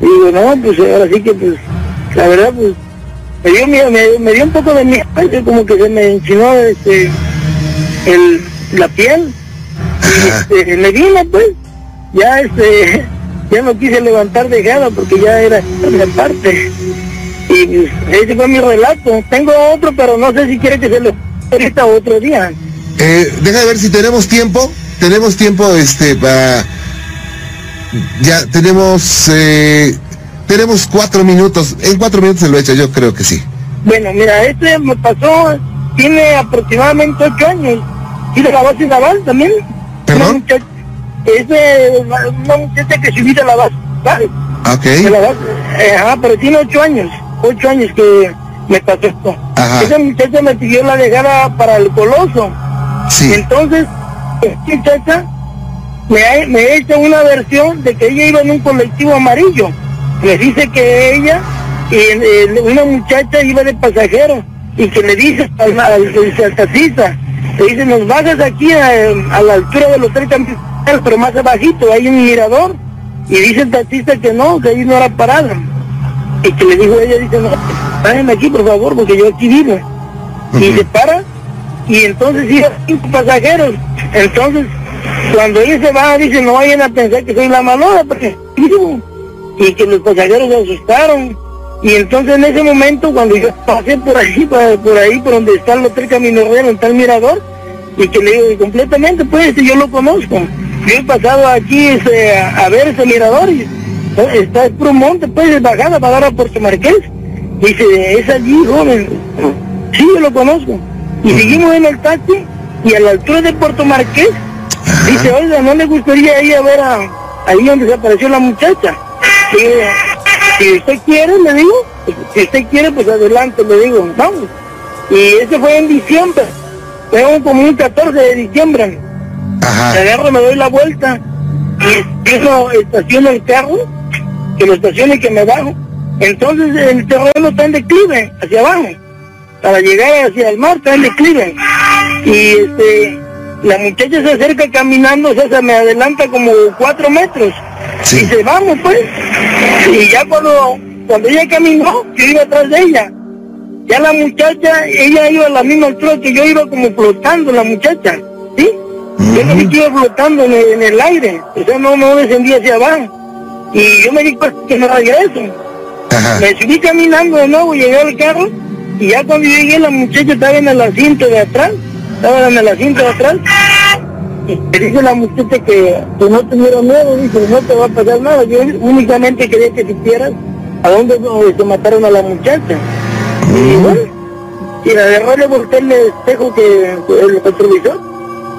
Y 0.00 0.04
digo, 0.04 0.30
no, 0.32 0.62
pues 0.62 0.78
ahora 0.78 1.06
sí 1.12 1.20
que 1.20 1.34
pues, 1.34 1.54
la 2.14 2.28
verdad 2.28 2.52
pues, 2.54 2.72
me 3.44 3.50
dio 3.50 3.66
miedo, 3.66 3.90
me, 3.90 4.18
me 4.18 4.32
dio 4.32 4.44
un 4.44 4.50
poco 4.50 4.72
de 4.74 4.84
miedo, 4.84 5.04
como 5.44 5.64
que 5.64 5.76
se 5.76 5.88
me 5.88 6.12
enchinó 6.12 6.52
este, 6.54 7.10
el, 8.06 8.40
la 8.72 8.88
piel. 8.88 9.32
Y 10.02 10.28
este, 10.28 10.76
me 10.76 10.90
vine 10.90 11.24
pues, 11.26 11.46
ya 12.12 12.40
este, 12.40 13.06
ya 13.50 13.62
no 13.62 13.78
quise 13.78 14.00
levantar 14.00 14.48
dejada 14.48 14.90
porque 14.90 15.20
ya 15.20 15.40
era 15.40 15.60
de 15.60 16.06
parte. 16.08 16.70
Y 17.48 17.86
ese 18.12 18.36
fue 18.36 18.48
mi 18.48 18.60
relato. 18.60 19.24
Tengo 19.28 19.52
otro, 19.74 19.92
pero 19.96 20.16
no 20.16 20.32
sé 20.32 20.46
si 20.46 20.58
quiere 20.58 20.78
que 20.78 20.88
se 20.88 21.00
lo 21.00 21.12
ahorita 21.50 21.86
otro 21.86 22.20
día. 22.20 22.52
Eh, 22.98 23.32
deja 23.42 23.60
de 23.60 23.66
ver 23.66 23.78
si 23.78 23.90
tenemos 23.90 24.28
tiempo. 24.28 24.70
Tenemos 25.00 25.36
tiempo, 25.36 25.74
este, 25.74 26.14
para... 26.16 26.64
Ya 28.22 28.46
tenemos... 28.46 29.28
Eh, 29.32 29.96
tenemos 30.46 30.86
cuatro 30.86 31.24
minutos. 31.24 31.76
En 31.80 31.98
cuatro 31.98 32.20
minutos 32.20 32.42
se 32.42 32.48
lo 32.48 32.58
he 32.58 32.60
hecho, 32.60 32.74
yo 32.74 32.90
creo 32.90 33.14
que 33.14 33.24
sí. 33.24 33.42
Bueno, 33.84 34.12
mira, 34.12 34.44
este 34.44 34.78
me 34.78 34.94
pasó, 34.96 35.58
tiene 35.96 36.34
aproximadamente 36.34 37.24
ocho 37.24 37.46
años. 37.46 37.82
¿Y 38.36 38.42
de 38.42 38.52
la 38.52 38.62
base 38.62 38.86
naval 38.86 39.22
también? 39.24 39.52
¿Perdón? 40.04 40.22
Una 40.22 40.38
muchacha, 40.38 40.64
es 41.24 41.48
de 41.48 42.04
una 42.06 42.56
muchacha 42.56 43.00
que 43.00 43.12
subí 43.12 43.32
de 43.32 43.44
la 43.44 43.56
base 43.56 43.74
naval. 44.04 44.30
Ok. 44.72 44.84
De 44.84 45.10
la 45.10 45.20
base, 45.20 45.38
eh, 45.78 45.96
ajá, 45.96 46.16
pero 46.20 46.38
tiene 46.38 46.56
ocho 46.58 46.82
años, 46.82 47.10
ocho 47.42 47.68
años 47.68 47.90
que 47.94 48.32
me 48.68 48.80
pasó 48.80 49.06
esto. 49.06 49.36
Ajá. 49.56 49.82
Esa 49.82 49.98
muchacha 49.98 50.42
me 50.42 50.54
pidió 50.54 50.82
la 50.82 50.96
dejada 50.96 51.56
para 51.56 51.76
el 51.76 51.90
coloso. 51.90 52.50
Sí. 53.08 53.32
Entonces, 53.34 53.86
esta 54.42 54.76
muchacha 54.76 55.24
me 56.08 56.24
ha, 56.24 56.46
me 56.46 56.60
ha 56.60 56.74
hecho 56.76 56.98
una 56.98 57.22
versión 57.22 57.82
de 57.82 57.94
que 57.94 58.08
ella 58.08 58.26
iba 58.26 58.40
en 58.40 58.50
un 58.52 58.58
colectivo 58.60 59.14
amarillo. 59.14 59.70
Me 60.22 60.36
dice 60.36 60.68
que 60.68 61.14
ella, 61.14 61.40
y, 61.90 61.96
eh, 61.96 62.60
una 62.62 62.84
muchacha 62.84 63.42
iba 63.42 63.62
de 63.64 63.74
pasajero 63.74 64.44
y 64.76 64.88
que 64.88 65.02
le 65.02 65.16
dice 65.16 65.50
al, 65.58 65.78
al, 65.78 65.92
al 66.44 66.54
taxista, 66.56 67.16
le 67.58 67.64
dice, 67.64 67.84
nos 67.84 68.06
bajas 68.06 68.40
aquí 68.40 68.72
a, 68.72 68.88
a 69.32 69.42
la 69.42 69.54
altura 69.54 69.88
del 69.88 70.04
hotel 70.04 70.28
Campeones, 70.28 70.62
pero 71.04 71.18
más 71.18 71.34
abajito, 71.36 71.92
hay 71.92 72.08
un 72.08 72.24
mirador. 72.24 72.74
Y 73.28 73.36
dice 73.36 73.62
el 73.62 73.70
taxista 73.70 74.16
que 74.16 74.32
no, 74.32 74.60
que 74.60 74.70
ahí 74.70 74.84
no 74.84 74.96
era 74.96 75.08
parada. 75.08 75.56
Y 76.42 76.52
que 76.52 76.64
le 76.64 76.76
dijo 76.76 76.98
ella, 76.98 77.18
dice, 77.18 77.38
no, 77.38 77.50
párenme 78.02 78.32
aquí 78.32 78.50
por 78.50 78.66
favor, 78.66 78.96
porque 78.96 79.16
yo 79.16 79.28
aquí 79.28 79.48
vivo. 79.48 79.78
Y 80.58 80.72
se 80.72 80.84
para, 80.84 81.22
y 81.88 82.04
entonces 82.04 82.50
iba 82.50 82.68
cinco 82.86 83.08
pasajeros. 83.10 83.74
Entonces, 84.12 84.66
cuando 85.34 85.60
ella 85.60 85.86
se 85.86 85.92
va, 85.92 86.18
dice, 86.18 86.42
no 86.42 86.54
vayan 86.54 86.82
a 86.82 86.88
pensar 86.88 87.24
que 87.24 87.34
soy 87.34 87.48
la 87.48 87.62
malora, 87.62 88.04
porque. 88.04 88.36
Y 89.58 89.74
que 89.74 89.86
los 89.86 90.00
pasajeros 90.00 90.48
se 90.48 90.56
asustaron. 90.56 91.36
Y 91.82 91.94
entonces 91.94 92.34
en 92.34 92.44
ese 92.44 92.62
momento, 92.62 93.12
cuando 93.12 93.36
yo 93.36 93.48
pasé 93.66 93.96
por 93.98 94.16
ahí, 94.16 94.46
por, 94.46 94.78
por 94.80 94.98
ahí, 94.98 95.18
por 95.20 95.32
donde 95.32 95.54
está 95.54 95.74
el 95.74 95.86
hotel 95.86 96.08
Camino 96.08 96.42
Real, 96.42 96.66
donde 96.66 96.72
está 96.72 96.86
el 96.88 96.94
mirador, 96.94 97.42
y 97.96 98.08
que 98.08 98.18
le 98.18 98.32
digo, 98.32 98.58
completamente, 98.58 99.24
pues, 99.24 99.54
yo 99.56 99.76
lo 99.76 99.90
conozco. 99.90 100.40
Yo 100.86 100.94
he 100.96 101.02
pasado 101.02 101.46
aquí 101.46 101.88
este, 101.88 102.38
a, 102.38 102.68
ver 102.68 102.88
ese 102.88 103.04
mirador 103.06 103.48
y 103.50 103.68
está 104.34 104.66
es 104.66 104.72
por 104.72 104.88
un 104.88 104.96
monte, 104.96 105.28
pues, 105.28 105.50
es 105.50 105.62
bajada 105.62 106.00
para 106.00 106.14
dar 106.14 106.24
a 106.24 106.30
Puerto 106.30 106.60
Marqués. 106.60 106.98
Dice, 107.60 108.18
es 108.18 108.28
allí, 108.28 108.64
joven. 108.66 109.08
Sí, 109.92 110.06
yo 110.14 110.20
lo 110.20 110.32
conozco. 110.32 110.78
Y 111.22 111.30
seguimos 111.30 111.74
en 111.74 111.84
el 111.84 111.98
taxi 111.98 112.44
y 112.84 112.94
a 112.94 113.00
la 113.00 113.10
altura 113.10 113.42
de 113.42 113.52
Puerto 113.52 113.84
Marqués, 113.84 114.30
dice, 115.06 115.32
oiga, 115.32 115.60
¿no 115.60 115.74
le 115.74 115.84
gustaría 115.84 116.42
ir 116.42 116.56
a 116.56 116.62
ver 116.62 116.80
a, 116.80 116.98
ahí 117.46 117.64
donde 117.64 117.84
desapareció 117.84 118.28
la 118.28 118.38
muchacha? 118.38 118.96
Y, 119.52 120.62
si 120.62 120.72
usted 120.72 120.98
quiere, 121.04 121.38
le 121.38 121.54
digo, 121.54 121.72
si 122.34 122.40
usted 122.42 122.66
quiere, 122.70 122.90
pues 122.92 123.08
adelante, 123.08 123.62
le 123.64 123.80
digo, 123.80 124.08
vamos. 124.16 124.44
Y 125.10 125.42
ese 125.42 125.58
fue 125.58 125.78
en 125.78 125.88
diciembre, 125.88 126.44
fue 127.10 127.40
como 127.42 127.62
un 127.62 127.74
14 127.74 128.12
de 128.12 128.34
diciembre. 128.34 128.98
Ajá. 129.62 129.94
Me 129.94 130.00
agarro, 130.00 130.32
me 130.32 130.40
doy 130.40 130.56
la 130.56 130.68
vuelta 130.68 131.20
y 131.80 132.28
eso 132.28 132.70
estaciono 132.72 133.30
el 133.30 133.44
carro, 133.44 133.78
que 134.58 134.66
lo 134.66 134.74
estacione 134.74 135.14
y 135.14 135.20
que 135.20 135.30
me 135.30 135.44
bajo. 135.44 135.74
Entonces 136.20 136.76
el 136.76 137.06
terreno 137.06 137.48
está 137.48 137.64
en 137.64 137.72
declive, 137.72 138.32
hacia 138.42 138.60
abajo. 138.60 138.88
Para 139.62 139.80
llegar 139.80 140.26
hacia 140.26 140.50
el 140.50 140.58
mar 140.58 140.76
está 140.76 140.94
en 140.94 141.02
declive. 141.02 141.54
Y 142.24 142.30
este, 142.30 143.18
la 143.62 143.78
muchacha 143.78 144.22
se 144.22 144.32
acerca 144.32 144.70
caminando, 144.70 145.30
o 145.30 145.34
sea, 145.34 145.48
se 145.48 145.62
me 145.62 145.72
adelanta 145.72 146.28
como 146.28 146.52
cuatro 146.78 147.08
metros. 147.08 147.54
Sí. 148.02 148.18
Y 148.18 148.20
dice, 148.20 148.42
vamos 148.42 148.78
pues. 148.82 149.00
Y 149.90 150.08
ya 150.10 150.24
cuando, 150.26 150.78
cuando 151.06 151.28
ella 151.28 151.48
caminó, 151.48 152.04
yo 152.14 152.24
iba 152.24 152.42
atrás 152.42 152.68
de 152.68 152.78
ella. 152.78 153.12
Ya 153.86 153.98
la 153.98 154.12
muchacha, 154.12 154.86
ella 154.86 155.30
iba 155.30 155.46
a 155.46 155.50
la 155.50 155.62
misma 155.62 155.88
altura 155.88 156.20
que 156.20 156.32
yo 156.32 156.44
iba 156.44 156.66
como 156.66 156.90
flotando 156.92 157.50
la 157.50 157.64
muchacha, 157.64 158.18
¿sí? 158.56 158.70
Yo 159.20 159.54
vi 159.54 159.68
que 159.68 159.76
iba 159.76 159.90
flotando 159.90 160.44
en 160.44 160.52
el, 160.52 160.64
en 160.72 160.82
el 160.82 161.00
aire, 161.00 161.42
o 161.54 161.64
sea, 161.64 161.78
no, 161.78 161.96
no 161.96 162.16
descendía 162.16 162.56
hacia 162.56 162.74
abajo. 162.76 163.70
Y 163.74 164.02
yo 164.02 164.12
me 164.12 164.24
di 164.24 164.34
cuenta 164.34 164.66
que 164.66 164.78
no 164.78 164.88
regreso. 164.88 165.54
Ajá. 166.10 166.40
Me 166.40 166.60
subí 166.60 166.80
caminando 166.80 167.36
de 167.36 167.48
nuevo, 167.48 167.74
llegué 167.74 168.00
al 168.00 168.16
carro, 168.16 168.48
y 168.98 169.08
ya 169.08 169.22
cuando 169.24 169.46
llegué 169.46 169.78
la 169.78 169.90
muchacha 169.90 170.32
estaba 170.32 170.56
en 170.56 170.68
el 170.68 170.80
asiento 170.80 171.26
de 171.26 171.38
atrás, 171.38 171.72
estaba 172.16 172.48
en 172.48 172.58
el 172.58 172.68
asiento 172.68 173.02
de 173.02 173.08
atrás. 173.08 173.36
Y 174.48 174.56
me 174.56 174.78
dice 174.78 175.02
la 175.02 175.14
muchacha 175.14 175.58
que, 175.64 176.04
que 176.18 176.30
no 176.30 176.40
tuviera 176.40 176.82
miedo, 176.82 177.16
dice, 177.18 177.46
no 177.48 177.58
te 177.58 177.74
va 177.74 177.84
a 177.84 177.88
pasar 177.88 178.20
nada. 178.20 178.42
Yo 178.44 178.58
únicamente 178.80 179.48
quería 179.48 179.70
que 179.70 179.82
supieras 179.82 180.32
a 180.82 180.88
dónde 180.88 181.20
se 181.56 181.64
mataron 181.64 182.04
a 182.06 182.10
la 182.10 182.22
muchacha. 182.22 182.78
Y 183.54 183.76
bueno, 183.76 184.00
y 184.84 184.90
la 184.90 185.04
agarró 185.04 185.36
le 185.36 185.46
volteé 185.46 185.78
el 185.78 185.92
espejo 185.92 186.54
que 186.54 186.94
el 187.22 187.40
retrovisor 187.44 188.09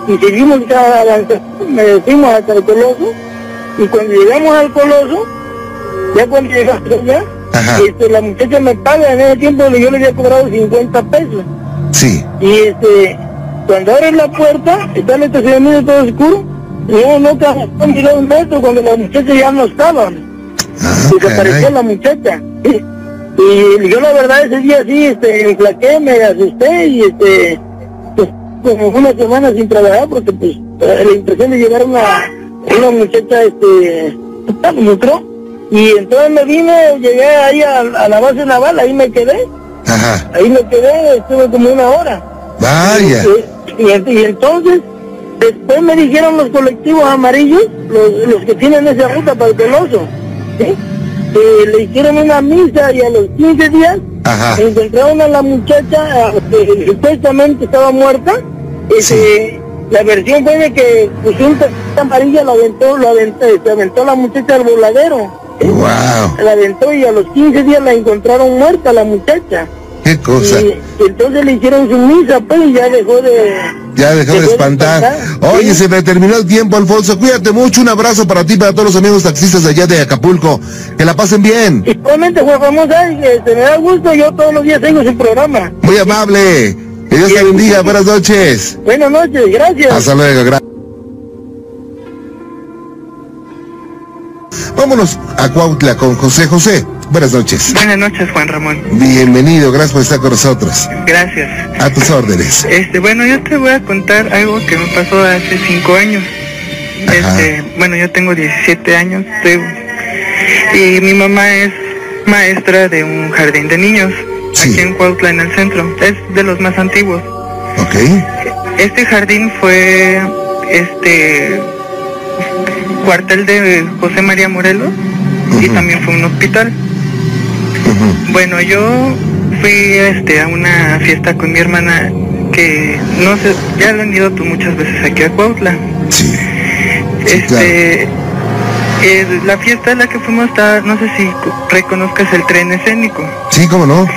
y 0.08 0.18
seguimos 0.18 0.68
ya 0.68 1.02
avanzando, 1.02 1.66
me 1.68 1.84
decimos 1.84 2.34
hasta 2.34 2.54
el 2.54 2.64
coloso. 2.64 3.14
Y 3.78 3.88
cuando 3.88 4.14
llegamos 4.14 4.56
al 4.56 4.72
coloso, 4.74 5.26
ya 6.16 6.28
cuando 6.28 6.54
llegamos 6.54 6.92
allá, 6.92 7.24
este, 7.86 8.10
la 8.10 8.22
muchacha 8.22 8.60
me 8.60 8.76
paga, 8.76 9.14
en 9.14 9.22
ese 9.22 9.36
tiempo 9.38 9.68
yo 9.70 9.92
le 9.92 9.98
había 9.98 10.14
cobrado 10.14 10.50
50 10.50 11.04
pesos. 11.04 11.44
Sí. 11.92 12.24
y 12.40 12.52
este, 12.52 13.18
cuando 13.68 13.92
abres 13.92 14.14
la 14.14 14.32
puerta, 14.32 14.90
está 14.96 15.16
el 15.16 15.24
estacionamiento 15.24 15.92
todo 15.92 16.04
oscuro, 16.04 16.44
no, 16.88 17.20
no 17.20 17.30
han 17.80 17.94
llegado 17.94 18.20
un 18.20 18.28
metro 18.28 18.62
cuando 18.62 18.82
la 18.82 18.98
muchacha 18.98 19.34
ya 19.34 19.52
no 19.52 19.66
estaba. 19.66 20.12
Ah, 20.82 21.10
desapareció 21.14 21.70
la 21.70 21.82
muchacha. 21.82 22.42
Y 23.38 23.90
yo 23.90 24.00
la 24.02 24.12
verdad 24.14 24.46
ese 24.46 24.58
día 24.60 24.84
sí, 24.86 25.06
este, 25.06 25.44
me 25.44 25.52
enflaqué, 25.52 26.00
me 26.00 26.12
asusté 26.22 26.88
y 26.88 27.02
este, 27.02 27.60
como 28.62 28.88
una 28.90 29.12
semana 29.14 29.52
sin 29.52 29.68
trabajar 29.70 30.08
porque 30.10 30.32
pues 30.34 30.52
eh, 30.82 31.04
la 31.06 31.12
impresión 31.12 31.52
de 31.52 31.58
llegar 31.58 31.84
una, 31.86 32.02
una 32.78 32.92
muchacha, 32.92 33.44
este, 33.44 34.18
entró. 34.64 35.24
Y 35.72 35.90
entonces 35.98 36.30
me 36.32 36.44
vine, 36.46 37.00
llegué 37.00 37.26
ahí 37.26 37.62
a, 37.62 37.80
a 37.80 38.10
la 38.10 38.20
base 38.20 38.46
naval, 38.46 38.78
ahí 38.80 38.94
me 38.94 39.10
quedé, 39.10 39.48
Ajá. 39.88 40.30
ahí 40.34 40.50
me 40.50 40.60
quedé, 40.70 41.18
estuve 41.18 41.50
como 41.50 41.72
una 41.72 41.88
hora. 41.90 42.22
Vaya. 42.60 43.24
Y, 43.78 43.82
y- 43.84 44.14
y 44.20 44.26
entonces, 44.26 44.82
después 45.40 45.82
me 45.82 45.96
dijeron 45.96 46.36
los 46.38 46.50
colectivos 46.50 47.04
amarillos, 47.06 47.68
los, 47.90 48.28
los 48.28 48.44
que 48.46 48.54
tienen 48.56 48.86
esa 48.88 49.08
ruta 49.08 49.34
para 49.34 49.52
el 49.52 49.56
Coloso, 49.58 50.02
¿sí? 50.58 50.76
que 51.34 51.72
le 51.72 51.84
hicieron 51.84 52.18
una 52.18 52.42
misa 52.42 52.92
y 52.92 53.02
a 53.02 53.10
los 53.10 53.28
15 53.38 53.70
días 53.70 54.00
Ajá. 54.26 54.62
encontraron 54.62 55.22
a 55.22 55.28
la 55.30 55.42
muchacha 55.42 56.32
eh, 56.34 56.42
que 56.52 56.86
supuestamente 56.88 57.64
estaba 57.64 57.92
muerta. 57.92 58.34
Este, 58.98 59.60
La 59.90 60.04
versión 60.04 60.44
fue 60.44 60.58
de 60.58 60.74
que 60.74 61.10
pues, 61.24 61.40
un 61.40 61.58
taxista 61.58 62.02
amarilla 62.02 62.44
lo 62.44 62.52
aventó, 62.52 62.98
lo 62.98 63.10
aventó, 63.10 63.46
se 63.64 63.72
aventó 63.72 64.06
la 64.06 64.16
muchacha 64.16 64.56
al 64.56 64.64
voladero. 64.64 65.42
Wow. 65.64 66.44
La 66.44 66.52
aventó 66.54 66.94
y 66.94 67.06
a 67.06 67.12
los 67.12 67.26
15 67.34 67.64
días 67.64 67.84
la 67.84 67.94
encontraron 67.94 68.58
muerta 68.58 68.94
la 68.94 69.04
muchacha. 69.04 69.68
Qué 70.04 70.18
cosa. 70.20 70.60
Y, 70.62 70.80
y 71.00 71.08
entonces 71.08 71.46
le 71.46 71.54
hicieron 71.54 71.90
su 71.90 71.98
misa, 71.98 72.40
pues, 72.40 72.62
y 72.66 72.74
ya 72.74 72.90
dejó 72.90 73.22
de... 73.22 73.54
Ya 73.94 74.16
dejó 74.16 74.34
de 74.40 74.48
espantar. 74.48 75.18
Oye, 75.54 75.76
se 75.76 75.88
me 75.88 76.02
terminó 76.02 76.38
el 76.38 76.48
tiempo, 76.48 76.78
Alfonso. 76.78 77.20
Cuídate 77.20 77.52
mucho. 77.52 77.82
Un 77.82 77.90
abrazo 77.90 78.26
para 78.26 78.44
ti, 78.44 78.58
para 78.58 78.72
todos 78.72 78.86
los 78.86 78.96
amigos 78.96 79.24
taxistas 79.24 79.64
de 79.64 79.70
allá 79.70 79.86
de 79.86 80.02
Acapulco. 80.02 80.60
Que 80.98 81.06
la 81.06 81.14
pasen 81.14 81.44
bien. 81.44 81.84
Igualmente, 81.86 82.42
Juan 82.42 82.60
que 83.22 83.42
se 83.46 83.56
me 83.56 83.62
da 83.62 83.76
gusto, 83.78 84.14
yo 84.14 84.32
todos 84.34 84.54
los 84.54 84.64
días 84.64 84.82
tengo 84.82 85.04
su 85.04 85.16
programa. 85.16 85.72
Muy 85.82 85.98
amable. 85.98 86.91
Que 87.12 87.18
Dios 87.18 87.34
te 87.34 87.44
bendiga. 87.44 87.82
Buenas 87.82 88.06
noches. 88.06 88.78
Buenas 88.84 89.12
noches, 89.12 89.44
gracias. 89.52 89.92
Hasta 89.94 90.16
luego. 90.16 90.44
Gracias. 90.46 90.62
Vámonos 94.78 95.20
a 95.38 95.50
Cuautla 95.50 95.96
con 95.98 96.16
José 96.16 96.48
José. 96.48 96.86
Buenas 97.12 97.34
noches. 97.34 97.74
Buenas 97.74 97.98
noches, 97.98 98.30
Juan 98.32 98.48
Ramón. 98.48 98.82
Bienvenido, 98.94 99.72
gracias 99.74 99.92
por 99.92 100.02
estar 100.02 100.20
con 100.20 100.30
nosotros. 100.30 100.90
Gracias. 101.06 101.50
A 101.82 101.90
tus 101.94 102.10
órdenes. 102.10 102.64
Este, 102.70 103.00
bueno, 103.00 103.26
yo 103.26 103.42
te 103.44 103.58
voy 103.58 103.72
a 103.72 103.82
contar 103.84 104.34
algo 104.34 104.58
que 104.66 104.78
me 104.78 104.88
pasó 104.96 105.22
hace 105.22 105.60
cinco 105.68 105.96
años. 105.96 106.24
Este, 107.02 107.64
bueno, 107.78 107.98
yo 107.98 108.10
tengo 108.12 108.34
17 108.34 108.96
años 108.96 109.26
te- 109.44 109.60
y 110.74 111.02
mi 111.02 111.14
mamá 111.14 111.50
es 111.54 111.74
maestra 112.26 112.88
de 112.88 113.04
un 113.04 113.32
jardín 113.32 113.68
de 113.68 113.78
niños 113.78 114.14
aquí 114.60 114.80
en 114.80 114.94
Cuautla, 114.96 115.30
en 115.30 115.40
el 115.40 115.52
centro. 115.56 115.96
Es 116.02 116.14
de 116.36 116.44
los 116.44 116.60
más 116.60 116.78
antiguos. 116.78 117.22
Ok. 117.78 117.96
Este 118.78 119.06
jardín 119.06 119.52
fue 119.60 120.22
este 120.72 121.62
cuartel 123.06 123.46
de 123.46 123.86
José 124.00 124.22
María 124.22 124.48
Morelos 124.50 124.90
y 125.62 125.68
también 125.70 126.02
fue 126.02 126.16
un 126.16 126.24
hospital. 126.26 126.72
Bueno, 128.32 128.62
yo 128.62 129.14
fui 129.62 129.72
este 129.72 130.42
a 130.42 130.48
una 130.48 131.00
fiesta 131.04 131.36
con 131.36 131.52
mi 131.52 131.60
hermana 131.60 132.12
que 132.52 132.98
no 133.24 133.36
sé, 133.38 133.54
ya 133.80 133.94
lo 133.94 134.04
han 134.04 134.14
ido 134.14 134.32
tú 134.32 134.46
muchas 134.46 134.76
veces 134.76 135.04
aquí 135.12 135.24
a 135.24 135.30
Cuautla. 135.32 135.76
Sí. 136.10 136.34
Este 137.28 138.04
eh, 139.04 139.28
la 139.46 139.58
fiesta 139.58 139.92
a 139.92 139.96
la 139.96 140.08
que 140.08 140.20
fuimos 140.20 140.48
está, 140.50 140.82
no 140.82 140.98
sé 140.98 141.10
si 141.18 141.26
co- 141.26 141.68
reconozcas 141.70 142.32
el 142.34 142.46
tren 142.46 142.72
escénico. 142.72 143.24
Sí, 143.52 143.68
cómo 143.68 143.86
no. 143.86 144.08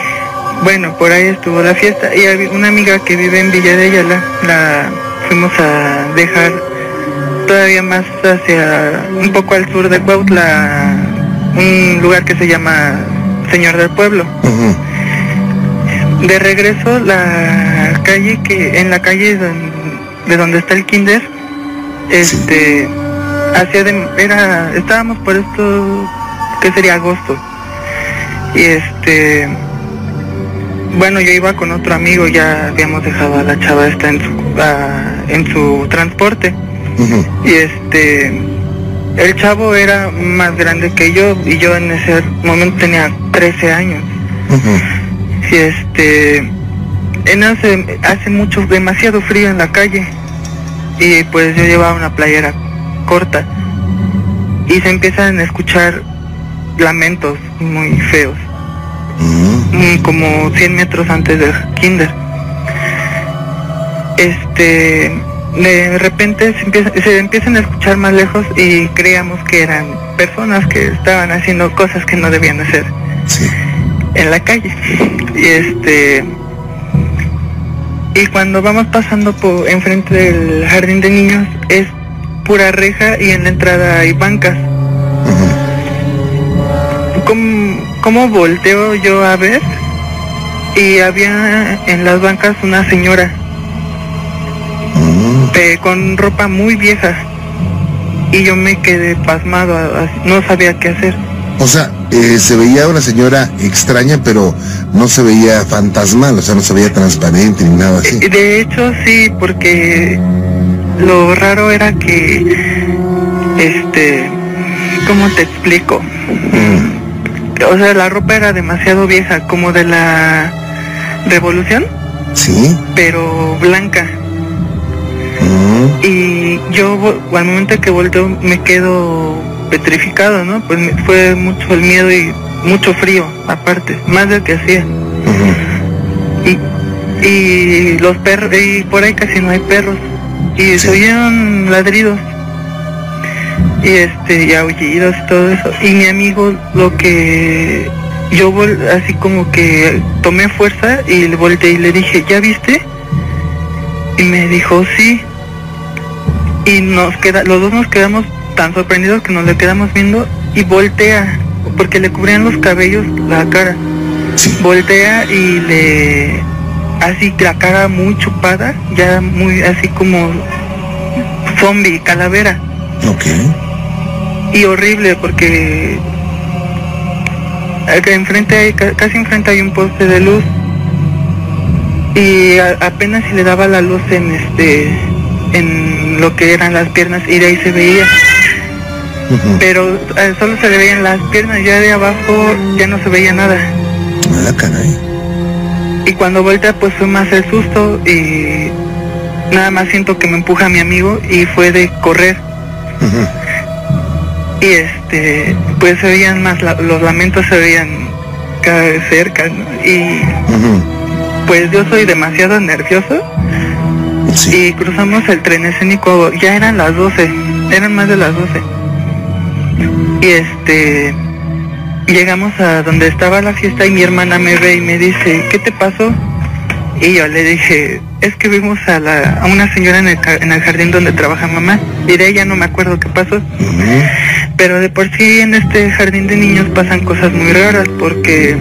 Bueno, 0.65 0.97
por 0.97 1.12
ahí 1.12 1.27
estuvo 1.27 1.61
la 1.61 1.75
fiesta 1.75 2.09
y 2.17 2.47
una 2.47 2.69
amiga 2.69 2.99
que 2.99 3.17
vive 3.17 3.39
en 3.39 3.53
Villa 3.53 3.77
de 3.77 3.85
Ayala, 3.85 4.25
la 4.47 4.91
fuimos 5.29 5.53
a 5.59 6.15
dejar 6.17 6.53
todavía 7.47 7.83
más 7.83 8.07
hacia 8.25 9.05
un 9.15 9.31
poco 9.31 9.57
al 9.57 9.71
sur 9.71 9.91
de 9.91 10.01
Cuautla, 10.01 10.97
un 11.55 11.99
lugar 12.01 12.25
que 12.25 12.35
se 12.35 12.47
llama 12.47 12.95
Señor 13.51 13.77
del 13.77 13.91
Pueblo. 13.91 14.25
De 16.27 16.39
regreso 16.39 16.99
la 16.99 18.01
calle 18.03 18.41
que 18.43 18.81
en 18.81 18.89
la 18.89 19.03
calle 19.03 19.37
de 19.37 20.37
donde 20.39 20.59
está 20.59 20.73
el 20.73 20.87
kinder, 20.87 21.21
este 22.11 22.89
hacia 23.55 23.85
de, 23.85 24.09
era 24.17 24.73
estábamos 24.75 25.19
por 25.19 25.37
esto 25.37 26.11
que 26.62 26.73
sería 26.73 26.95
agosto 26.95 27.37
y 28.55 28.62
este 28.62 29.47
bueno, 30.97 31.20
yo 31.20 31.30
iba 31.32 31.53
con 31.55 31.70
otro 31.72 31.95
amigo, 31.95 32.26
ya 32.28 32.68
habíamos 32.68 33.03
dejado 33.05 33.38
a 33.38 33.42
la 33.42 33.59
chava 33.61 33.86
esta 33.88 34.09
en 34.09 34.20
su, 34.20 34.61
a- 34.61 35.14
en 35.28 35.47
su 35.53 35.86
transporte. 35.88 36.55
Y 37.45 37.53
este, 37.53 38.28
el 39.16 39.34
chavo 39.36 39.74
era 39.74 40.11
más 40.11 40.57
grande 40.57 40.92
que 40.92 41.12
yo 41.12 41.36
y 41.45 41.59
yo 41.59 41.76
en 41.76 41.90
ese 41.90 42.22
momento 42.45 42.76
tenía 42.78 43.11
13 43.32 43.72
años. 43.72 44.03
Y 45.51 45.55
este, 45.57 46.36
en 47.26 47.42
hace, 47.45 47.99
hace 48.03 48.30
mucho, 48.30 48.66
demasiado 48.66 49.20
frío 49.20 49.51
en 49.51 49.59
la 49.59 49.70
calle. 49.72 50.07
Y 51.01 51.24
pues 51.24 51.57
yo 51.57 51.64
llevaba 51.64 51.95
una 51.95 52.14
playera 52.14 52.53
corta. 53.07 53.45
Y 54.68 54.80
se 54.80 54.90
empiezan 54.90 55.38
a 55.40 55.42
escuchar 55.42 56.03
lamentos 56.78 57.38
muy 57.61 57.92
feos 58.11 58.36
como 60.03 60.51
100 60.51 60.75
metros 60.77 61.09
antes 61.11 61.39
del 61.39 61.53
kinder. 61.81 62.11
Este, 64.18 65.12
de 65.57 65.99
repente 65.99 66.53
se, 66.55 66.64
empieza- 66.64 66.93
se 67.03 67.18
empiezan 67.18 67.57
a 67.57 67.61
escuchar 67.61 67.97
más 67.97 68.12
lejos 68.12 68.47
y 68.57 68.87
creíamos 68.89 69.39
que 69.45 69.62
eran 69.62 69.87
personas 70.16 70.66
que 70.68 70.87
estaban 70.89 71.31
haciendo 71.33 71.70
cosas 71.75 72.05
que 72.07 72.16
no 72.16 72.31
debían 72.31 72.61
hacer 72.61 72.85
en 74.14 74.31
la 74.31 74.41
calle. 74.41 74.75
Y 75.35 75.45
este, 75.45 76.25
y 78.14 78.27
cuando 78.29 78.62
vamos 78.62 78.87
pasando 78.87 79.33
por 79.33 79.68
enfrente 79.68 80.14
del 80.14 80.66
jardín 80.68 81.01
de 81.01 81.11
niños 81.11 81.49
es 81.68 81.87
pura 82.45 82.70
reja 82.70 83.20
y 83.20 83.31
en 83.31 83.43
la 83.45 83.49
entrada 83.49 83.99
hay 84.01 84.12
bancas. 84.12 84.57
¿Cómo, 87.25 87.77
cómo 88.05 88.28
volteo 88.28 88.94
yo 88.96 89.24
a 89.24 89.34
ver? 89.36 89.62
Y 90.76 90.98
había 90.98 91.82
en 91.86 92.05
las 92.05 92.20
bancas 92.20 92.55
una 92.62 92.86
señora 92.90 93.34
eh, 95.55 95.78
con 95.80 96.18
ropa 96.18 96.46
muy 96.46 96.76
vieja. 96.76 97.16
Y 98.30 98.44
yo 98.44 98.57
me 98.57 98.78
quedé 98.82 99.16
pasmado, 99.16 99.74
no 100.26 100.42
sabía 100.42 100.78
qué 100.78 100.90
hacer. 100.90 101.14
O 101.59 101.66
sea, 101.66 101.90
eh, 102.11 102.38
se 102.38 102.57
veía 102.57 102.88
una 102.88 103.00
señora 103.00 103.48
extraña, 103.61 104.20
pero 104.22 104.55
no 104.92 105.09
se 105.09 105.22
veía 105.22 105.64
fantasmal, 105.64 106.38
o 106.38 106.42
sea, 106.42 106.55
no 106.55 106.61
se 106.61 106.74
veía 106.74 106.92
transparente 106.92 107.64
ni 107.64 107.76
nada 107.76 108.00
así. 108.00 108.18
De 108.18 108.61
hecho 108.61 108.92
sí, 109.07 109.32
porque 109.38 110.20
lo 110.98 111.34
raro 111.34 111.70
era 111.70 111.92
que, 111.94 112.86
este, 113.57 114.28
¿cómo 115.07 115.30
te 115.30 115.42
explico? 115.42 116.02
O 117.68 117.76
sea, 117.78 117.94
la 117.94 118.09
ropa 118.09 118.36
era 118.36 118.52
demasiado 118.52 119.07
vieja, 119.07 119.46
como 119.46 119.72
de 119.72 119.84
la 119.84 120.52
revolución, 121.28 121.86
Sí. 122.34 122.76
pero 122.94 123.57
blanca. 123.61 124.07
Y 126.02 126.59
yo 126.72 126.98
al 127.34 127.44
momento 127.44 127.80
que 127.80 127.90
volteo 127.90 128.28
me 128.28 128.61
quedo 128.61 129.36
petrificado, 129.70 130.44
¿no? 130.44 130.61
Pues 130.66 130.78
me- 130.78 131.02
fue 131.05 131.34
mucho 131.34 131.72
el 131.74 131.80
miedo 131.80 132.11
y 132.12 132.32
mucho 132.64 132.92
frío, 132.94 133.24
aparte, 133.48 133.98
más 134.07 134.28
del 134.28 134.42
que 134.42 134.55
hacía. 134.55 134.84
Y, 136.44 137.26
y 137.26 137.98
los 137.98 138.16
perros, 138.18 138.50
y 138.55 138.82
por 138.82 139.02
ahí 139.02 139.14
casi 139.14 139.40
no 139.40 139.50
hay 139.50 139.61
perros. 139.61 139.96
Y 140.57 140.78
se 140.78 140.90
oyeron 140.90 141.70
ladridos. 141.70 142.18
Y 143.85 143.89
este, 143.89 144.45
y 144.47 144.55
aullidos 144.55 145.14
y 145.22 145.26
todo 145.28 145.51
eso. 145.53 145.70
Y 145.82 145.91
mi 145.93 146.07
amigo 146.07 146.55
lo 146.74 146.97
que 146.97 147.89
yo 148.32 148.51
vol- 148.53 148.89
así 148.89 149.12
como 149.14 149.51
que 149.53 150.01
tomé 150.22 150.49
fuerza 150.49 151.01
y 151.07 151.28
le 151.28 151.37
volteé 151.37 151.72
y 151.72 151.76
le 151.76 151.93
dije, 151.93 152.24
¿ya 152.28 152.41
viste? 152.41 152.80
Y 154.18 154.22
me 154.22 154.49
dijo, 154.49 154.85
sí. 154.97 155.20
Y 156.64 156.80
nos 156.80 157.14
queda, 157.18 157.45
los 157.45 157.61
dos 157.61 157.72
nos 157.72 157.87
quedamos 157.89 158.24
tan 158.57 158.72
sorprendidos 158.72 159.22
que 159.22 159.32
nos 159.32 159.45
le 159.45 159.57
quedamos 159.57 159.93
viendo 159.93 160.26
y 160.55 160.62
voltea, 160.64 161.39
porque 161.76 162.01
le 162.01 162.11
cubrían 162.11 162.45
los 162.45 162.57
cabellos 162.59 163.05
la 163.28 163.45
cara. 163.51 163.76
Voltea 164.62 165.24
y 165.26 165.61
le 165.61 166.41
así 167.03 167.35
la 167.39 167.55
cara 167.59 167.89
muy 167.89 168.16
chupada, 168.16 168.74
ya 168.97 169.20
muy 169.20 169.61
así 169.62 169.89
como 169.89 170.30
zombie, 171.61 172.01
calavera. 172.01 172.59
Ok. 173.07 173.24
Y 174.53 174.64
horrible 174.64 175.16
porque 175.16 175.99
acá 177.88 178.12
enfrente 178.12 178.57
hay, 178.57 178.72
ca- 178.72 178.92
casi 178.92 179.16
enfrente 179.16 179.51
hay 179.51 179.61
un 179.61 179.72
poste 179.72 180.07
de 180.07 180.20
luz 180.20 180.42
y 182.14 182.59
a- 182.59 182.76
apenas 182.80 183.24
si 183.28 183.32
le 183.34 183.42
daba 183.45 183.66
la 183.66 183.80
luz 183.80 184.01
en 184.11 184.30
este 184.34 184.88
en 185.53 186.20
lo 186.20 186.34
que 186.36 186.55
eran 186.55 186.72
las 186.74 186.88
piernas 186.90 187.22
y 187.28 187.38
de 187.38 187.47
ahí 187.47 187.57
se 187.62 187.70
veía. 187.72 188.05
Pero 189.59 189.95
eh, 190.16 190.34
solo 190.38 190.57
se 190.61 190.68
le 190.68 190.76
veían 190.78 191.03
las 191.03 191.18
piernas 191.32 191.62
ya 191.64 191.80
de 191.80 191.92
abajo 191.92 192.55
ya 192.76 192.86
no 192.86 192.99
se 193.03 193.09
veía 193.09 193.32
nada. 193.32 193.59
Ah, 194.47 194.53
caray. 194.57 194.97
y 196.07 196.12
cuando 196.12 196.42
voltea 196.42 196.72
pues 196.74 196.92
fue 196.95 197.07
más 197.07 197.30
el 197.32 197.45
susto 197.51 198.01
y 198.07 198.68
nada 199.55 199.70
más 199.70 199.88
siento 199.88 200.18
que 200.18 200.26
me 200.28 200.36
empuja 200.36 200.68
mi 200.68 200.78
amigo 200.78 201.18
y 201.28 201.47
fue 201.47 201.72
de 201.72 201.90
correr 202.01 202.36
y 204.65 204.73
este 204.85 205.55
pues 205.79 205.99
se 206.01 206.07
veían 206.07 206.43
más 206.43 206.62
la- 206.62 206.81
los 206.81 207.03
lamentos 207.03 207.45
se 207.47 207.57
veían 207.59 208.09
cada 208.62 208.81
vez 208.83 209.03
cerca 209.11 209.49
¿no? 209.49 209.65
y 209.85 210.21
pues 211.47 211.71
yo 211.71 211.85
soy 211.91 212.05
demasiado 212.07 212.59
nervioso 212.61 213.23
y 214.51 214.73
cruzamos 214.73 215.29
el 215.29 215.43
tren 215.43 215.67
escénico 215.67 216.33
ya 216.33 216.57
eran 216.57 216.79
las 216.79 216.95
12 216.97 217.31
eran 217.73 217.95
más 217.95 218.09
de 218.09 218.17
las 218.17 218.33
12 218.35 218.62
y 220.23 220.27
este 220.27 221.15
llegamos 222.07 222.59
a 222.61 222.83
donde 222.83 223.09
estaba 223.09 223.43
la 223.43 223.53
fiesta 223.53 223.85
y 223.87 223.91
mi 223.91 224.03
hermana 224.03 224.39
me 224.39 224.57
ve 224.57 224.77
y 224.77 224.81
me 224.81 224.99
dice, 224.99 225.43
¿qué 225.51 225.59
te 225.59 225.73
pasó? 225.73 226.12
Y 227.01 227.14
yo 227.14 227.26
le 227.28 227.42
dije, 227.42 228.01
es 228.20 228.34
que 228.36 228.49
vimos 228.49 228.78
a, 228.88 228.99
la, 229.01 229.40
a 229.42 229.47
una 229.47 229.72
señora 229.74 229.99
en 229.99 230.09
el, 230.09 230.18
en 230.40 230.53
el 230.53 230.61
jardín 230.62 230.90
donde 230.90 231.12
trabaja 231.12 231.47
mamá. 231.47 231.78
Y 232.07 232.16
de 232.16 232.28
ella 232.28 232.45
no 232.45 232.57
me 232.57 232.64
acuerdo 232.66 232.99
qué 233.01 233.09
pasó. 233.09 233.40
Pero 234.57 234.80
de 234.80 234.88
por 234.88 235.11
sí 235.16 235.40
en 235.40 235.55
este 235.55 235.90
jardín 235.90 236.26
de 236.28 236.36
niños 236.36 236.66
pasan 236.74 237.01
cosas 237.05 237.32
muy 237.32 237.53
raras 237.53 237.88
porque 237.99 238.57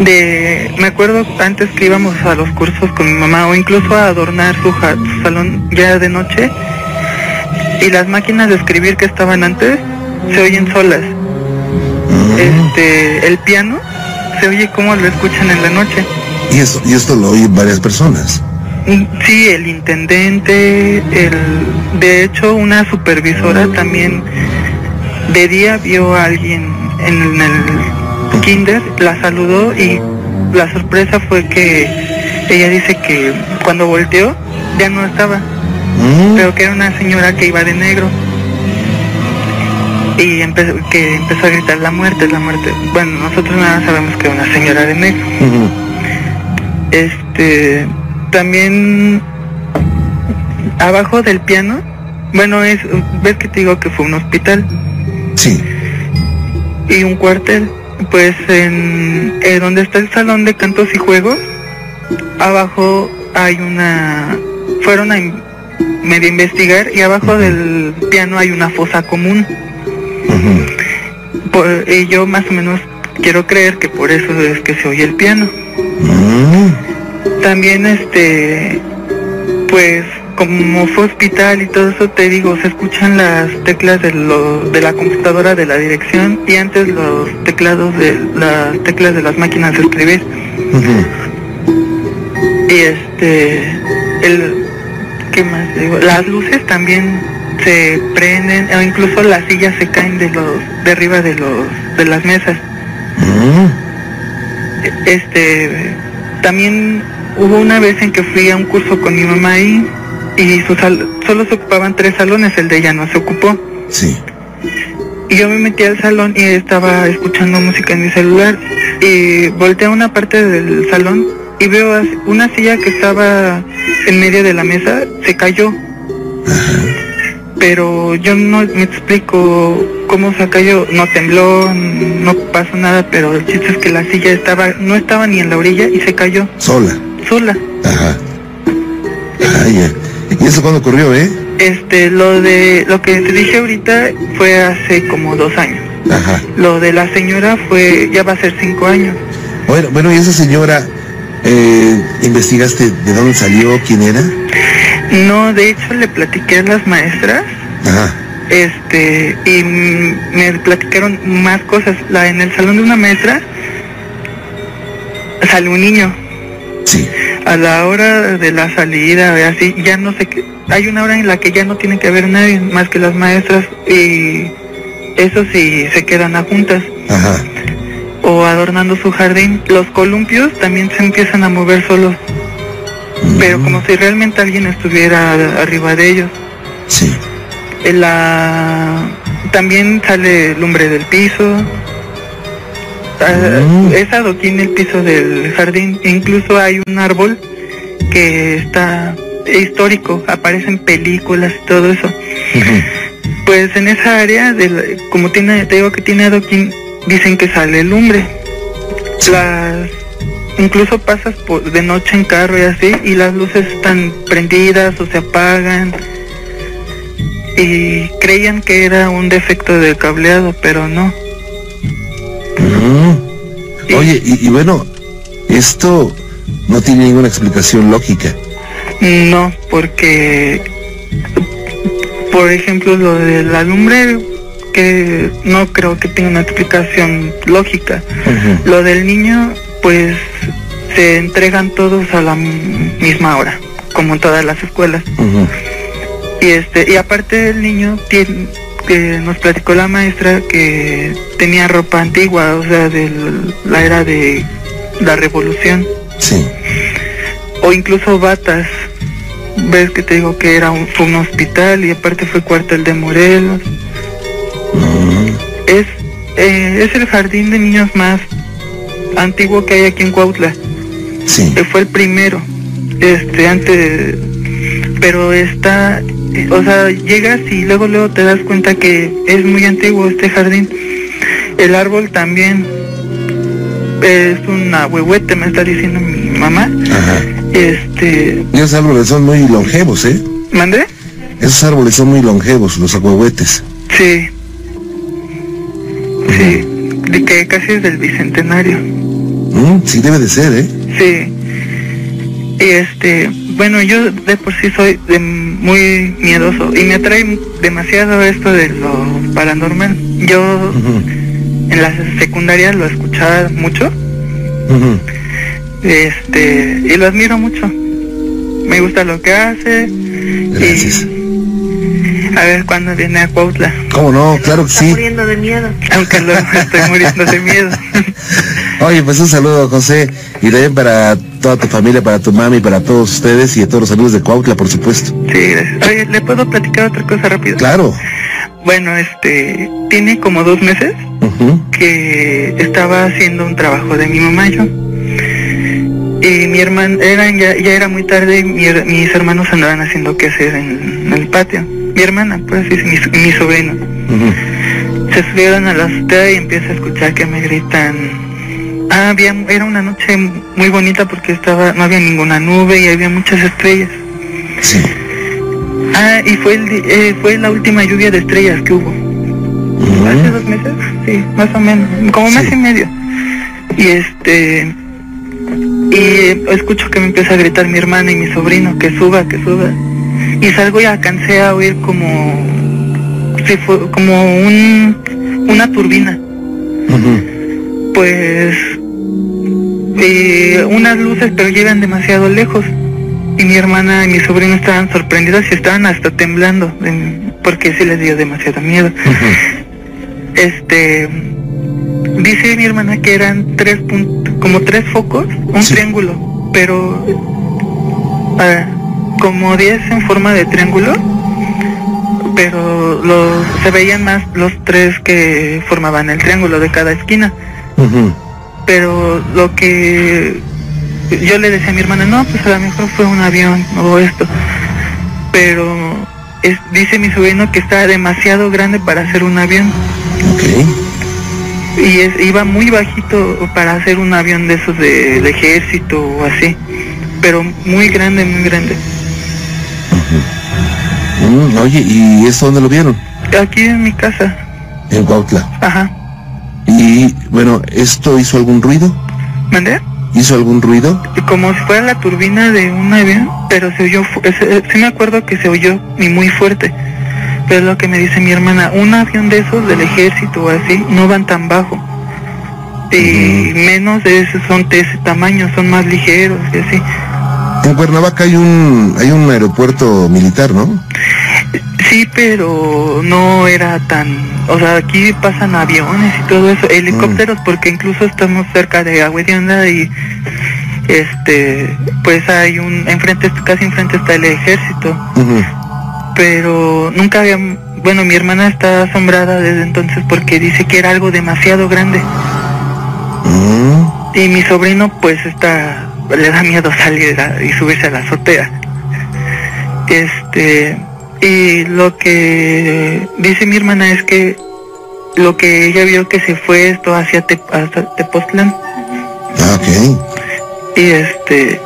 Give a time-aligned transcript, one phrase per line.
[0.00, 4.06] de me acuerdo antes que íbamos a los cursos con mi mamá o incluso a
[4.06, 6.48] adornar su, ja- su salón ya de noche
[7.82, 9.78] y las máquinas de escribir que estaban antes
[10.32, 11.00] se oyen solas.
[12.38, 13.80] Este, el piano
[14.40, 16.04] se oye como lo escuchan en la noche.
[16.52, 18.42] Y esto, y esto lo oyen varias personas.
[18.86, 21.36] Mm, Sí, el intendente, el,
[22.00, 24.22] de hecho una supervisora también
[25.32, 26.66] de día vio a alguien
[27.06, 30.00] en el kinder, la saludó y
[30.54, 31.86] la sorpresa fue que
[32.48, 33.32] ella dice que
[33.62, 34.34] cuando volteó
[34.78, 35.40] ya no estaba,
[36.34, 38.08] pero que era una señora que iba de negro
[40.16, 42.72] y empezó, que empezó a gritar la muerte, la muerte.
[42.92, 45.24] Bueno, nosotros nada sabemos que era una señora de negro.
[46.90, 47.86] Este,
[48.30, 49.20] también
[50.78, 51.80] abajo del piano,
[52.32, 52.80] bueno, es,
[53.22, 54.64] ves que te digo que fue un hospital.
[55.34, 55.62] Sí.
[56.88, 57.70] Y un cuartel,
[58.10, 61.38] pues en eh, donde está el salón de cantos y juegos,
[62.38, 64.36] abajo hay una,
[64.82, 65.16] fueron a
[66.02, 69.46] medio investigar y abajo del piano hay una fosa común.
[71.52, 72.80] Por- y yo más o menos
[73.22, 75.48] quiero creer que por eso es que se oye el piano.
[77.42, 78.80] También este
[79.68, 84.60] pues como fue hospital y todo eso te digo, se escuchan las teclas de lo,
[84.70, 89.36] de la computadora de la dirección y antes los teclados de las teclas de las
[89.36, 90.22] máquinas de escribir.
[92.68, 93.62] Y este
[94.22, 94.64] el
[95.32, 95.98] ¿qué más digo?
[95.98, 97.20] Las luces también
[97.64, 101.66] se prenden o incluso las sillas se caen de los de arriba de los
[101.96, 102.56] de las mesas.
[105.06, 105.94] Este,
[106.42, 107.02] también
[107.36, 109.86] hubo una vez en que fui a un curso con mi mamá ahí
[110.36, 113.56] y su sal- solo se ocupaban tres salones, el de ella no se ocupó.
[113.88, 114.16] Sí.
[115.30, 118.58] Y yo me metí al salón y estaba escuchando música en mi celular
[119.00, 121.26] y volteé a una parte del salón
[121.60, 123.62] y veo una silla que estaba
[124.06, 125.72] en medio de la mesa, se cayó.
[127.58, 133.44] Pero yo no me explico cómo se cayó, no tembló, no pasó nada, pero el
[133.46, 136.48] chiste es que la silla estaba, no estaba ni en la orilla y se cayó
[136.58, 136.96] Sola.
[137.28, 137.56] sola.
[137.84, 138.16] Ajá.
[139.68, 139.90] Ya.
[140.40, 141.28] ¿Y eso cuándo ocurrió, eh?
[141.58, 145.80] Este, lo de, lo que te dije ahorita fue hace como dos años.
[146.10, 146.40] Ajá.
[146.56, 149.14] Lo de la señora fue, ya va a ser cinco años.
[149.66, 150.86] Bueno, bueno, y esa señora,
[151.44, 154.22] eh, ¿investigaste de dónde salió, quién era?
[155.10, 157.42] No, de hecho le platiqué a las maestras,
[157.86, 158.14] Ajá.
[158.50, 161.96] este, y me platicaron más cosas.
[162.10, 163.40] La, en el salón de una maestra
[165.50, 166.14] sale un niño.
[166.84, 167.08] Sí.
[167.46, 171.26] A la hora de la salida, así, ya no sé qué, hay una hora en
[171.26, 174.50] la que ya no tiene que haber nadie más que las maestras y
[175.16, 176.82] eso sí se quedan a juntas.
[177.10, 177.42] Ajá.
[178.22, 179.62] o adornando su jardín.
[179.68, 182.14] Los columpios también se empiezan a mover solos,
[183.38, 186.30] pero como si realmente alguien estuviera arriba de ellos.
[186.86, 187.14] Sí.
[187.84, 189.10] En La...
[189.52, 191.62] También sale lumbre del piso.
[193.20, 195.98] Ah, Es adoquín el piso del jardín.
[196.04, 197.38] Incluso hay un árbol
[198.10, 199.14] que está
[199.46, 202.12] histórico, aparece en películas y todo eso.
[203.46, 206.72] Pues en esa área, de la- como tiene, te digo que tiene adoquín,
[207.06, 208.24] dicen que sale lumbre.
[209.30, 209.88] Las,
[210.58, 215.06] incluso pasas por, de noche en carro y así, y las luces están prendidas o
[215.06, 215.94] se apagan.
[217.56, 221.12] Y creían que era un defecto del cableado, pero no.
[222.58, 223.94] Mm.
[223.96, 224.86] Oye, y, y bueno,
[225.48, 226.14] esto
[226.68, 228.34] no tiene ninguna explicación lógica.
[229.00, 230.62] No, porque,
[232.30, 234.18] por ejemplo, lo de la lumbre,
[234.72, 238.02] que no creo que tenga una explicación lógica.
[238.64, 239.52] Lo del niño,
[239.82, 240.16] pues
[240.94, 243.58] se entregan todos a la misma hora,
[243.92, 245.02] como en todas las escuelas.
[246.40, 248.48] Y este, y aparte el niño tiene,
[248.86, 253.10] que nos platicó la maestra que tenía ropa antigua, o sea, de
[253.64, 254.44] la era de
[255.00, 255.86] la revolución.
[256.18, 256.46] Sí.
[257.62, 258.66] O incluso batas.
[259.70, 262.94] Ves que te digo que era un, fue un hospital y aparte fue cuartel de
[262.94, 263.60] Morelos.
[265.66, 265.86] Es,
[266.36, 268.20] eh, es el jardín de niños más
[269.16, 270.52] antiguo que hay aquí en Cuautla.
[271.26, 271.54] Sí.
[271.70, 272.40] Fue el primero.
[273.00, 274.16] Este, antes,
[275.00, 276.02] pero está,
[276.50, 280.68] o sea, llegas y luego luego te das cuenta que es muy antiguo este jardín.
[281.58, 282.66] El árbol también
[284.02, 286.70] es una huehuete, me está diciendo mi mamá.
[286.90, 287.22] Ajá.
[287.52, 290.22] Este, Y esos árboles son muy longevos, ¿eh?
[290.52, 290.86] ¿mandé?
[291.40, 293.62] Esos árboles son muy longevos, los ahuehuetes.
[293.96, 294.28] Sí.
[296.28, 296.64] Sí,
[297.10, 298.78] de que casi es del bicentenario.
[299.50, 300.66] Mm, sí, debe de ser, ¿eh?
[300.98, 301.32] Sí.
[302.60, 308.22] Y este, bueno, yo de por sí soy de muy miedoso y me atrae demasiado
[308.22, 309.96] esto de lo paranormal.
[310.26, 310.72] Yo
[311.70, 313.92] en la secundaria lo escuchaba mucho,
[315.82, 317.70] este, y lo admiro mucho.
[318.66, 319.88] Me gusta lo que hace.
[320.50, 321.02] Gracias.
[321.02, 321.17] Y
[322.38, 323.72] a ver cuándo viene a Cuautla.
[323.92, 324.38] ¿Cómo no?
[324.42, 324.84] Claro que sí.
[324.86, 325.68] muriendo de miedo.
[325.92, 327.70] Aunque luego estoy muriendo de miedo.
[328.80, 330.08] Oye, pues un saludo, José,
[330.40, 333.82] y también para toda tu familia, para tu mami, para todos ustedes y a todos
[333.82, 335.10] los amigos de Cuautla, por supuesto.
[335.32, 335.88] Sí, gracias.
[335.88, 337.56] Oye, ¿le puedo platicar otra cosa rápido?
[337.56, 337.92] Claro.
[338.64, 340.94] Bueno, este, tiene como dos meses
[341.72, 344.64] que estaba haciendo un trabajo de mi mamá y yo.
[346.20, 350.16] Y mi hermano, era, ya, ya era muy tarde y mi mis hermanos andaban haciendo
[350.16, 351.77] qué hacer en, en el patio.
[351.98, 353.74] Mi hermana, pues, y mi, sobrino.
[355.12, 357.96] Se subieron a la azotea y empieza a escuchar que me gritan.
[358.88, 363.08] Ah, había, era una noche muy bonita porque estaba, no había ninguna nube y había
[363.08, 363.88] muchas estrellas.
[364.60, 364.80] Sí.
[365.96, 368.92] Ah, y fue, el, eh, fue la última lluvia de estrellas que hubo.
[370.06, 370.72] ¿Hace dos meses?
[371.04, 372.50] Sí, más o menos, como mes Sí.
[372.52, 372.88] y medio.
[373.76, 374.72] Y este,
[375.90, 379.42] y escucho que me empieza a gritar mi hermana y mi sobrino que suba, que
[379.42, 379.68] suba.
[380.40, 382.06] Y salgo y alcancé a oír como,
[383.46, 384.96] si fue, como un,
[385.48, 386.18] una turbina.
[387.94, 388.56] Pues,
[390.00, 392.64] eh, unas luces, pero llegan demasiado lejos.
[393.38, 397.84] Y mi hermana y mi sobrino estaban sorprendidos y estaban hasta temblando, em, porque sí
[397.84, 398.90] les dio demasiado miedo.
[400.34, 401.08] Este,
[402.18, 405.74] dice mi hermana que eran tres punt- como tres focos, un Sí.
[405.74, 407.04] triángulo, pero
[408.38, 408.64] ah,
[409.20, 410.92] como 10 en forma de triángulo,
[412.34, 417.32] pero los, se veían más los tres que formaban el triángulo de cada esquina.
[418.66, 420.40] Pero lo que
[421.22, 423.98] yo le decía a mi hermana, no, pues a lo mejor fue un avión o
[423.98, 424.26] esto.
[425.32, 425.96] Pero
[426.42, 429.72] es- dice mi sobrino que está demasiado grande para hacer un avión.
[431.78, 436.24] Y es, iba muy bajito para hacer un avión de esos de- del ejército o
[436.24, 436.56] así.
[437.22, 438.76] Pero muy grande, muy grande.
[441.20, 442.96] Mm, oye, ¿y esto dónde lo vieron?
[443.40, 444.36] Aquí en mi casa.
[444.90, 445.46] En Cuautla.
[445.60, 445.90] Ajá.
[446.66, 448.94] Y bueno, ¿esto hizo algún ruido?
[449.50, 449.80] ¿Mandé?
[450.14, 451.02] ¿Hizo algún ruido?
[451.26, 454.02] Como si fuera la turbina de un avión, pero se oyó,
[454.72, 456.72] sí me acuerdo que se oyó y muy fuerte.
[457.48, 460.48] Pero es lo que me dice mi hermana, un avión de esos del ejército o
[460.50, 461.82] así no van tan bajo.
[462.90, 466.82] Y menos de esos son de ese tamaño, son más ligeros y así.
[467.64, 470.82] En Cuernavaca hay un hay un aeropuerto militar, ¿no?
[471.88, 477.70] Sí, pero no era tan, o sea, aquí pasan aviones y todo eso, helicópteros, porque
[477.70, 479.90] incluso estamos cerca de Agua de Onda y
[480.86, 484.94] este, pues hay un, enfrente, casi enfrente está el ejército.
[486.14, 487.38] Pero nunca había,
[487.82, 492.02] bueno, mi hermana está asombrada desde entonces porque dice que era algo demasiado grande
[493.28, 493.82] Mm,
[494.14, 498.50] y mi sobrino pues está, le da miedo salir a- y subirse a la azotea.
[499.88, 500.76] Este,
[501.20, 504.36] y lo que dice mi hermana es que
[505.16, 508.54] lo que ella vio que se fue esto hacia Te- hasta Tepoztlán
[509.40, 509.98] Ah, ok.
[510.76, 511.60] y este,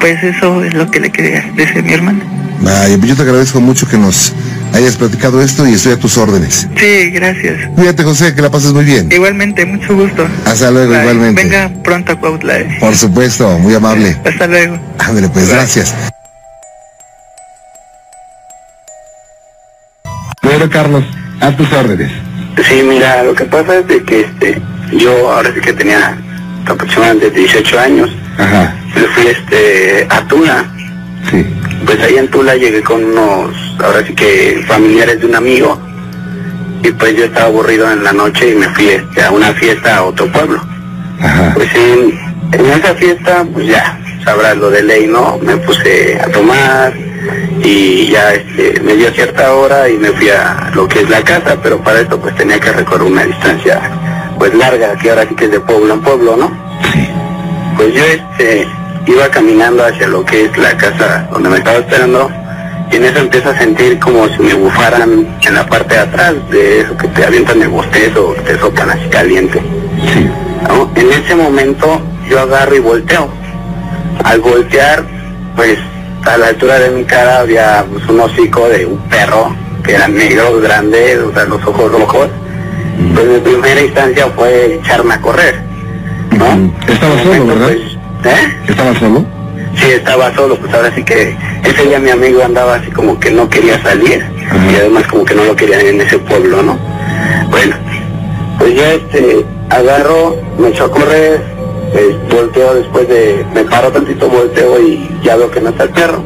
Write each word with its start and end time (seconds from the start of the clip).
pues 0.00 0.22
eso 0.22 0.62
es 0.64 0.74
lo 0.74 0.90
que 0.90 1.00
le 1.00 1.10
quería 1.10 1.42
decir 1.54 1.82
mi 1.82 1.92
hermana. 1.94 2.20
Vaya, 2.60 2.96
pues 2.98 3.08
yo 3.10 3.16
te 3.16 3.22
agradezco 3.22 3.60
mucho 3.60 3.86
que 3.88 3.96
nos 3.96 4.34
hayas 4.72 4.96
platicado 4.96 5.40
esto 5.42 5.66
y 5.66 5.72
estoy 5.74 5.92
a 5.92 5.96
tus 5.98 6.16
órdenes. 6.18 6.68
Sí, 6.76 7.10
gracias. 7.10 7.68
Cuídate, 7.74 8.02
José, 8.04 8.34
que 8.34 8.42
la 8.42 8.50
pases 8.50 8.72
muy 8.72 8.84
bien. 8.84 9.10
Igualmente, 9.10 9.64
mucho 9.66 9.94
gusto. 9.94 10.26
Hasta 10.44 10.70
luego, 10.70 10.90
Bye. 10.92 11.00
igualmente. 11.00 11.42
Venga 11.42 11.70
pronto 11.82 12.12
a 12.12 12.16
Cuautla. 12.20 12.58
eh. 12.58 12.76
Por 12.80 12.96
supuesto, 12.96 13.58
muy 13.58 13.74
amable. 13.74 14.16
Hasta 14.24 14.46
luego. 14.46 14.78
Ándale, 14.98 15.28
pues, 15.30 15.48
gracias. 15.48 15.94
Pedro 20.40 20.70
Carlos, 20.70 21.04
a 21.40 21.50
tus 21.56 21.70
órdenes. 21.72 22.10
Sí, 22.68 22.82
mira, 22.82 23.22
lo 23.22 23.34
que 23.34 23.44
pasa 23.44 23.78
es 23.78 23.86
de 23.86 24.02
que 24.02 24.20
este, 24.22 24.60
yo 24.96 25.30
ahora 25.32 25.52
sí 25.54 25.60
que 25.60 25.72
tenía 25.72 26.16
aproximadamente 26.66 27.30
18 27.30 27.78
años, 27.78 28.10
Ajá, 28.36 28.74
me 28.94 29.02
fui 29.08 29.26
este, 29.26 30.06
a 30.10 30.26
Tula, 30.26 30.64
sí. 31.30 31.46
Pues 31.84 32.00
ahí 32.00 32.16
en 32.16 32.28
Tula 32.28 32.54
llegué 32.56 32.82
con 32.82 33.04
unos, 33.04 33.54
ahora 33.82 34.04
sí 34.06 34.14
que 34.14 34.62
familiares 34.66 35.20
de 35.20 35.26
un 35.26 35.34
amigo, 35.34 35.78
y 36.82 36.90
pues 36.92 37.16
yo 37.16 37.24
estaba 37.24 37.46
aburrido 37.46 37.90
en 37.90 38.04
la 38.04 38.12
noche 38.12 38.50
y 38.50 38.54
me 38.54 38.68
fui 38.70 38.88
este, 38.88 39.22
a 39.22 39.30
una 39.30 39.52
fiesta 39.54 39.96
a 39.96 40.04
otro 40.04 40.30
pueblo. 40.30 40.60
Ajá. 41.20 41.52
Pues 41.54 41.68
en, 41.74 42.18
en 42.52 42.66
esa 42.66 42.94
fiesta, 42.94 43.44
pues 43.52 43.66
ya, 43.66 43.98
sabrás 44.24 44.56
lo 44.56 44.70
de 44.70 44.82
ley, 44.82 45.06
¿no? 45.06 45.38
Me 45.38 45.56
puse 45.56 46.18
a 46.20 46.28
tomar 46.30 46.92
y 47.64 48.08
ya 48.08 48.34
este, 48.34 48.80
me 48.80 48.94
dio 48.94 49.10
cierta 49.10 49.52
hora 49.54 49.88
y 49.88 49.96
me 49.98 50.08
fui 50.12 50.28
a 50.28 50.70
lo 50.74 50.86
que 50.86 51.00
es 51.00 51.10
la 51.10 51.22
casa, 51.22 51.56
pero 51.62 51.82
para 51.82 52.00
esto 52.00 52.20
pues 52.20 52.34
tenía 52.36 52.60
que 52.60 52.72
recorrer 52.72 53.10
una 53.10 53.24
distancia 53.24 53.80
pues 54.38 54.54
larga, 54.54 54.96
que 54.96 55.10
ahora 55.10 55.26
sí 55.28 55.34
que 55.34 55.46
es 55.46 55.50
de 55.50 55.60
pueblo 55.60 55.94
en 55.94 56.00
pueblo, 56.00 56.36
¿no? 56.36 56.50
Pues 57.76 57.94
yo 57.94 58.04
este 58.04 58.66
iba 59.06 59.28
caminando 59.28 59.84
hacia 59.84 60.06
lo 60.08 60.24
que 60.24 60.46
es 60.46 60.56
la 60.58 60.76
casa 60.76 61.28
donde 61.30 61.48
me 61.48 61.58
estaba 61.58 61.78
esperando 61.78 62.30
y 62.90 62.96
en 62.96 63.04
eso 63.04 63.18
empiezo 63.18 63.50
a 63.50 63.58
sentir 63.58 63.98
como 63.98 64.28
si 64.28 64.42
me 64.42 64.54
bufaran 64.54 65.38
en 65.40 65.54
la 65.54 65.66
parte 65.66 65.94
de 65.94 66.00
atrás, 66.00 66.34
de 66.50 66.80
eso 66.80 66.96
que 66.96 67.08
te 67.08 67.24
avientan 67.24 67.60
el 67.60 67.68
bostezo, 67.68 68.34
que 68.34 68.40
te 68.40 68.58
soplan 68.58 68.90
así 68.90 69.08
caliente. 69.08 69.60
¿no? 70.68 70.90
En 70.94 71.12
ese 71.12 71.34
momento 71.34 72.00
yo 72.28 72.40
agarro 72.40 72.74
y 72.74 72.80
volteo. 72.80 73.28
Al 74.24 74.40
voltear, 74.40 75.04
pues 75.54 75.78
a 76.24 76.36
la 76.36 76.48
altura 76.48 76.78
de 76.78 76.90
mi 76.90 77.04
cara 77.04 77.40
había 77.40 77.84
pues, 77.90 78.06
un 78.08 78.20
hocico 78.20 78.68
de 78.68 78.86
un 78.86 78.98
perro, 79.08 79.54
que 79.84 79.94
era 79.94 80.08
negro, 80.08 80.60
grande, 80.60 81.18
o 81.18 81.32
sea, 81.32 81.44
los 81.44 81.64
ojos 81.64 81.92
rojos. 81.92 82.28
Pues 83.14 83.26
mi 83.26 83.38
primera 83.38 83.80
instancia 83.80 84.26
fue 84.34 84.74
echarme 84.74 85.14
a 85.14 85.20
correr, 85.20 85.62
¿no? 86.36 86.72
Estaba 86.92 87.16
solo, 87.18 87.24
momento, 87.24 87.54
¿verdad? 87.54 87.68
pues, 87.68 87.87
¿eh? 88.24 88.58
¿Estaba 88.68 88.94
solo? 88.98 89.24
Sí, 89.76 89.90
estaba 89.90 90.34
solo, 90.34 90.56
pues 90.56 90.72
ahora 90.74 90.92
sí 90.94 91.04
que 91.04 91.36
ese 91.64 91.84
día 91.84 91.98
mi 91.98 92.10
amigo 92.10 92.42
andaba 92.42 92.76
así 92.76 92.90
como 92.90 93.18
que 93.20 93.30
no 93.30 93.48
quería 93.48 93.80
salir 93.82 94.24
y 94.70 94.74
además 94.76 95.06
como 95.06 95.24
que 95.24 95.34
no 95.34 95.44
lo 95.44 95.54
querían 95.54 95.80
en 95.80 96.00
ese 96.00 96.18
pueblo, 96.18 96.62
¿no? 96.62 96.78
Bueno, 97.50 97.76
pues 98.58 98.74
ya 98.74 98.92
este, 98.92 99.44
agarro, 99.70 100.36
me 100.58 100.68
echo 100.68 100.84
a 100.84 100.90
correr, 100.90 101.42
pues, 101.92 102.16
volteo 102.34 102.74
después 102.74 103.08
de, 103.08 103.44
me 103.54 103.64
paro 103.64 103.90
tantito, 103.92 104.28
volteo 104.28 104.80
y 104.80 105.08
ya 105.22 105.36
veo 105.36 105.50
que 105.50 105.60
no 105.60 105.70
está 105.70 105.84
el 105.84 105.90
perro. 105.90 106.22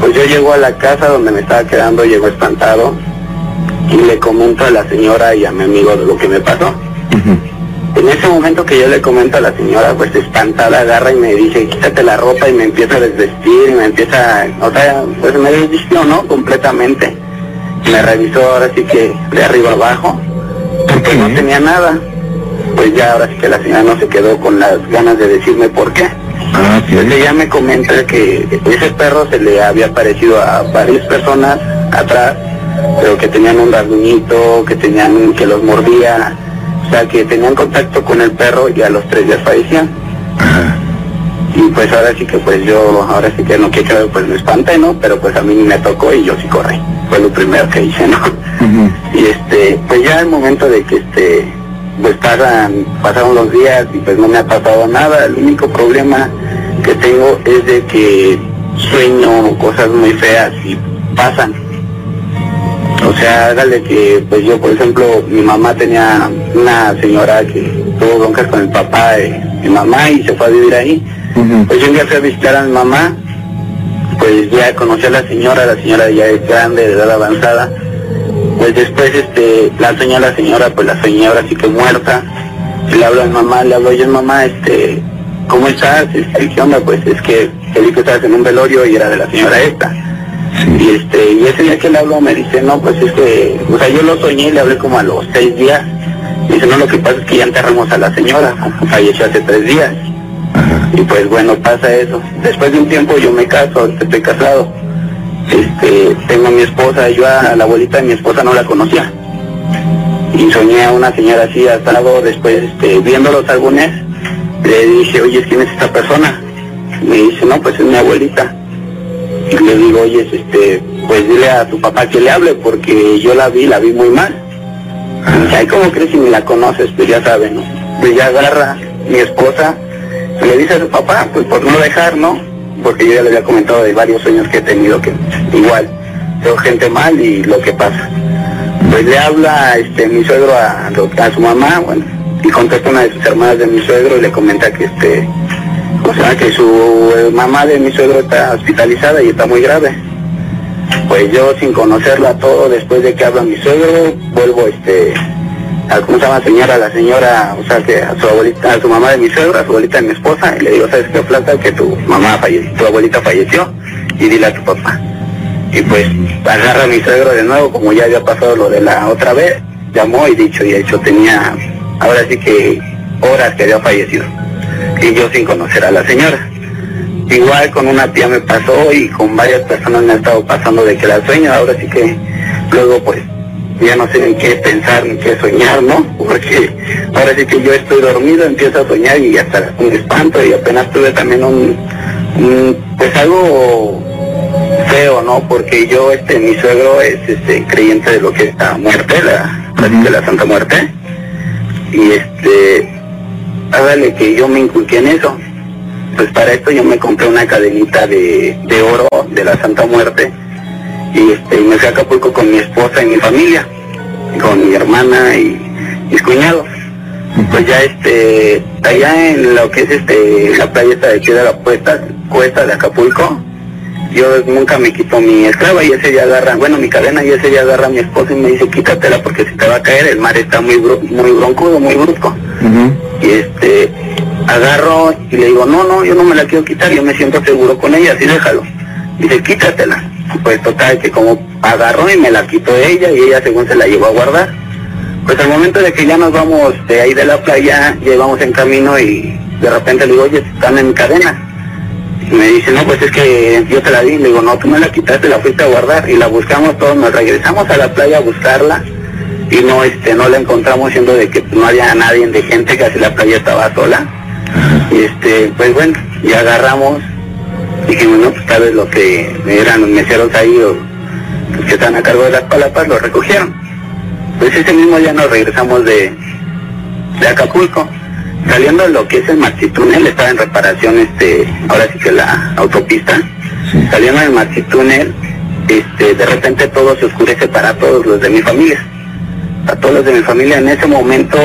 Pues 0.00 0.14
yo 0.14 0.24
llego 0.24 0.52
a 0.52 0.56
la 0.56 0.76
casa 0.76 1.08
donde 1.08 1.30
me 1.30 1.40
estaba 1.40 1.64
quedando, 1.64 2.04
llego 2.04 2.26
espantado 2.26 2.94
y 3.90 3.96
le 3.96 4.18
comento 4.18 4.64
a 4.64 4.70
la 4.70 4.88
señora 4.88 5.34
y 5.34 5.44
a 5.44 5.52
mi 5.52 5.64
amigo 5.64 5.94
de 5.96 6.06
lo 6.06 6.16
que 6.16 6.28
me 6.28 6.40
pasó. 6.40 6.74
En 7.96 8.08
ese 8.08 8.28
momento 8.28 8.64
que 8.64 8.78
yo 8.78 8.88
le 8.88 9.00
comento 9.00 9.38
a 9.38 9.40
la 9.40 9.52
señora, 9.56 9.94
pues 9.94 10.14
espantada, 10.14 10.80
agarra 10.80 11.12
y 11.12 11.16
me 11.16 11.34
dice, 11.34 11.66
quítate 11.66 12.02
la 12.02 12.16
ropa 12.16 12.48
y 12.48 12.52
me 12.52 12.64
empieza 12.64 12.96
a 12.96 13.00
desvestir 13.00 13.68
y 13.68 13.72
me 13.72 13.84
empieza, 13.86 14.46
o 14.60 14.70
sea, 14.70 15.02
pues 15.20 15.34
me 15.34 15.50
desvistió, 15.50 16.04
¿no? 16.04 16.26
Completamente. 16.26 17.16
Me 17.90 18.02
revisó 18.02 18.40
ahora 18.42 18.70
sí 18.74 18.84
que 18.84 19.12
de 19.32 19.44
arriba 19.44 19.72
abajo, 19.72 20.20
porque 20.88 21.14
no 21.14 21.28
tenía 21.34 21.60
nada. 21.60 21.98
Pues 22.76 22.94
ya 22.94 23.12
ahora 23.12 23.26
sí 23.28 23.34
que 23.34 23.48
la 23.48 23.60
señora 23.60 23.82
no 23.82 23.98
se 23.98 24.06
quedó 24.06 24.38
con 24.38 24.60
las 24.60 24.88
ganas 24.88 25.18
de 25.18 25.26
decirme 25.26 25.68
por 25.68 25.92
qué. 25.92 26.04
Ah, 26.54 26.80
sí. 26.86 26.92
Entonces 26.96 27.20
ella 27.20 27.32
me 27.32 27.48
comenta 27.48 28.06
que 28.06 28.46
ese 28.64 28.90
perro 28.92 29.28
se 29.28 29.38
le 29.40 29.62
había 29.62 29.92
parecido 29.92 30.40
a 30.40 30.62
varias 30.62 31.06
personas 31.06 31.58
atrás, 31.92 32.36
pero 33.00 33.18
que 33.18 33.28
tenían 33.28 33.58
un 33.58 33.72
rasguñito, 33.72 34.64
que 34.64 34.76
tenían, 34.76 35.34
que 35.34 35.46
los 35.46 35.62
mordía, 35.62 36.36
o 36.90 36.92
sea, 36.92 37.06
que 37.06 37.24
tenían 37.24 37.54
contacto 37.54 38.04
con 38.04 38.20
el 38.20 38.32
perro 38.32 38.68
y 38.68 38.82
a 38.82 38.90
los 38.90 39.06
tres 39.08 39.24
días 39.24 39.38
fallecían. 39.44 39.88
Y 41.54 41.70
pues 41.70 41.92
ahora 41.92 42.12
sí 42.18 42.26
que 42.26 42.38
pues 42.38 42.64
yo, 42.64 43.06
ahora 43.08 43.30
sí 43.36 43.44
que 43.44 43.56
no 43.56 43.70
quiero 43.70 44.08
pues 44.08 44.26
me 44.26 44.34
espanté, 44.34 44.76
¿no? 44.76 44.94
Pero 45.00 45.20
pues 45.20 45.36
a 45.36 45.42
mí 45.42 45.54
me 45.54 45.78
tocó 45.78 46.12
y 46.12 46.24
yo 46.24 46.34
sí 46.42 46.48
corrí. 46.48 46.80
Fue 47.08 47.20
lo 47.20 47.28
primero 47.28 47.68
que 47.68 47.84
hice, 47.84 48.08
¿no? 48.08 48.18
Y 49.14 49.26
este, 49.26 49.78
pues 49.86 50.02
ya 50.02 50.18
el 50.20 50.26
momento 50.26 50.68
de 50.68 50.82
que 50.82 50.96
este, 50.96 51.52
pues 52.02 52.16
pasan, 52.16 52.84
pasaron 53.00 53.36
los 53.36 53.52
días 53.52 53.86
y 53.94 53.98
pues 53.98 54.18
no 54.18 54.26
me 54.26 54.38
ha 54.38 54.44
pasado 54.44 54.88
nada. 54.88 55.26
El 55.26 55.34
único 55.34 55.68
problema 55.68 56.28
que 56.82 56.96
tengo 56.96 57.38
es 57.44 57.66
de 57.66 57.84
que 57.84 58.36
sueño 58.76 59.56
cosas 59.58 59.88
muy 59.90 60.10
feas 60.14 60.52
y 60.64 60.76
pasan. 61.14 61.54
O 63.20 63.22
sea, 63.22 63.48
hágale 63.48 63.82
que, 63.82 64.24
pues 64.30 64.42
yo, 64.46 64.58
por 64.58 64.70
ejemplo, 64.70 65.22
mi 65.28 65.42
mamá 65.42 65.74
tenía 65.74 66.30
una 66.54 66.98
señora 67.02 67.44
que 67.44 67.60
tuvo 67.98 68.18
broncas 68.18 68.46
con 68.46 68.60
el 68.62 68.70
papá 68.70 69.12
de 69.12 69.38
mi 69.60 69.68
mamá 69.68 70.08
y 70.08 70.22
se 70.22 70.32
fue 70.32 70.46
a 70.46 70.48
vivir 70.48 70.74
ahí. 70.74 71.02
Pues 71.68 71.80
yo 71.80 71.88
un 71.88 71.92
día 71.92 72.06
fui 72.06 72.16
a 72.16 72.20
visitar 72.20 72.56
a 72.56 72.62
mi 72.62 72.72
mamá, 72.72 73.14
pues 74.18 74.50
ya 74.50 74.74
conocí 74.74 75.04
a 75.04 75.10
la 75.10 75.28
señora, 75.28 75.66
la 75.66 75.74
señora 75.74 76.08
ya 76.08 76.28
es 76.28 76.48
grande, 76.48 76.86
de 76.86 76.94
edad 76.94 77.10
avanzada. 77.10 77.70
Pues 78.56 78.74
después, 78.74 79.14
este, 79.14 79.70
la 79.78 79.94
señora, 79.98 80.30
la 80.30 80.36
señora, 80.36 80.70
pues 80.70 80.86
la 80.86 81.02
señora 81.02 81.44
sí 81.46 81.54
que 81.54 81.68
muerta. 81.68 82.22
Y 82.90 82.94
le 82.94 83.04
hablo 83.04 83.20
a 83.20 83.26
mi 83.26 83.34
mamá, 83.34 83.64
le 83.64 83.74
hablo, 83.74 83.90
oye 83.90 84.06
mamá, 84.06 84.46
este, 84.46 85.02
¿cómo 85.46 85.68
estás? 85.68 86.06
Este, 86.14 86.48
¿Qué 86.48 86.58
onda? 86.58 86.80
Pues 86.80 87.06
es 87.06 87.20
que 87.20 87.50
el 87.74 87.92
que 87.92 88.00
estabas 88.00 88.24
en 88.24 88.32
un 88.32 88.42
velorio 88.42 88.86
y 88.86 88.96
era 88.96 89.10
de 89.10 89.18
la 89.18 89.30
señora 89.30 89.60
esta. 89.60 89.92
Y 90.66 90.90
este, 90.90 91.32
y 91.32 91.46
ese 91.46 91.62
día 91.62 91.78
que 91.78 91.90
le 91.90 91.98
hablo 91.98 92.20
me 92.20 92.34
dice, 92.34 92.60
no, 92.62 92.80
pues 92.80 93.00
es 93.00 93.12
que, 93.12 93.60
o 93.72 93.78
sea, 93.78 93.88
yo 93.88 94.02
lo 94.02 94.16
soñé 94.20 94.48
y 94.48 94.52
le 94.52 94.60
hablé 94.60 94.76
como 94.76 94.98
a 94.98 95.02
los 95.02 95.26
seis 95.32 95.56
días. 95.56 95.82
Dice, 96.48 96.66
no, 96.66 96.76
lo 96.76 96.86
que 96.86 96.98
pasa 96.98 97.16
es 97.18 97.24
que 97.26 97.36
ya 97.38 97.44
enterramos 97.44 97.90
a 97.90 97.98
la 97.98 98.14
señora, 98.14 98.54
falleció 98.90 99.26
hace 99.26 99.40
tres 99.40 99.64
días. 99.64 99.94
Y 100.92 101.02
pues 101.02 101.28
bueno, 101.28 101.54
pasa 101.56 101.94
eso. 101.94 102.20
Después 102.42 102.72
de 102.72 102.80
un 102.80 102.88
tiempo 102.88 103.16
yo 103.16 103.32
me 103.32 103.46
caso, 103.46 103.86
estoy 103.86 104.20
casado. 104.20 104.72
Este, 105.48 106.14
tengo 106.28 106.48
a 106.48 106.50
mi 106.50 106.62
esposa, 106.62 107.08
yo 107.10 107.26
a 107.26 107.56
la 107.56 107.64
abuelita 107.64 107.98
de 107.98 108.02
mi 108.04 108.12
esposa 108.12 108.44
no 108.44 108.52
la 108.52 108.64
conocía. 108.64 109.10
Y 110.34 110.50
soñé 110.50 110.84
a 110.84 110.92
una 110.92 111.14
señora 111.14 111.44
así 111.44 111.66
asado, 111.66 112.20
después 112.22 112.62
este, 112.62 112.98
viendo 113.00 113.32
los 113.32 113.48
álbumes, 113.48 113.90
le 114.64 114.86
dije, 114.86 115.22
oye, 115.22 115.42
¿quién 115.42 115.62
es 115.62 115.70
esta 115.70 115.92
persona? 115.92 116.40
Me 117.02 117.16
dice, 117.16 117.46
no, 117.46 117.60
pues 117.60 117.78
es 117.78 117.86
mi 117.86 117.96
abuelita. 117.96 118.54
Y 119.50 119.64
le 119.64 119.76
digo, 119.76 120.00
oye, 120.02 120.28
este, 120.32 120.82
pues 121.06 121.28
dile 121.28 121.50
a 121.50 121.68
tu 121.68 121.80
papá 121.80 122.08
que 122.08 122.20
le 122.20 122.30
hable 122.30 122.54
porque 122.54 123.18
yo 123.20 123.34
la 123.34 123.48
vi, 123.48 123.66
la 123.66 123.78
vi 123.78 123.92
muy 123.92 124.08
mal. 124.08 124.34
Y 125.50 125.54
ay, 125.54 125.66
¿cómo 125.66 125.90
crees 125.90 126.10
si 126.10 126.16
ni 126.16 126.30
la 126.30 126.44
conoces? 126.44 126.90
Pues 126.96 127.08
ya 127.08 127.22
saben, 127.22 127.56
¿no? 127.56 127.62
Pues 128.00 128.14
ya 128.14 128.26
agarra 128.26 128.76
mi 129.08 129.18
esposa, 129.18 129.76
y 130.40 130.46
le 130.46 130.56
dice 130.56 130.74
a 130.74 130.80
su 130.80 130.88
papá, 130.88 131.28
pues 131.32 131.44
por 131.46 131.62
no 131.64 131.76
dejar, 131.78 132.16
¿no? 132.16 132.40
Porque 132.82 133.06
yo 133.06 133.14
ya 133.14 133.22
le 133.22 133.28
había 133.28 133.42
comentado 133.42 133.82
de 133.82 133.92
varios 133.92 134.22
sueños 134.22 134.48
que 134.48 134.58
he 134.58 134.62
tenido 134.62 135.00
que 135.00 135.12
igual, 135.52 135.88
veo 136.42 136.56
gente 136.56 136.88
mal 136.88 137.20
y 137.20 137.42
lo 137.42 137.60
que 137.60 137.72
pasa. 137.72 138.08
Pues 138.90 139.04
le 139.04 139.18
habla 139.18 139.76
este 139.76 140.06
mi 140.08 140.24
suegro 140.24 140.52
a, 140.54 140.88
a 140.88 141.30
su 141.32 141.40
mamá, 141.40 141.80
bueno, 141.84 142.04
y 142.42 142.48
contesta 142.48 142.90
una 142.90 143.02
de 143.02 143.12
sus 143.12 143.26
hermanas 143.26 143.58
de 143.58 143.66
mi 143.66 143.80
suegro 143.82 144.16
y 144.16 144.22
le 144.22 144.30
comenta 144.30 144.72
que 144.72 144.84
este, 144.84 145.28
o 146.10 146.14
sea, 146.14 146.36
que 146.36 146.50
su 146.50 147.12
eh, 147.16 147.30
mamá 147.32 147.64
de 147.66 147.78
mi 147.78 147.92
suegro 147.92 148.18
está 148.18 148.54
hospitalizada 148.54 149.22
y 149.22 149.28
está 149.28 149.46
muy 149.46 149.60
grave. 149.60 149.94
Pues 151.08 151.30
yo 151.30 151.54
sin 151.60 151.72
conocerla 151.72 152.36
todo, 152.38 152.68
después 152.68 153.02
de 153.04 153.14
que 153.14 153.24
habla 153.24 153.42
mi 153.42 153.56
suegro, 153.58 154.12
vuelvo 154.32 154.66
este 154.66 155.14
a, 155.88 156.00
¿cómo 156.00 156.18
se 156.18 156.24
llama 156.24 156.42
señora? 156.42 156.78
La 156.78 156.90
señora, 156.90 157.56
o 157.60 157.64
sea 157.64 157.80
que 157.82 158.02
a 158.02 158.18
su 158.18 158.26
abuelita, 158.26 158.74
a 158.74 158.80
su 158.80 158.88
mamá 158.88 159.12
de 159.12 159.18
mi 159.18 159.30
suegro, 159.30 159.56
a 159.56 159.62
su 159.62 159.70
abuelita 159.70 160.00
de 160.00 160.02
mi 160.08 160.12
esposa, 160.12 160.56
y 160.58 160.64
le 160.64 160.70
digo, 160.72 160.88
¿sabes 160.88 161.06
qué 161.12 161.22
plata? 161.22 161.58
Que 161.58 161.72
tu 161.72 161.96
mamá 162.08 162.38
falleció, 162.38 162.72
tu 162.72 162.86
abuelita 162.86 163.20
falleció, 163.20 163.72
y 164.18 164.28
dile 164.28 164.46
a 164.46 164.54
tu 164.54 164.64
papá. 164.64 165.00
Y 165.72 165.82
pues 165.82 166.08
agarra 166.44 166.84
a 166.84 166.86
mi 166.88 167.00
suegro 167.00 167.30
de 167.32 167.44
nuevo, 167.44 167.70
como 167.70 167.92
ya 167.92 168.04
había 168.04 168.24
pasado 168.24 168.56
lo 168.56 168.68
de 168.68 168.80
la 168.80 169.08
otra 169.08 169.32
vez, 169.32 169.58
llamó 169.92 170.26
y 170.26 170.34
dicho 170.34 170.64
y 170.64 170.74
hecho 170.74 170.98
tenía, 170.98 171.56
ahora 172.00 172.20
sí 172.28 172.36
que 172.36 172.80
horas 173.20 173.54
que 173.54 173.62
había 173.62 173.78
fallecido. 173.78 174.24
Y 175.02 175.14
yo 175.14 175.30
sin 175.30 175.44
conocer 175.44 175.84
a 175.84 175.90
la 175.90 176.04
señora. 176.06 176.48
Igual 177.30 177.70
con 177.70 177.86
una 177.86 178.12
tía 178.12 178.28
me 178.28 178.40
pasó 178.40 178.92
y 178.92 179.08
con 179.08 179.36
varias 179.36 179.60
personas 179.60 180.02
me 180.02 180.12
ha 180.12 180.16
estado 180.16 180.44
pasando 180.44 180.84
de 180.84 180.96
que 180.96 181.06
la 181.06 181.24
sueño, 181.24 181.52
ahora 181.52 181.74
sí 181.78 181.86
que 181.86 182.16
luego 182.72 183.02
pues 183.04 183.20
ya 183.80 183.96
no 183.96 184.06
sé 184.08 184.18
ni 184.18 184.34
qué 184.34 184.56
pensar 184.56 185.06
ni 185.06 185.16
qué 185.16 185.38
soñar, 185.38 185.82
¿no? 185.82 186.04
Porque 186.18 186.70
ahora 187.14 187.34
sí 187.36 187.46
que 187.46 187.62
yo 187.62 187.72
estoy 187.72 188.02
dormido, 188.02 188.44
empiezo 188.44 188.80
a 188.80 188.88
soñar 188.88 189.18
y 189.20 189.38
hasta 189.38 189.72
un 189.78 189.92
espanto 189.92 190.44
y 190.44 190.52
apenas 190.52 190.90
tuve 190.90 191.10
también 191.12 191.44
un, 191.44 191.76
un 192.36 192.76
pues 192.98 193.14
algo 193.16 194.02
feo, 194.88 195.22
¿no? 195.22 195.40
Porque 195.48 195.86
yo, 195.86 196.12
este, 196.12 196.38
mi 196.38 196.54
suegro 196.56 197.00
es 197.00 197.16
este 197.28 197.64
creyente 197.64 198.10
de 198.10 198.20
lo 198.20 198.32
que 198.32 198.48
es 198.48 198.54
la 198.56 198.76
muerte, 198.76 199.22
la, 199.22 199.72
que 200.02 200.10
la 200.10 200.24
Santa 200.24 200.44
Muerte. 200.44 200.92
Y 201.92 202.12
este, 202.12 202.99
hágale 203.72 204.14
que 204.14 204.34
yo 204.34 204.48
me 204.48 204.60
inculqué 204.60 204.98
en 204.98 205.08
eso. 205.08 205.36
Pues 206.16 206.30
para 206.32 206.52
esto 206.52 206.70
yo 206.70 206.84
me 206.84 206.98
compré 206.98 207.28
una 207.28 207.46
cadenita 207.46 208.06
de, 208.06 208.58
de 208.66 208.82
oro 208.82 209.08
de 209.30 209.44
la 209.44 209.56
Santa 209.60 209.86
Muerte 209.86 210.32
y 211.14 211.32
este 211.32 211.60
me 211.60 211.76
fui 211.76 211.86
a 211.86 211.90
Acapulco 211.90 212.32
con 212.32 212.50
mi 212.50 212.58
esposa 212.58 213.02
y 213.02 213.06
mi 213.06 213.16
familia, 213.16 213.66
con 214.40 214.68
mi 214.68 214.74
hermana 214.74 215.34
y 215.36 215.58
mis 216.10 216.22
cuñados. 216.22 216.66
Pues 217.50 217.66
ya 217.66 217.82
este, 217.82 218.62
allá 218.82 219.30
en 219.30 219.54
lo 219.54 219.70
que 219.70 219.82
es 219.82 219.90
este, 219.90 220.56
la 220.58 220.72
playa 220.72 220.94
esta 220.94 221.08
de 221.08 221.20
Piedra 221.20 221.56
Puesta, 221.58 222.00
Cuesta 222.28 222.66
de 222.66 222.72
Acapulco, 222.72 223.40
yo 224.12 224.26
nunca 224.46 224.78
me 224.78 224.92
quito 224.92 225.20
mi 225.20 225.44
esclava 225.44 225.84
y 225.84 225.92
ese 225.92 226.10
día 226.10 226.24
agarra, 226.24 226.56
bueno 226.56 226.76
mi 226.76 226.88
cadena 226.88 227.22
y 227.24 227.30
ese 227.30 227.48
día 227.48 227.60
agarra 227.62 227.86
a 227.86 227.90
mi 227.90 227.98
esposa 228.00 228.32
y 228.32 228.36
me 228.36 228.48
dice 228.50 228.68
quítatela 228.68 229.22
porque 229.22 229.44
si 229.44 229.56
te 229.56 229.68
va 229.68 229.76
a 229.76 229.82
caer, 229.82 230.08
el 230.08 230.18
mar 230.18 230.36
está 230.36 230.60
muy 230.60 230.78
muy 230.78 231.30
broncudo, 231.30 231.78
muy 231.78 231.94
brusco. 231.94 232.34
Y 233.22 233.30
este, 233.30 233.92
agarro 234.46 235.14
y 235.30 235.36
le 235.36 235.46
digo, 235.46 235.66
no, 235.66 235.84
no, 235.84 236.04
yo 236.04 236.14
no 236.14 236.24
me 236.24 236.34
la 236.34 236.44
quiero 236.44 236.64
quitar, 236.64 236.90
yo 236.90 237.02
me 237.02 237.14
siento 237.14 237.44
seguro 237.44 237.76
con 237.78 237.94
ella, 237.94 238.12
así 238.12 238.26
déjalo. 238.26 238.62
Dice, 239.18 239.42
quítatela. 239.42 240.10
Pues 240.42 240.62
total, 240.62 240.98
que 240.98 241.10
como 241.10 241.44
agarró 241.60 242.08
y 242.10 242.16
me 242.16 242.30
la 242.30 242.46
quitó 242.46 242.74
ella 242.76 243.10
y 243.10 243.18
ella 243.18 243.42
según 243.42 243.66
se 243.66 243.74
la 243.74 243.86
llevó 243.86 244.06
a 244.06 244.10
guardar. 244.10 244.54
Pues 245.26 245.38
al 245.38 245.48
momento 245.48 245.80
de 245.80 245.92
que 245.92 246.06
ya 246.06 246.16
nos 246.16 246.32
vamos 246.32 246.74
de 246.86 247.00
ahí 247.00 247.14
de 247.14 247.24
la 247.24 247.42
playa, 247.42 247.96
ya 248.02 248.14
íbamos 248.14 248.40
en 248.40 248.52
camino 248.52 248.98
y 248.98 249.38
de 249.60 249.70
repente 249.70 250.06
le 250.06 250.12
digo, 250.12 250.24
oye, 250.24 250.38
están 250.38 250.78
en 250.78 250.92
cadena. 250.92 251.38
me 252.30 252.46
dice, 252.48 252.70
no, 252.72 252.84
pues 252.84 253.02
es 253.02 253.10
que 253.10 253.66
yo 253.68 253.82
te 253.82 253.90
la 253.90 254.02
di. 254.02 254.18
Le 254.18 254.28
digo, 254.28 254.40
no, 254.40 254.56
tú 254.58 254.68
me 254.68 254.78
la 254.78 254.90
quitaste, 254.90 255.28
la 255.28 255.38
fuiste 255.40 255.64
a 255.64 255.66
guardar. 255.66 256.08
Y 256.08 256.16
la 256.16 256.28
buscamos 256.28 256.78
todos, 256.78 256.96
nos 256.96 257.12
regresamos 257.12 257.68
a 257.68 257.76
la 257.76 257.92
playa 257.92 258.18
a 258.18 258.20
buscarla. 258.20 258.82
Y 259.50 259.62
no, 259.62 259.82
este, 259.82 260.14
no 260.14 260.28
la 260.28 260.38
encontramos 260.38 260.92
siendo 260.92 261.12
de 261.14 261.28
que 261.28 261.42
no 261.50 261.66
había 261.66 261.92
nadie 261.94 262.26
de 262.28 262.42
gente, 262.42 262.78
casi 262.78 262.98
la 262.98 263.12
playa 263.14 263.36
estaba 263.36 263.74
sola. 263.74 264.06
Y 264.92 265.04
este, 265.04 265.52
pues 265.56 265.74
bueno, 265.74 265.98
y 266.22 266.32
agarramos. 266.32 267.02
Dijimos, 267.88 268.18
no, 268.18 268.30
pues 268.30 268.46
tal 268.46 268.62
vez 268.62 268.74
lo 268.74 268.88
que 268.88 269.34
eran 269.48 269.80
los 269.80 269.90
meseros 269.90 270.32
ahí 270.34 270.56
o 270.58 270.76
los 271.56 271.64
que 271.66 271.74
están 271.74 271.96
a 271.96 272.02
cargo 272.02 272.22
de 272.22 272.30
las 272.30 272.42
palapas 272.42 272.86
lo 272.86 272.98
recogieron. 272.98 273.52
Pues 274.38 274.54
ese 274.54 274.72
mismo 274.72 274.98
día 274.98 275.12
nos 275.12 275.28
regresamos 275.28 275.84
de, 275.84 276.12
de 277.18 277.28
Acapulco. 277.28 277.88
Saliendo 278.48 278.84
de 278.84 278.90
lo 278.90 279.06
que 279.06 279.18
es 279.18 279.28
el 279.28 279.36
maxitúnel, 279.36 280.06
estaba 280.06 280.30
en 280.30 280.38
reparación, 280.38 280.98
este, 280.98 281.46
ahora 281.68 281.88
sí 281.92 281.98
que 281.98 282.12
la 282.12 282.52
autopista. 282.56 283.20
Saliendo 283.90 284.20
del 284.20 284.32
maxitúnel, 284.32 285.12
este, 285.68 286.14
de 286.14 286.26
repente 286.26 286.68
todo 286.68 286.96
se 286.96 287.06
oscurece 287.06 287.48
para 287.48 287.74
todos 287.74 288.06
los 288.06 288.20
de 288.20 288.30
mi 288.30 288.40
familia. 288.42 288.84
A 289.66 289.76
todos 289.76 289.94
los 289.96 290.04
de 290.04 290.12
mi 290.12 290.20
familia 290.22 290.58
en 290.58 290.68
ese 290.68 290.86
momento 290.86 291.38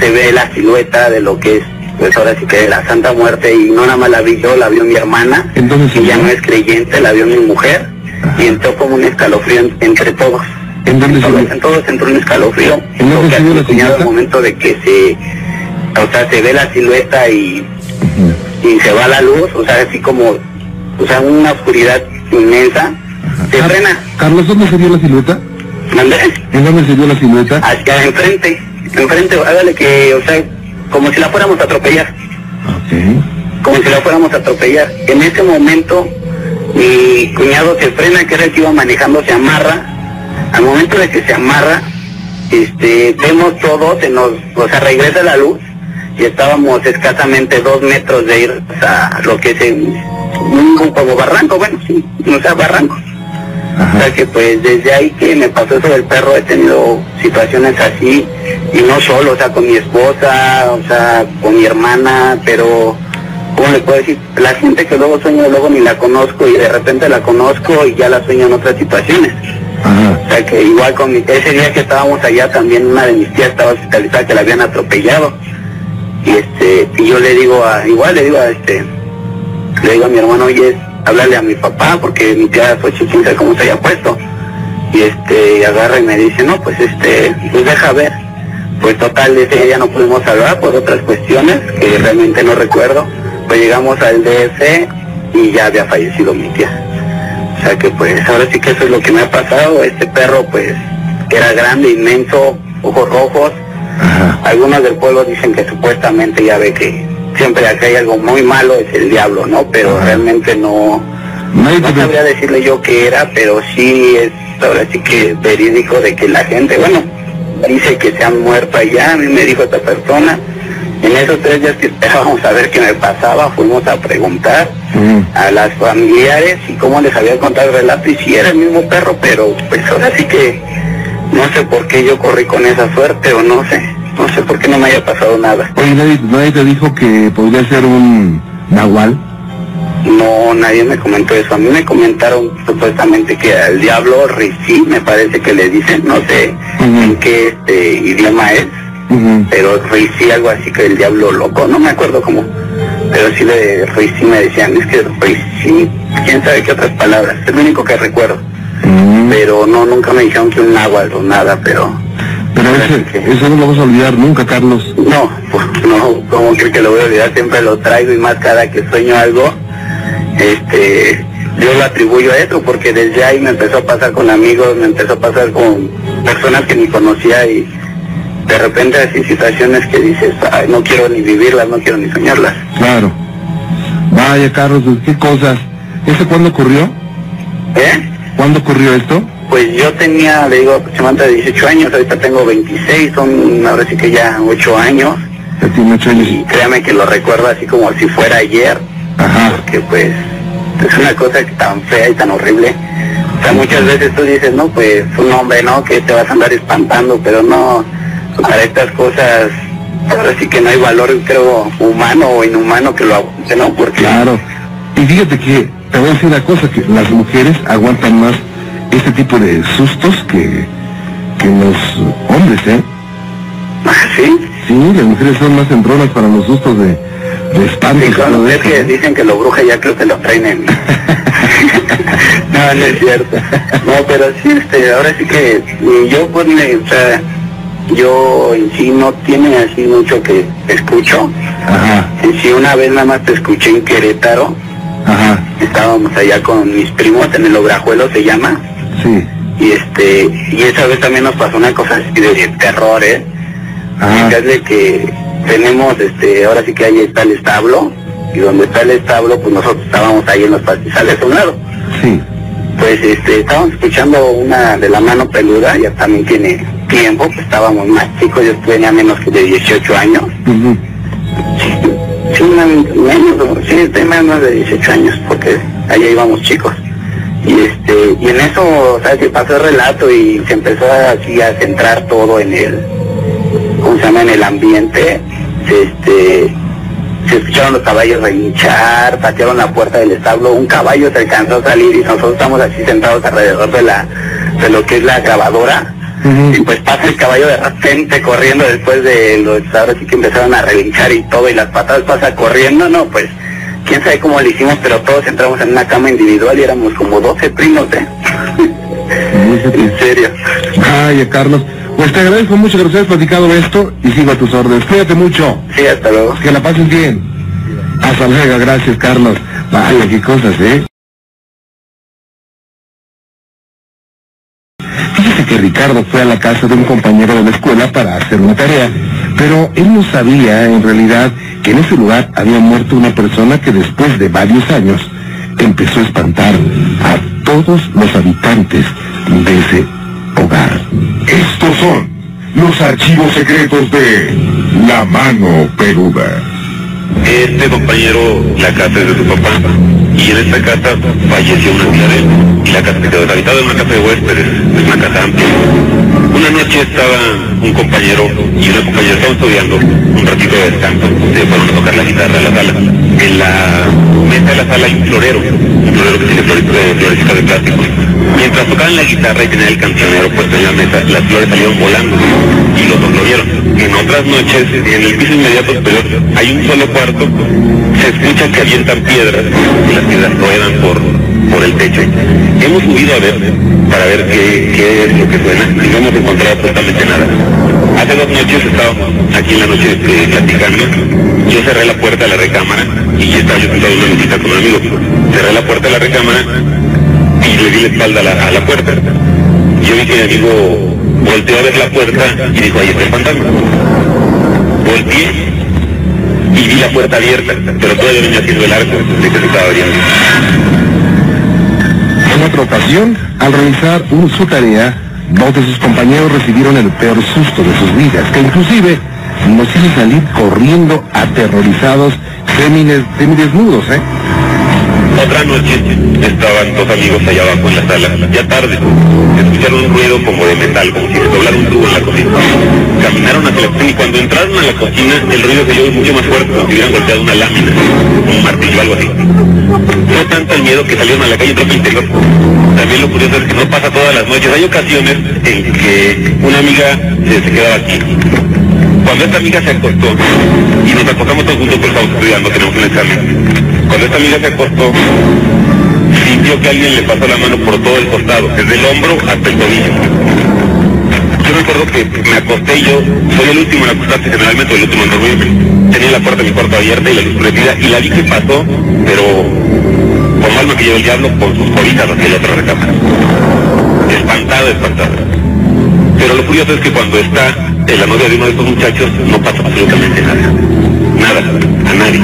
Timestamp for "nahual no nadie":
138.70-140.84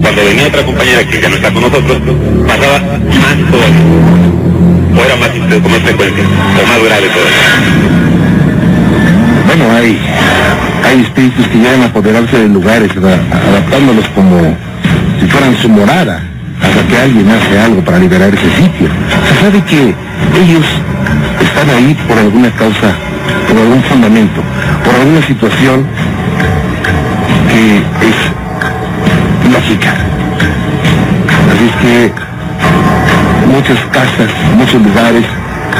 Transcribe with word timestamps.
Cuando 0.00 0.24
venía 0.24 0.46
otra 0.46 0.64
compañera 0.64 1.04
que 1.04 1.20
ya 1.20 1.28
no 1.28 1.34
está 1.34 1.52
con 1.52 1.62
nosotros, 1.62 1.98
pasaba 2.46 2.78
más 2.78 3.50
todavía. 3.50 3.90
O 4.94 5.04
era 5.04 5.16
más, 5.16 5.30
con 5.34 5.72
más 5.72 5.80
frecuencia, 5.80 6.22
o 6.22 6.66
más 6.68 6.78
grave 6.78 7.08
todavía. 7.10 7.50
Bueno, 9.46 9.64
hay, 9.74 9.98
hay 10.84 11.00
espíritus 11.00 11.48
que 11.48 11.58
llegan 11.58 11.82
a 11.82 11.86
apoderarse 11.86 12.38
de 12.38 12.48
lugares, 12.50 12.92
adaptándolos 12.96 14.06
como 14.14 14.56
si 15.18 15.26
fueran 15.26 15.56
su 15.56 15.68
morada, 15.68 16.22
hasta 16.62 16.86
que 16.86 16.96
alguien 16.96 17.28
hace 17.28 17.58
algo 17.58 17.84
para 17.84 17.98
liberar 17.98 18.32
ese 18.32 18.48
sitio. 18.62 18.86
Se 19.26 19.44
sabe 19.44 19.60
que 19.64 19.92
ellos 20.38 20.66
están 21.42 21.68
ahí 21.70 21.96
por 22.06 22.16
alguna 22.16 22.52
causa, 22.52 22.94
por 23.48 23.58
algún 23.58 23.82
fundamento, 23.82 24.42
por 24.84 24.94
alguna 24.94 25.22
situación 25.26 25.86
que 27.50 27.78
es 27.78 29.52
lógica. 29.52 29.94
Así 31.50 31.64
es 31.66 31.76
que 31.82 32.12
muchas 33.50 33.78
casas, 33.90 34.30
muchos 34.56 34.80
lugares, 34.82 35.24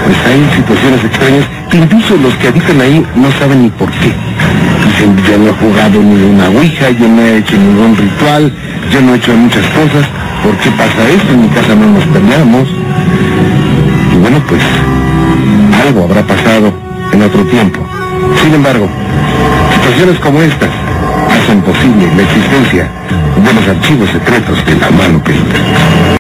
pues 0.05 0.17
hay 0.27 0.43
situaciones 0.57 1.05
extrañas 1.05 1.45
que 1.71 1.77
incluso 1.77 2.17
los 2.17 2.35
que 2.35 2.49
habitan 2.49 2.81
ahí 2.81 3.07
no 3.15 3.31
saben 3.33 3.63
ni 3.63 3.71
por 3.71 3.91
qué. 3.93 4.13
Dicen, 4.87 5.17
yo 5.29 5.39
no 5.39 5.51
he 5.51 5.53
jugado 5.53 6.03
ni 6.03 6.23
una 6.23 6.49
ouija, 6.49 6.91
yo 6.91 7.09
no 7.09 7.23
he 7.23 7.39
hecho 7.39 7.57
ningún 7.57 7.97
ritual, 7.97 8.53
yo 8.91 9.01
no 9.01 9.15
he 9.15 9.17
hecho 9.17 9.33
muchas 9.37 9.67
cosas, 9.67 10.07
¿por 10.43 10.57
qué 10.57 10.71
pasa 10.71 11.09
esto? 11.09 11.33
En 11.33 11.43
mi 11.43 11.49
casa 11.49 11.75
no 11.75 11.87
nos 11.87 12.05
peleamos. 12.07 12.69
Y 14.13 14.17
bueno, 14.19 14.43
pues 14.49 14.63
algo 15.87 16.05
habrá 16.05 16.23
pasado 16.23 16.90
en 17.13 17.23
otro 17.23 17.45
tiempo. 17.45 17.81
Sin 18.43 18.55
embargo, 18.55 18.89
situaciones 19.75 20.19
como 20.21 20.43
estas 20.43 20.71
hacen 21.31 21.63
posible 21.63 22.09
la 22.17 22.23
existencia 22.23 22.91
de 23.37 23.53
los 23.55 23.69
archivos 23.69 24.11
secretos 24.11 24.65
de 24.67 24.75
la 24.77 24.91
mano 24.91 25.23
peluda. 25.23 26.20